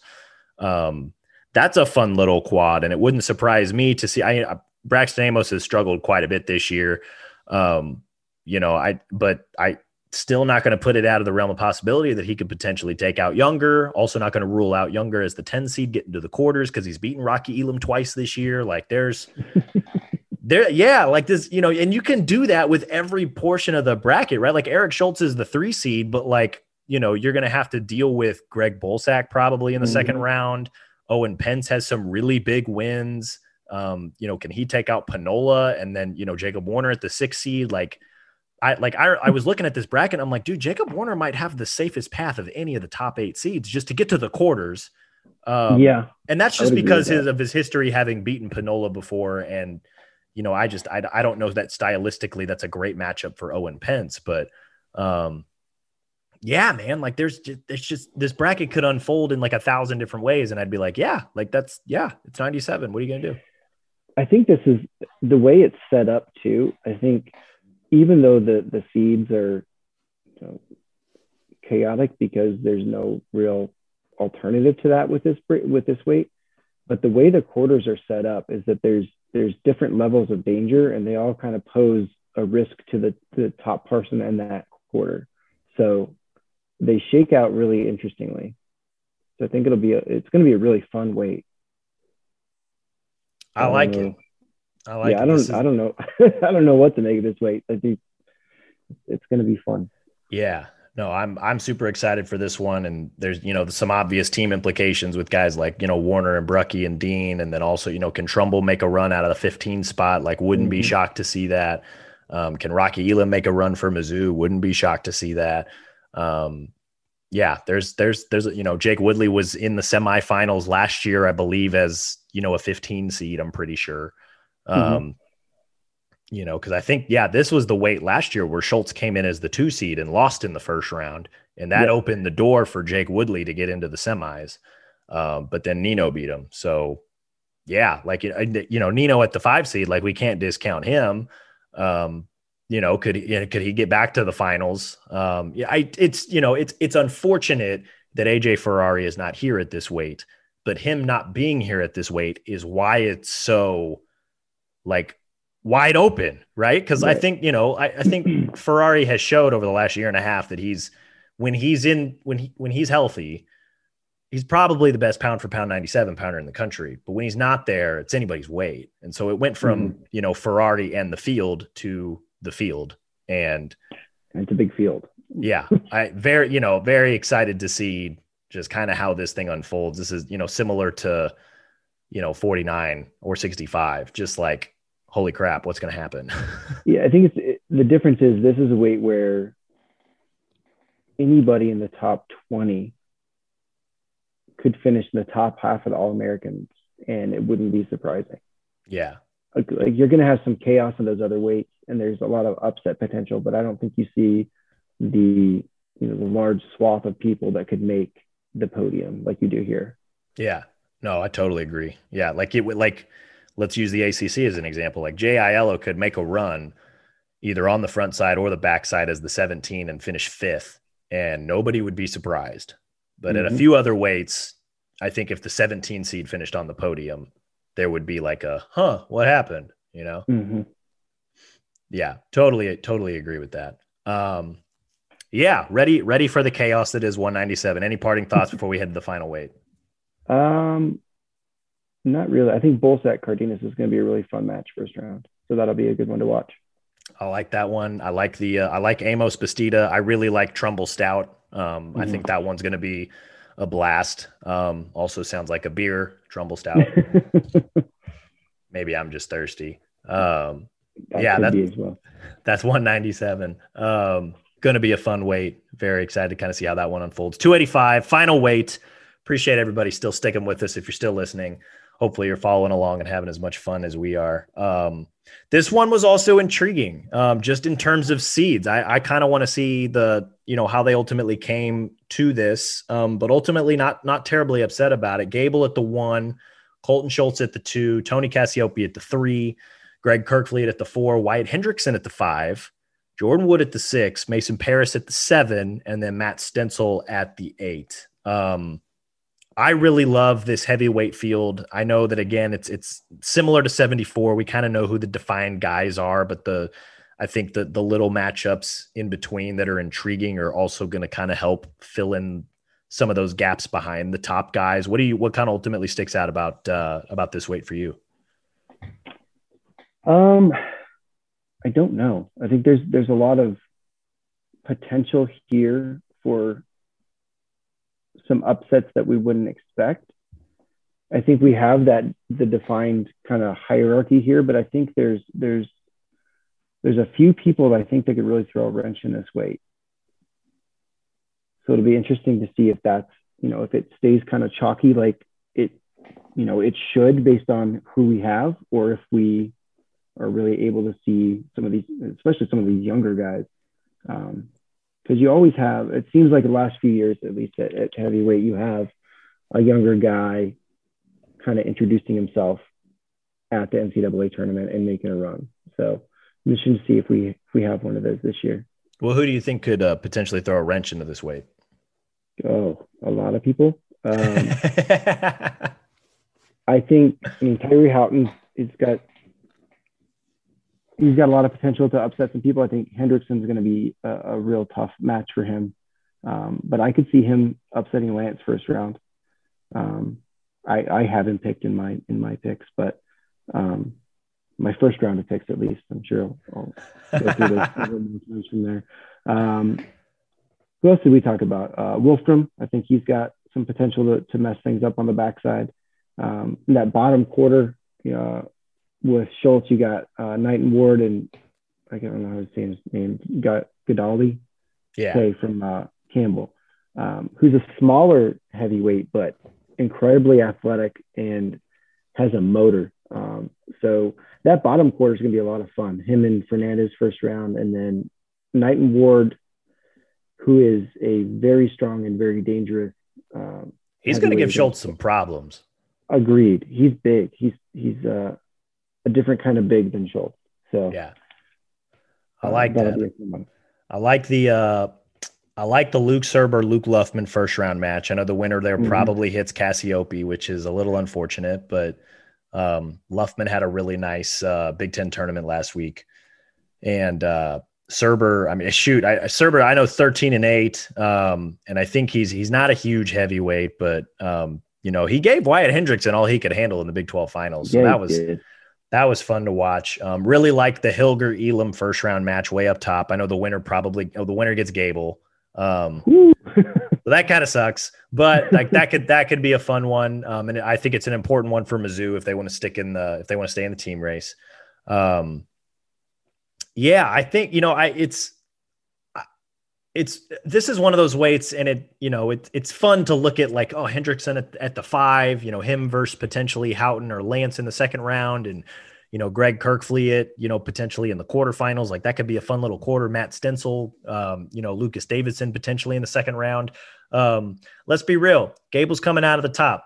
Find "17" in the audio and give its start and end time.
219.30-219.90, 225.50-226.04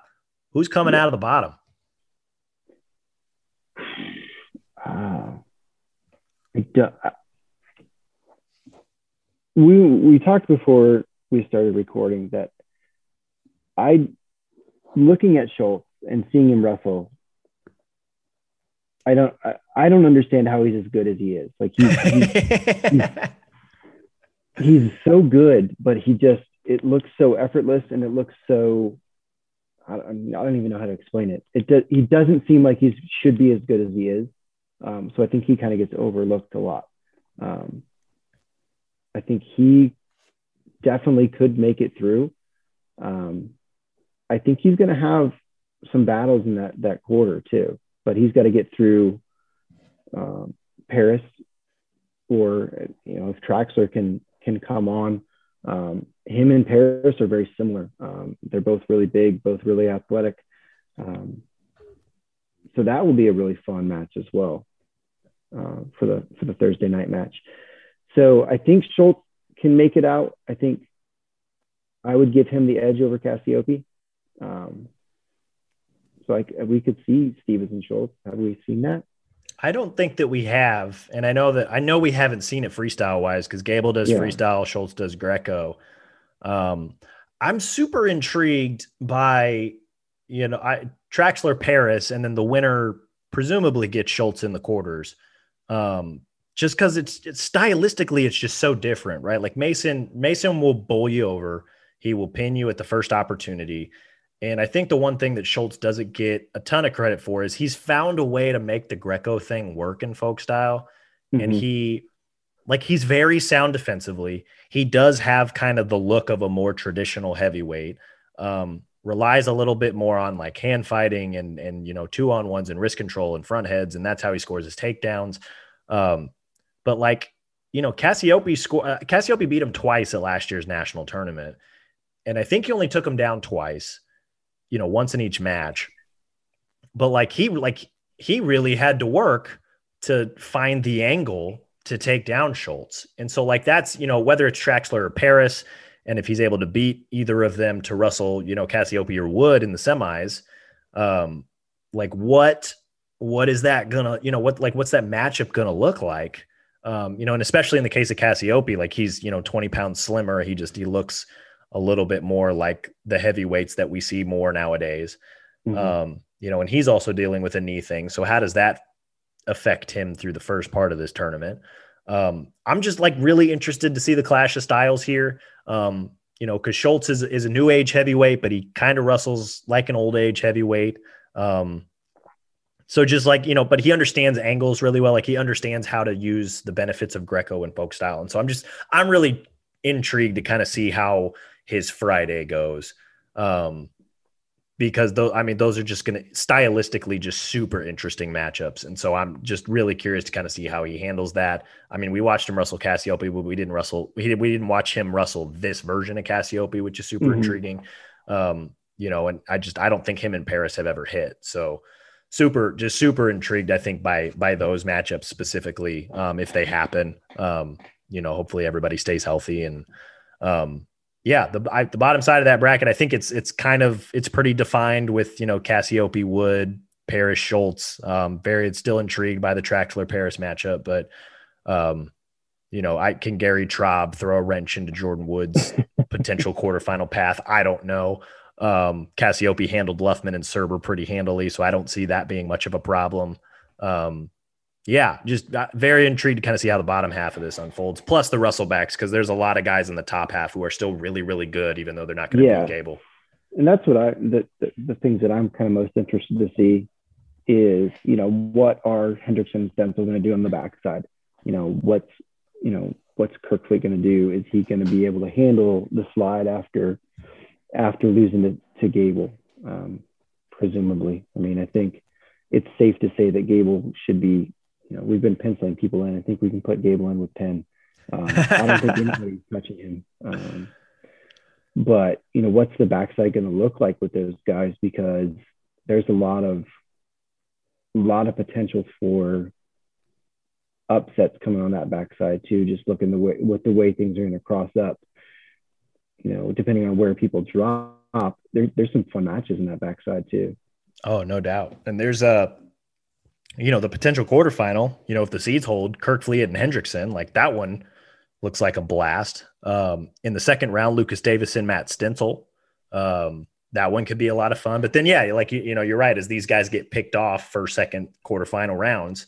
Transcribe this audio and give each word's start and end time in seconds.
Who's 0.53 0.67
coming 0.67 0.95
out 0.95 1.07
of 1.07 1.11
the 1.11 1.17
bottom? 1.17 1.53
Uh, 4.83 5.37
we 9.55 9.79
we 9.79 10.19
talked 10.19 10.47
before 10.47 11.05
we 11.29 11.45
started 11.47 11.75
recording 11.75 12.29
that 12.29 12.51
I 13.77 14.09
looking 14.95 15.37
at 15.37 15.49
Schultz 15.57 15.85
and 16.03 16.25
seeing 16.31 16.49
him 16.49 16.63
wrestle 16.63 17.11
I 19.05 19.13
don't 19.13 19.33
I, 19.43 19.55
I, 19.75 19.89
don't 19.89 20.05
understand 20.05 20.47
how 20.47 20.63
he's 20.63 20.75
as 20.75 20.91
good 20.91 21.07
as 21.07 21.17
he 21.17 21.33
is. 21.33 21.51
Like 21.59 21.73
he's 21.75 21.99
he's, 22.01 22.31
he's, 22.91 23.09
he's 24.57 24.91
so 25.05 25.21
good, 25.21 25.75
but 25.79 25.97
he 25.97 26.13
just 26.13 26.43
it 26.63 26.83
looks 26.83 27.09
so 27.17 27.33
effortless 27.33 27.83
and 27.89 28.03
it 28.03 28.09
looks 28.09 28.33
so 28.47 28.99
I 29.87 29.97
don't, 29.97 30.35
I 30.35 30.43
don't 30.43 30.57
even 30.57 30.69
know 30.69 30.79
how 30.79 30.85
to 30.85 30.91
explain 30.91 31.31
it. 31.31 31.43
It 31.53 31.67
does, 31.67 31.83
he 31.89 32.01
doesn't 32.01 32.47
seem 32.47 32.63
like 32.63 32.77
he 32.77 32.95
should 33.21 33.37
be 33.37 33.51
as 33.51 33.61
good 33.67 33.81
as 33.81 33.93
he 33.93 34.07
is. 34.07 34.27
Um, 34.83 35.11
so 35.15 35.23
I 35.23 35.27
think 35.27 35.45
he 35.45 35.57
kind 35.57 35.73
of 35.73 35.79
gets 35.79 35.93
overlooked 35.97 36.55
a 36.55 36.59
lot. 36.59 36.85
Um, 37.41 37.83
I 39.15 39.21
think 39.21 39.43
he 39.55 39.95
definitely 40.83 41.27
could 41.27 41.57
make 41.57 41.81
it 41.81 41.97
through. 41.97 42.31
Um, 43.01 43.51
I 44.29 44.37
think 44.37 44.59
he's 44.61 44.75
going 44.75 44.89
to 44.89 44.95
have 44.95 45.31
some 45.91 46.05
battles 46.05 46.45
in 46.45 46.55
that 46.55 46.73
that 46.81 47.03
quarter 47.03 47.41
too 47.49 47.79
but 48.05 48.17
he's 48.17 48.31
got 48.31 48.43
to 48.43 48.51
get 48.51 48.75
through 48.75 49.21
um, 50.15 50.53
Parris, 50.89 51.21
or 52.29 52.87
you 53.05 53.19
know 53.19 53.29
if 53.29 53.41
Traxler 53.41 53.91
can 53.91 54.21
can 54.43 54.59
come 54.59 54.87
on. 54.87 55.21
Um, 55.67 56.07
him 56.25 56.51
and 56.51 56.65
Parris 56.65 57.21
are 57.21 57.27
very 57.27 57.51
similar. 57.55 57.89
Um, 57.99 58.37
they're 58.43 58.61
both 58.61 58.81
really 58.89 59.05
big, 59.05 59.43
both 59.43 59.61
really 59.63 59.87
athletic. 59.87 60.37
Um, 60.97 61.43
so 62.75 62.83
that 62.83 63.05
will 63.05 63.13
be 63.13 63.27
a 63.27 63.33
really 63.33 63.57
fun 63.65 63.87
match 63.87 64.13
as 64.17 64.25
well 64.33 64.65
uh, 65.55 65.81
for 65.99 66.05
the 66.05 66.27
for 66.39 66.45
the 66.45 66.53
Thursday 66.53 66.87
night 66.87 67.09
match. 67.09 67.35
So 68.15 68.45
I 68.45 68.57
think 68.57 68.85
Schultz 68.95 69.21
can 69.57 69.77
make 69.77 69.95
it 69.95 70.05
out. 70.05 70.37
I 70.49 70.55
think 70.55 70.87
I 72.03 72.15
would 72.15 72.33
give 72.33 72.47
him 72.47 72.67
the 72.67 72.79
edge 72.79 72.99
over 73.01 73.19
Cassioppi. 73.19 73.83
Um, 74.41 74.89
so 76.25 76.33
like 76.33 76.51
we 76.63 76.81
could 76.81 76.97
see 77.05 77.35
Steveson 77.47 77.71
and 77.71 77.83
Schultz. 77.83 78.13
Have 78.25 78.35
we 78.35 78.59
seen 78.65 78.81
that? 78.83 79.03
I 79.63 79.71
don't 79.71 79.95
think 79.95 80.17
that 80.17 80.27
we 80.27 80.45
have, 80.45 81.07
and 81.13 81.25
I 81.25 81.33
know 81.33 81.51
that 81.51 81.71
I 81.71 81.79
know 81.79 81.99
we 81.99 82.11
haven't 82.11 82.41
seen 82.41 82.63
it 82.63 82.71
freestyle 82.71 83.21
wise 83.21 83.47
because 83.47 83.61
Gable 83.61 83.93
does 83.93 84.09
yeah. 84.09 84.17
freestyle, 84.17 84.65
Schultz 84.65 84.93
does 84.93 85.15
Greco. 85.15 85.77
Um, 86.41 86.95
I'm 87.39 87.59
super 87.59 88.07
intrigued 88.07 88.87
by 88.99 89.73
you 90.27 90.47
know 90.47 90.57
I 90.57 90.89
Traxler 91.13 91.59
Parris, 91.59 92.09
and 92.09 92.23
then 92.23 92.33
the 92.33 92.43
winner 92.43 92.95
presumably 93.31 93.87
gets 93.87 94.11
Schultz 94.11 94.43
in 94.43 94.51
the 94.51 94.59
quarters. 94.59 95.15
Um, 95.69 96.21
just 96.61 96.75
because 96.75 96.95
it's, 96.95 97.25
it's 97.25 97.49
stylistically, 97.49 98.23
it's 98.23 98.37
just 98.37 98.59
so 98.59 98.75
different, 98.75 99.23
right? 99.23 99.41
Like 99.41 99.57
Mason, 99.57 100.11
Mason 100.13 100.61
will 100.61 100.75
bowl 100.75 101.09
you 101.09 101.23
over. 101.23 101.65
He 101.97 102.13
will 102.13 102.27
pin 102.27 102.55
you 102.55 102.69
at 102.69 102.77
the 102.77 102.83
first 102.83 103.11
opportunity. 103.11 103.89
And 104.43 104.61
I 104.61 104.67
think 104.67 104.87
the 104.87 104.95
one 104.95 105.17
thing 105.17 105.33
that 105.35 105.47
Schultz 105.47 105.77
doesn't 105.77 106.13
get 106.13 106.51
a 106.53 106.59
ton 106.59 106.85
of 106.85 106.93
credit 106.93 107.19
for 107.19 107.43
is 107.43 107.55
he's 107.55 107.73
found 107.73 108.19
a 108.19 108.23
way 108.23 108.51
to 108.51 108.59
make 108.59 108.89
the 108.89 108.95
Greco 108.95 109.39
thing 109.39 109.73
work 109.73 110.03
in 110.03 110.13
folk 110.13 110.39
style. 110.39 110.87
Mm-hmm. 111.33 111.43
And 111.43 111.51
he, 111.51 112.03
like, 112.67 112.83
he's 112.83 113.05
very 113.05 113.39
sound 113.39 113.73
defensively. 113.73 114.45
He 114.69 114.85
does 114.85 115.17
have 115.17 115.55
kind 115.55 115.79
of 115.79 115.89
the 115.89 115.97
look 115.97 116.29
of 116.29 116.43
a 116.43 116.49
more 116.49 116.73
traditional 116.73 117.33
heavyweight. 117.33 117.97
Um, 118.37 118.83
relies 119.03 119.47
a 119.47 119.53
little 119.53 119.73
bit 119.73 119.95
more 119.95 120.19
on 120.19 120.37
like 120.37 120.59
hand 120.59 120.85
fighting 120.85 121.35
and 121.35 121.57
and 121.57 121.87
you 121.87 121.93
know 121.95 122.05
two 122.05 122.31
on 122.31 122.47
ones 122.47 122.69
and 122.69 122.79
wrist 122.79 122.97
control 122.97 123.35
and 123.35 123.43
front 123.47 123.65
heads, 123.65 123.95
and 123.95 124.05
that's 124.05 124.21
how 124.21 124.31
he 124.31 124.37
scores 124.37 124.65
his 124.65 124.75
takedowns. 124.75 125.39
Um, 125.89 126.29
but 126.83 126.99
like 126.99 127.33
you 127.73 127.81
know, 127.81 127.93
Cassioppi 127.93 128.57
score 128.57 128.85
uh, 128.85 128.99
Cassioppi 128.99 129.47
beat 129.47 129.61
him 129.61 129.71
twice 129.73 130.13
at 130.13 130.21
last 130.21 130.51
year's 130.51 130.67
national 130.67 131.05
tournament, 131.05 131.55
and 132.25 132.37
I 132.37 132.43
think 132.43 132.65
he 132.65 132.71
only 132.71 132.87
took 132.87 133.07
him 133.07 133.15
down 133.15 133.41
twice 133.41 133.99
you 134.71 134.79
know, 134.79 134.87
once 134.87 135.13
in 135.13 135.21
each 135.21 135.39
match. 135.39 135.91
But 136.95 137.09
like 137.09 137.31
he 137.31 137.49
like 137.49 137.87
he 138.17 138.39
really 138.39 138.75
had 138.75 138.99
to 138.99 139.05
work 139.05 139.59
to 140.03 140.31
find 140.39 140.83
the 140.83 141.03
angle 141.03 141.67
to 141.85 141.97
take 141.97 142.25
down 142.25 142.53
Schultz. 142.53 143.05
And 143.17 143.29
so 143.29 143.43
like 143.43 143.65
that's, 143.65 143.99
you 143.99 144.07
know, 144.07 144.19
whether 144.19 144.47
it's 144.47 144.59
Traxler 144.59 144.99
or 144.99 145.09
Parris, 145.09 145.63
and 146.05 146.17
if 146.17 146.25
he's 146.25 146.41
able 146.41 146.59
to 146.59 146.65
beat 146.65 147.05
either 147.11 147.43
of 147.43 147.57
them 147.57 147.81
to 147.83 147.95
Russell, 147.95 148.41
you 148.41 148.55
know, 148.55 148.65
Cassioppi 148.65 149.17
or 149.17 149.27
Wood 149.27 149.61
in 149.61 149.71
the 149.71 149.77
semis, 149.77 150.41
um, 150.95 151.45
like 151.93 152.13
what 152.15 152.73
what 153.19 153.49
is 153.49 153.61
that 153.61 153.89
gonna, 153.89 154.19
you 154.23 154.31
know, 154.31 154.39
what 154.39 154.59
like 154.59 154.73
what's 154.73 154.91
that 154.91 155.05
matchup 155.05 155.51
gonna 155.51 155.73
look 155.73 156.01
like? 156.01 156.47
Um, 156.83 157.19
you 157.19 157.25
know, 157.25 157.33
and 157.33 157.41
especially 157.41 157.77
in 157.77 157.83
the 157.83 157.89
case 157.89 158.09
of 158.09 158.17
Cassioppi, 158.17 158.77
like 158.77 158.93
he's, 158.93 159.23
you 159.23 159.29
know, 159.29 159.41
20 159.41 159.69
pounds 159.69 159.99
slimmer. 159.99 160.41
He 160.41 160.55
just 160.55 160.75
he 160.75 160.85
looks 160.85 161.27
a 161.71 161.79
little 161.79 162.05
bit 162.05 162.23
more 162.23 162.53
like 162.53 162.89
the 163.05 163.19
heavyweights 163.19 163.75
that 163.75 163.89
we 163.89 164.01
see 164.01 164.23
more 164.23 164.51
nowadays. 164.51 165.17
Mm-hmm. 165.67 165.77
Um, 165.77 166.21
you 166.39 166.49
know, 166.49 166.59
and 166.59 166.69
he's 166.69 166.87
also 166.87 167.13
dealing 167.13 167.41
with 167.41 167.55
a 167.55 167.61
knee 167.61 167.81
thing. 167.81 168.09
So 168.09 168.23
how 168.23 168.39
does 168.39 168.53
that 168.53 168.81
affect 169.47 169.91
him 169.91 170.15
through 170.15 170.33
the 170.33 170.39
first 170.39 170.71
part 170.71 170.91
of 170.91 170.97
this 170.97 171.11
tournament? 171.11 171.59
Um, 172.07 172.47
I'm 172.65 172.81
just 172.81 172.99
like 172.99 173.13
really 173.17 173.51
interested 173.51 173.93
to 173.93 174.01
see 174.01 174.15
the 174.15 174.23
clash 174.23 174.55
of 174.57 174.63
styles 174.63 175.03
here. 175.03 175.39
Um, 175.67 176.11
you 176.39 176.47
know, 176.47 176.57
because 176.57 176.75
Schultz 176.75 177.09
is, 177.09 177.21
is 177.21 177.45
a 177.45 177.49
new 177.49 177.69
age 177.69 177.91
heavyweight, 177.91 178.41
but 178.41 178.51
he 178.51 178.69
kind 178.73 178.97
of 178.97 179.05
wrestles 179.05 179.61
like 179.67 179.89
an 179.89 179.95
old 179.95 180.15
age 180.15 180.41
heavyweight. 180.41 180.97
Um, 181.35 181.85
so 182.91 183.05
just 183.05 183.25
like, 183.25 183.45
you 183.45 183.55
know, 183.55 183.63
but 183.63 183.79
he 183.79 183.93
understands 183.93 184.37
angles 184.37 184.81
really 184.81 184.99
well. 184.99 185.13
Like 185.13 185.25
he 185.25 185.37
understands 185.37 185.87
how 185.87 186.03
to 186.03 186.13
use 186.13 186.61
the 186.63 186.73
benefits 186.73 187.15
of 187.15 187.25
Greco 187.25 187.63
and 187.63 187.73
folk 187.73 187.93
style. 187.93 188.19
And 188.19 188.29
so 188.29 188.37
I'm 188.37 188.49
just, 188.49 188.65
I'm 188.91 189.07
really 189.07 189.45
intrigued 189.81 190.35
to 190.35 190.41
kind 190.41 190.61
of 190.61 190.67
see 190.67 190.89
how 190.89 191.35
his 191.63 191.89
Friday 191.89 192.43
goes. 192.43 192.93
Um, 193.33 193.87
because 194.77 195.13
those, 195.13 195.31
I 195.33 195.41
mean, 195.41 195.55
those 195.55 195.77
are 195.77 195.83
just 195.83 196.03
going 196.03 196.21
to 196.21 196.29
stylistically 196.31 197.17
just 197.17 197.43
super 197.43 197.81
interesting 197.81 198.33
matchups. 198.33 198.83
And 198.85 198.99
so 198.99 199.15
I'm 199.15 199.41
just 199.41 199.69
really 199.69 199.95
curious 199.95 200.25
to 200.25 200.33
kind 200.33 200.45
of 200.45 200.51
see 200.51 200.65
how 200.65 200.83
he 200.83 200.97
handles 200.97 201.31
that. 201.31 201.67
I 201.89 201.95
mean, 201.95 202.11
we 202.11 202.19
watched 202.19 202.49
him 202.49 202.57
wrestle 202.57 202.77
Cassioppi, 202.77 203.33
but 203.33 203.43
we 203.43 203.55
didn't 203.55 203.71
wrestle, 203.71 204.11
we, 204.17 204.35
we 204.35 204.51
didn't 204.51 204.67
watch 204.67 204.93
him 204.93 205.15
wrestle 205.15 205.53
this 205.55 205.79
version 205.79 206.17
of 206.17 206.25
Cassioppi, 206.25 206.83
which 206.83 206.99
is 206.99 207.07
super 207.07 207.27
mm-hmm. 207.27 207.35
intriguing. 207.35 207.87
Um, 208.27 208.71
you 208.97 209.09
know, 209.09 209.29
and 209.29 209.39
I 209.47 209.59
just, 209.59 209.79
I 209.79 209.87
don't 209.87 210.05
think 210.05 210.19
him 210.19 210.33
and 210.33 210.45
Parris 210.45 210.75
have 210.75 210.87
ever 210.87 211.05
hit. 211.05 211.37
So, 211.39 211.83
super 212.31 212.71
just 212.73 212.97
super 212.97 213.29
intrigued 213.29 213.69
i 213.69 213.77
think 213.77 214.01
by 214.01 214.31
by 214.35 214.55
those 214.55 214.83
matchups 214.83 215.25
specifically 215.25 216.09
um 216.13 216.39
if 216.39 216.53
they 216.53 216.65
happen 216.65 217.15
um 217.37 217.77
you 218.09 218.21
know 218.21 218.33
hopefully 218.33 218.65
everybody 218.65 218.97
stays 218.97 219.23
healthy 219.23 219.63
and 219.63 219.85
um 220.41 220.87
yeah, 221.23 221.47
the 221.47 221.67
I, 221.71 221.83
the 221.83 221.97
bottom 221.97 222.21
side 222.21 222.39
of 222.39 222.45
that 222.45 222.59
bracket, 222.59 222.87
I 222.87 222.93
think 222.93 223.13
it's 223.13 223.31
it's 223.31 223.51
kind 223.51 223.83
of 223.83 224.09
it's 224.13 224.27
pretty 224.27 224.53
defined 224.53 225.09
with 225.09 225.39
you 225.39 225.45
know 225.45 225.59
Cassioppi, 225.59 226.23
Wood, 226.23 226.81
Parris, 227.07 227.37
Schultz. 227.37 228.03
Um, 228.03 228.39
very 228.39 228.73
still 228.73 228.99
intrigued 228.99 229.41
by 229.41 229.53
the 229.53 229.61
Traxler 229.61 230.09
Parris 230.09 230.37
matchup, 230.37 230.83
but 230.83 231.09
um, 231.65 232.11
you 232.71 232.81
know, 232.81 232.97
I 232.97 233.13
can 233.13 233.37
Gary 233.37 233.67
Traub 233.67 234.15
throw 234.15 234.37
a 234.37 234.41
wrench 234.41 234.77
into 234.77 234.91
Jordan 234.91 235.27
Woods' 235.27 235.73
potential 236.09 236.55
quarterfinal 236.55 237.09
path. 237.09 237.39
I 237.45 237.61
don't 237.63 237.85
know. 237.85 238.21
Um, 238.61 239.07
Cassioppi 239.17 239.67
handled 239.67 239.99
Luffman 239.99 240.35
and 240.35 240.43
Surber 240.43 240.81
pretty 240.81 241.05
handily, 241.05 241.49
so 241.49 241.63
I 241.63 241.71
don't 241.71 241.89
see 241.89 242.05
that 242.05 242.27
being 242.27 242.47
much 242.47 242.67
of 242.67 242.73
a 242.73 242.79
problem. 242.79 243.37
Um, 243.79 244.29
yeah, 244.85 245.19
just 245.25 245.53
uh, 245.53 245.67
very 245.73 246.07
intrigued 246.07 246.37
to 246.37 246.41
kind 246.41 246.55
of 246.55 246.61
see 246.61 246.67
how 246.67 246.77
the 246.77 246.83
bottom 246.83 247.11
half 247.11 247.37
of 247.37 247.43
this 247.43 247.57
unfolds. 247.57 248.01
Plus 248.01 248.29
the 248.29 248.37
wrestlebacks, 248.37 248.93
because 248.93 249.11
there's 249.11 249.29
a 249.29 249.33
lot 249.33 249.57
of 249.57 249.65
guys 249.65 249.89
in 249.89 249.95
the 249.95 250.01
top 250.01 250.31
half 250.31 250.53
who 250.53 250.63
are 250.63 250.71
still 250.71 250.93
really, 250.93 251.21
really 251.21 251.45
good, 251.45 251.77
even 251.77 251.95
though 251.95 252.05
they're 252.05 252.15
not 252.15 252.31
going 252.31 252.43
to 252.43 252.49
yeah. 252.49 252.65
be 252.65 252.67
Gable. 252.67 252.99
And 253.57 253.67
that's 253.67 253.85
what 253.85 253.97
I 253.97 254.11
the, 254.11 254.47
the, 254.59 254.71
the 254.77 254.95
things 254.95 255.21
that 255.21 255.31
I'm 255.31 255.49
kind 255.49 255.67
of 255.67 255.73
most 255.73 255.91
interested 255.95 256.39
to 256.39 256.49
see 256.55 256.87
is 257.47 257.91
you 258.03 258.15
know 258.15 258.29
what 258.29 258.79
are 258.85 259.19
Hendrickson 259.27 259.55
and 259.55 259.75
Stencel 259.75 259.97
going 259.97 260.13
to 260.13 260.19
do 260.19 260.33
on 260.33 260.43
the 260.43 260.49
backside? 260.49 261.05
You 261.43 261.51
know 261.51 261.67
what's 261.81 262.09
you 262.61 262.71
know 262.71 262.95
what's 263.15 263.35
Kerkvliet 263.45 263.83
going 263.83 264.01
to 264.01 264.09
do? 264.09 264.31
Is 264.31 264.45
he 264.51 264.63
going 264.63 264.83
to 264.83 264.89
be 264.89 265.05
able 265.05 265.19
to 265.21 265.29
handle 265.29 265.89
the 265.91 266.07
slide 266.13 266.47
after 266.47 266.97
after 267.73 268.07
losing 268.07 268.43
to, 268.43 268.81
to 268.81 268.87
Gable? 268.89 269.33
Um, 269.65 270.03
presumably. 270.51 271.25
I 271.35 271.39
mean, 271.39 271.59
I 271.59 271.65
think 271.65 272.01
it's 272.51 272.67
safe 272.77 272.97
to 272.99 273.11
say 273.17 273.29
that 273.31 273.47
Gable 273.47 273.91
should 274.05 274.21
be. 274.21 274.53
You 274.89 274.97
know, 274.97 275.03
we've 275.03 275.21
been 275.21 275.37
penciling 275.37 275.77
people 275.77 276.03
in. 276.03 276.17
I 276.17 276.21
think 276.21 276.41
we 276.41 276.49
can 276.49 276.61
put 276.61 276.83
Gable 276.83 277.09
in 277.09 277.19
with 277.19 277.33
ten. 277.33 277.65
Um, 278.11 278.25
I 278.27 278.67
don't 278.67 278.81
think 278.81 278.97
anybody's 278.97 279.39
touching 279.51 279.77
him. 279.77 280.05
Um, 280.23 280.67
but 281.75 282.21
you 282.33 282.41
know, 282.41 282.49
what's 282.49 282.77
the 282.77 282.85
backside 282.85 283.33
going 283.33 283.45
to 283.45 283.51
look 283.51 283.79
like 283.79 283.97
with 284.01 284.11
those 284.11 284.35
guys? 284.45 284.73
Because 284.81 285.29
there's 285.87 286.05
a 286.09 286.13
lot 286.13 286.43
of 286.43 286.65
a 287.95 287.99
lot 287.99 288.27
of 288.27 288.35
potential 288.35 288.85
for 288.99 289.51
upsets 290.89 291.37
coming 291.43 291.61
on 291.61 291.71
that 291.71 291.89
backside 291.89 292.41
too. 292.47 292.65
Just 292.65 292.87
looking 292.87 293.11
the 293.11 293.17
way 293.17 293.37
with 293.39 293.63
the 293.63 293.71
way 293.71 293.93
things 293.93 294.17
are 294.17 294.21
going 294.21 294.33
to 294.33 294.39
cross 294.39 294.71
up. 294.81 294.99
You 296.23 296.33
know, 296.33 296.51
depending 296.51 296.87
on 296.87 296.97
where 296.97 297.13
people 297.15 297.41
drop, 297.41 298.37
there, 298.53 298.69
there's 298.75 298.91
some 298.91 299.05
fun 299.05 299.25
matches 299.25 299.59
in 299.59 299.65
that 299.67 299.79
backside 299.79 300.29
too. 300.29 300.55
Oh, 301.03 301.23
no 301.23 301.39
doubt. 301.39 301.77
And 301.85 301.99
there's 301.99 302.21
a, 302.21 302.55
you 303.57 303.71
know, 303.71 303.79
the 303.79 303.89
potential 303.89 304.25
quarterfinal. 304.25 304.97
You 305.07 305.15
know, 305.15 305.23
if 305.23 305.31
the 305.31 305.39
seeds 305.39 305.65
hold, 305.65 305.99
Kerkvliet 305.99 306.43
and 306.43 306.55
Hendrickson, 306.55 307.11
like 307.11 307.33
that 307.33 307.53
one 307.53 307.85
looks 308.41 308.61
like 308.61 308.77
a 308.77 308.81
blast. 308.81 309.45
Um, 309.63 310.09
in 310.23 310.33
the 310.33 310.39
second 310.39 310.71
round, 310.71 310.95
Lucas 310.95 311.21
Davison, 311.21 311.65
Matt 311.65 311.87
Stencel. 311.87 312.45
Um, 312.91 313.47
that 313.73 313.91
one 313.91 314.05
could 314.05 314.17
be 314.17 314.27
a 314.27 314.35
lot 314.35 314.51
of 314.51 314.59
fun. 314.59 314.81
But 314.81 314.93
then, 314.93 315.05
yeah, 315.05 315.31
like 315.33 315.51
you, 315.51 315.61
you 315.61 315.75
know, 315.75 315.81
you're 315.81 315.97
right. 315.97 316.17
As 316.17 316.27
these 316.27 316.45
guys 316.45 316.69
get 316.69 316.91
picked 316.91 317.15
off 317.15 317.51
for 317.51 317.67
second 317.67 318.09
quarterfinal 318.25 318.77
rounds, 318.77 319.27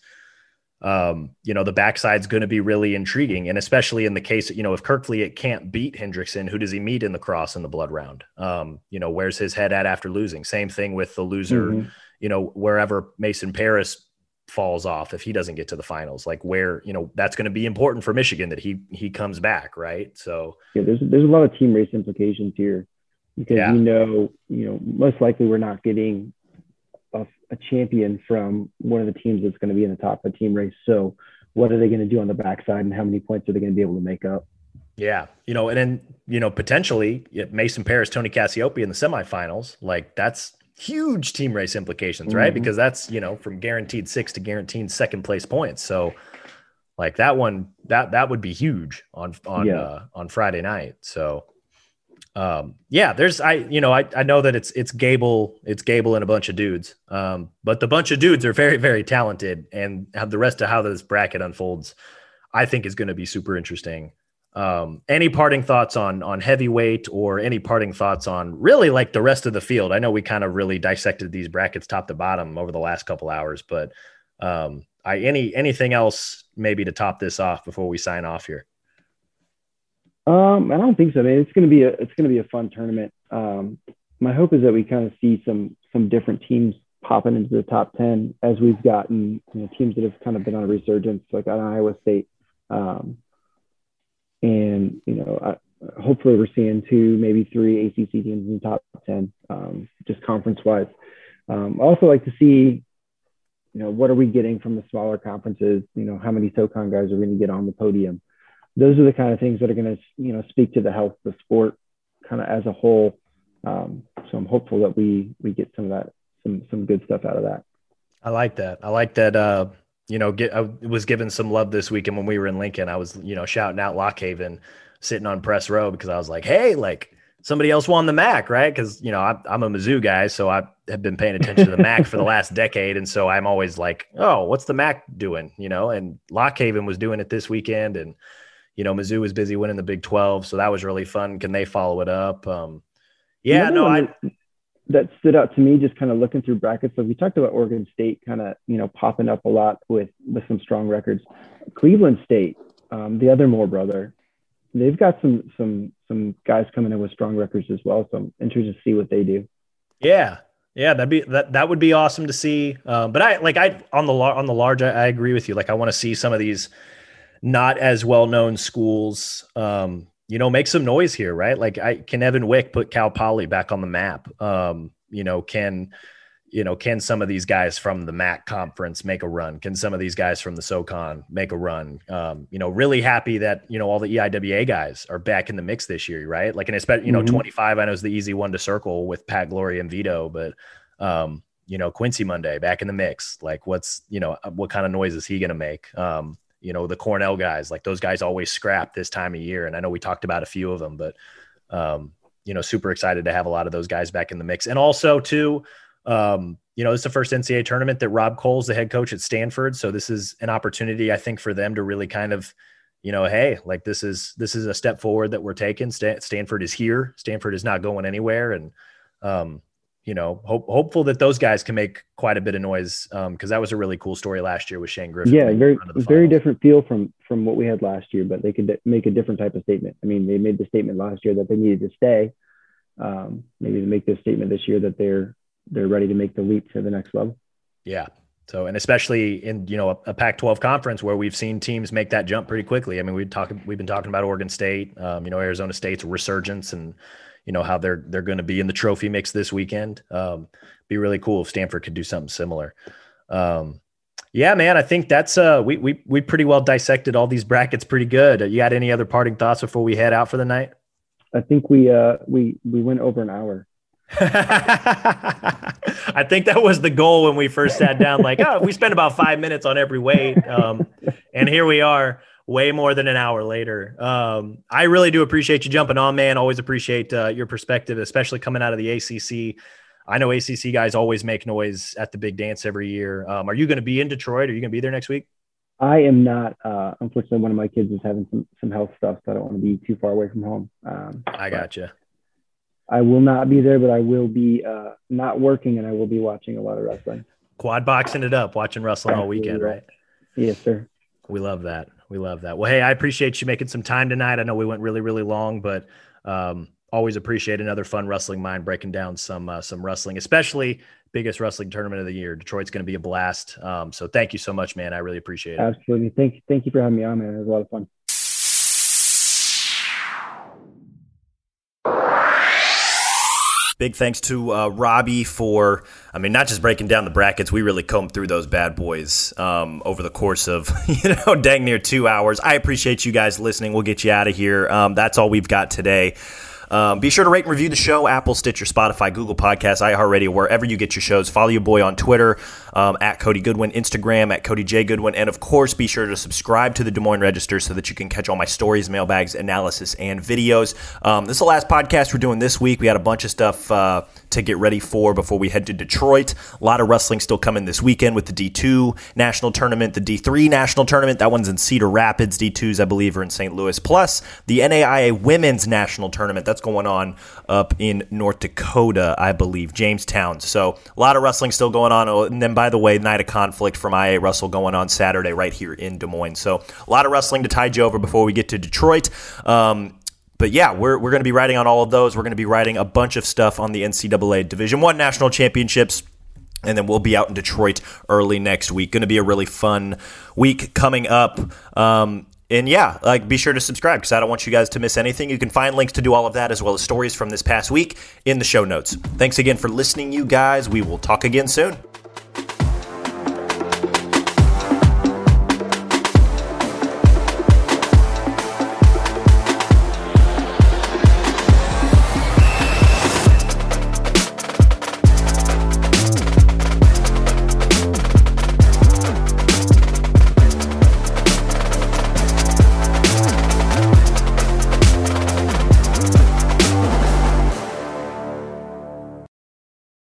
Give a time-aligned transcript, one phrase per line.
[0.84, 3.48] um, you know, the backside's going to be really intriguing.
[3.48, 6.80] And especially in the case, you know, if Kerkvliet can't beat Hendrickson, who does he
[6.80, 8.26] meet in the cross in the blood round?
[8.38, 10.44] Um, you know, where's his head at after losing?
[10.44, 11.90] Same thing with the loser, mm-hmm.
[12.20, 14.06] you know, wherever Mason Parris
[14.50, 17.46] falls off if he doesn't get to the finals like where you know that's going
[17.46, 21.24] to be important for michigan that he he comes back right so yeah there's there's
[21.24, 22.86] a lot of team race implications here
[23.38, 23.74] because yeah.
[23.74, 26.34] you know you know most likely we're not getting
[27.54, 30.32] a, champion from one of the teams that's going to be in the top of
[30.32, 31.16] the team race so
[31.54, 33.60] what are they going to do on the backside and how many points are they
[33.60, 34.46] going to be able to make up
[34.96, 39.78] yeah you know and then you know potentially mason Parris, tony cassioppi in the semifinals
[39.82, 42.48] like that's huge team race implications, right?
[42.48, 42.62] Mm-hmm.
[42.62, 45.82] Because that's, you know, from guaranteed six to guaranteed second place points.
[45.82, 46.14] So
[46.98, 49.80] like that one, that that would be huge on on yeah.
[49.80, 50.96] uh, on Friday night.
[51.02, 51.46] So
[52.36, 56.16] um yeah, there's I you know, I I know that it's it's Gable, it's Gable
[56.16, 56.96] and a bunch of dudes.
[57.10, 60.70] Um, but the bunch of dudes are very, very talented and have the rest of
[60.70, 61.96] how this bracket unfolds,
[62.54, 64.14] I think is going to be super interesting.
[64.56, 69.22] Um, any parting thoughts on on heavyweight or any parting thoughts on really like the
[69.22, 69.92] rest of the field?
[69.92, 73.04] I know we kind of really dissected these brackets top to bottom over the last
[73.04, 73.92] couple hours, but
[74.40, 78.66] um, I any anything else maybe to top this off before we sign off here?
[80.26, 81.20] Um, I don't think so.
[81.20, 83.14] I mean, it's gonna be a it's gonna be a fun tournament.
[83.32, 83.78] Um,
[84.20, 87.64] my hope is that we kind of see some some different teams popping into the
[87.64, 90.68] top ten as we've gotten you know, teams that have kind of been on a
[90.68, 92.28] resurgence, like on Iowa State.
[92.70, 93.18] Um,
[94.42, 98.84] and, you know, I, hopefully we're seeing two, maybe three ACC teams in the top
[99.06, 100.88] 10, um, just conference wise.
[101.48, 102.84] Um, I also like to see,
[103.74, 105.84] you know, what are we getting from the smaller conferences?
[105.96, 108.22] You know, how many SoCon guys are going to get on the podium?
[108.76, 110.92] Those are the kind of things that are going to, you know, speak to the
[110.92, 111.78] health of the sport
[112.28, 113.18] kind of as a whole.
[113.66, 116.14] Um, so I'm hopeful that we we get some of that,
[116.44, 117.64] some some good stuff out of that.
[118.24, 118.80] I like that.
[118.84, 119.36] I like that.
[119.36, 119.68] Uh,
[120.08, 122.90] you know, get I was given some love this weekend when we were in Lincoln.
[122.90, 124.60] I was, you know, shouting out Lock Haven,
[125.00, 128.50] sitting on press row because I was like, hey, like somebody else won the MAC,
[128.50, 128.74] right?
[128.74, 131.76] Because you know I, am a Mizzou guy, so I have been paying attention to
[131.76, 135.04] the MAC for the last decade, and so I'm always like, oh, what's the MAC
[135.16, 135.52] doing?
[135.58, 138.16] You know, and Lock Haven was doing it this weekend, and
[138.76, 141.40] you know Mizzou was busy winning the Big 12, so that was really fun.
[141.40, 142.48] Can they follow it up?
[142.48, 142.82] Um,
[143.44, 144.08] yeah, no, I
[144.88, 146.96] that stood out to me just kind of looking through brackets.
[146.96, 150.10] So we talked about Oregon State kind of you know popping up a lot with
[150.26, 151.22] with some strong records.
[151.76, 152.58] Cleveland State,
[152.92, 154.14] um, the other Moore brother,
[154.74, 158.08] they've got some some some guys coming in with strong records as well.
[158.12, 159.48] So I'm interested to see what they do.
[160.00, 160.40] Yeah,
[160.76, 162.78] yeah, that'd be that that would be awesome to see.
[162.86, 165.56] Um, but I like I on the on the large, I, I agree with you.
[165.56, 166.70] Like I want to see some of these
[167.44, 171.60] not as well known schools um, you know, make some noise here, right?
[171.60, 174.28] Like, I can Evan Wick put Cal Poly back on the map.
[174.42, 175.92] Um, you know, can
[176.54, 179.60] you know, can some of these guys from the MAC conference make a run?
[179.60, 182.00] Can some of these guys from the SoCon make a run?
[182.08, 185.56] Um, you know, really happy that, you know, all the EIWA guys are back in
[185.56, 186.56] the mix this year, right?
[186.56, 187.34] Like, and especially, you know, mm-hmm.
[187.34, 190.54] 25, I know is the easy one to circle with Pat Glory and Vito, but,
[191.00, 193.40] um, you know, Quincy Monday back in the mix.
[193.42, 195.88] Like, what's, you know, what kind of noise is he going to make?
[195.98, 199.68] Um, you know the Cornell guys, like those guys always scrap this time of year.
[199.68, 201.16] And I know we talked about a few of them, but
[201.70, 202.14] um,
[202.46, 204.66] you know, super excited to have a lot of those guys back in the mix.
[204.68, 205.64] And also too,
[206.06, 209.14] um, you know, this is the first NCAA tournament that Rob Koll's the head coach
[209.14, 209.76] at Stanford.
[209.76, 212.54] So this is an opportunity, I think, for them to really kind of,
[213.02, 215.92] you know, hey, like this is this is a step forward that we're taking.
[215.92, 217.14] Stanford is here.
[217.18, 218.72] Stanford is not going anywhere, and
[219.22, 219.62] um,
[220.06, 223.28] you know, hope, hopeful that those guys can make quite a bit of noise because
[223.28, 225.34] um, that was a really cool story last year with Shane Griffin.
[225.34, 228.80] Yeah, very very different feel from from what we had last year, but they could
[228.84, 229.96] make a different type of statement.
[230.04, 232.34] I mean, they made the statement last year that they needed to stay.
[233.00, 235.36] Um, maybe to make this statement this year that they're
[235.72, 237.38] they're ready to make the leap to the next level.
[237.86, 238.08] Yeah,
[238.50, 242.10] So, and especially in you know a, a Pac-12 conference where we've seen teams make
[242.10, 243.00] that jump pretty quickly.
[243.00, 246.04] I mean, we talk we've been talking about Oregon State, um, you know, Arizona State's
[246.04, 246.94] resurgence, and
[247.46, 250.02] you know how they're they're going to be in the trophy mix this weekend.
[250.12, 250.48] Um,
[250.88, 252.76] be really cool if Stanford could do something similar.
[253.30, 253.82] Um,
[254.34, 257.84] yeah, man, I think that's uh we we we pretty well dissected all these brackets
[257.84, 258.42] pretty good.
[258.42, 260.74] You got any other parting thoughts before we head out for the night?
[261.34, 263.68] I think we uh we we went over an hour.
[264.20, 268.22] I think that was the goal when we first sat down.
[268.22, 270.86] Like, oh, we spent about five minutes on every weight, um,
[271.34, 273.96] and here we are, way more than an hour later.
[274.00, 276.38] Um, I really do appreciate you jumping on, man.
[276.38, 279.56] Always appreciate uh, your perspective, especially coming out of the ACC.
[280.08, 283.28] I know ACC guys always make noise at the big dance every year.
[283.28, 284.50] Um, are you going to be in Detroit?
[284.50, 285.28] Are you going to be there next week?
[285.80, 286.58] I am not.
[286.64, 289.44] Uh, unfortunately, one of my kids is having some some health stuff, so I don't
[289.44, 290.70] want to be too far away from home.
[290.86, 291.94] Um, I gotcha.
[292.90, 296.08] I will not be there, but I will be uh, not working, and I will
[296.08, 297.26] be watching a lot of wrestling.
[297.58, 299.84] Quad boxing it up, watching wrestling all weekend, right?
[300.36, 300.88] Yes, sir.
[301.28, 301.88] We love that.
[302.14, 302.60] We love that.
[302.60, 304.38] Well, hey, I appreciate you making some time tonight.
[304.38, 305.88] I know we went really, really long, but
[306.26, 310.80] um, always appreciate another fun wrestling mind breaking down some uh, some wrestling, especially
[311.12, 312.36] biggest wrestling tournament of the year.
[312.36, 313.58] Detroit's going to be a blast.
[313.64, 314.94] Um, so thank you so much, man.
[314.94, 315.60] I really appreciate it.
[315.60, 316.10] Absolutely.
[316.10, 316.44] Thank.
[316.48, 317.34] Thank you for having me on, man.
[317.34, 317.88] It was a lot of fun.
[323.78, 325.84] Big thanks to uh, Robbie for,
[326.14, 327.52] I mean, not just breaking down the brackets.
[327.52, 331.66] We really combed through those bad boys um, over the course of, you know, dang
[331.66, 332.40] near two hours.
[332.40, 333.74] I appreciate you guys listening.
[333.74, 334.70] We'll get you out of here.
[334.70, 336.16] Um, that's all we've got today.
[336.70, 340.30] Um, be sure to rate and review the show Apple, Stitcher, Spotify, Google Podcasts, iHeartRadio,
[340.30, 341.30] wherever you get your shows.
[341.30, 342.38] Follow your boy on Twitter
[342.74, 344.84] um, at Cody Goodwin, Instagram at Cody J.
[344.84, 345.16] Goodwin.
[345.16, 347.96] And of course, be sure to subscribe to the Des Moines Register so that you
[347.96, 350.76] can catch all my stories, mailbags, analysis, and videos.
[351.06, 352.82] Um, this is the last podcast we're doing this week.
[352.82, 355.74] We had a bunch of stuff uh, to get ready for before we head to
[355.74, 356.34] Detroit.
[356.60, 360.50] A lot of wrestling still coming this weekend with the D2 national tournament, the D3
[360.50, 361.20] national tournament.
[361.20, 362.38] That one's in Cedar Rapids.
[362.38, 363.54] D2s, I believe, are in St.
[363.54, 363.80] Louis.
[363.80, 366.46] Plus, the NAIA women's national tournament.
[366.46, 367.16] That's going on
[367.48, 370.40] up in North Dakota, I believe, Jamestown.
[370.40, 372.10] So a lot of wrestling still going on.
[372.10, 375.74] And then, by the way, Night of Conflict from IAwrestle going on Saturday right here
[375.74, 376.36] in Des Moines.
[376.36, 379.10] So a lot of wrestling to tide you over before we get to Detroit.
[379.46, 380.00] Um,
[380.38, 382.16] but yeah, we're, we're going to be writing on all of those.
[382.16, 385.30] We're going to be writing a bunch of stuff on the NCAA Division One national
[385.30, 386.04] championships.
[386.64, 388.94] And then we'll be out in Detroit early next week.
[388.94, 389.98] Going to be a really fun
[390.38, 391.42] week coming up.
[391.78, 394.80] Um, and yeah, like be sure to subscribe because I don't want you guys to
[394.80, 395.30] miss anything.
[395.30, 397.42] You can find links to do all of that as well as stories from this
[397.42, 398.96] past week in the show notes.
[398.96, 400.70] Thanks again for listening, you guys.
[400.70, 401.76] We will talk again soon.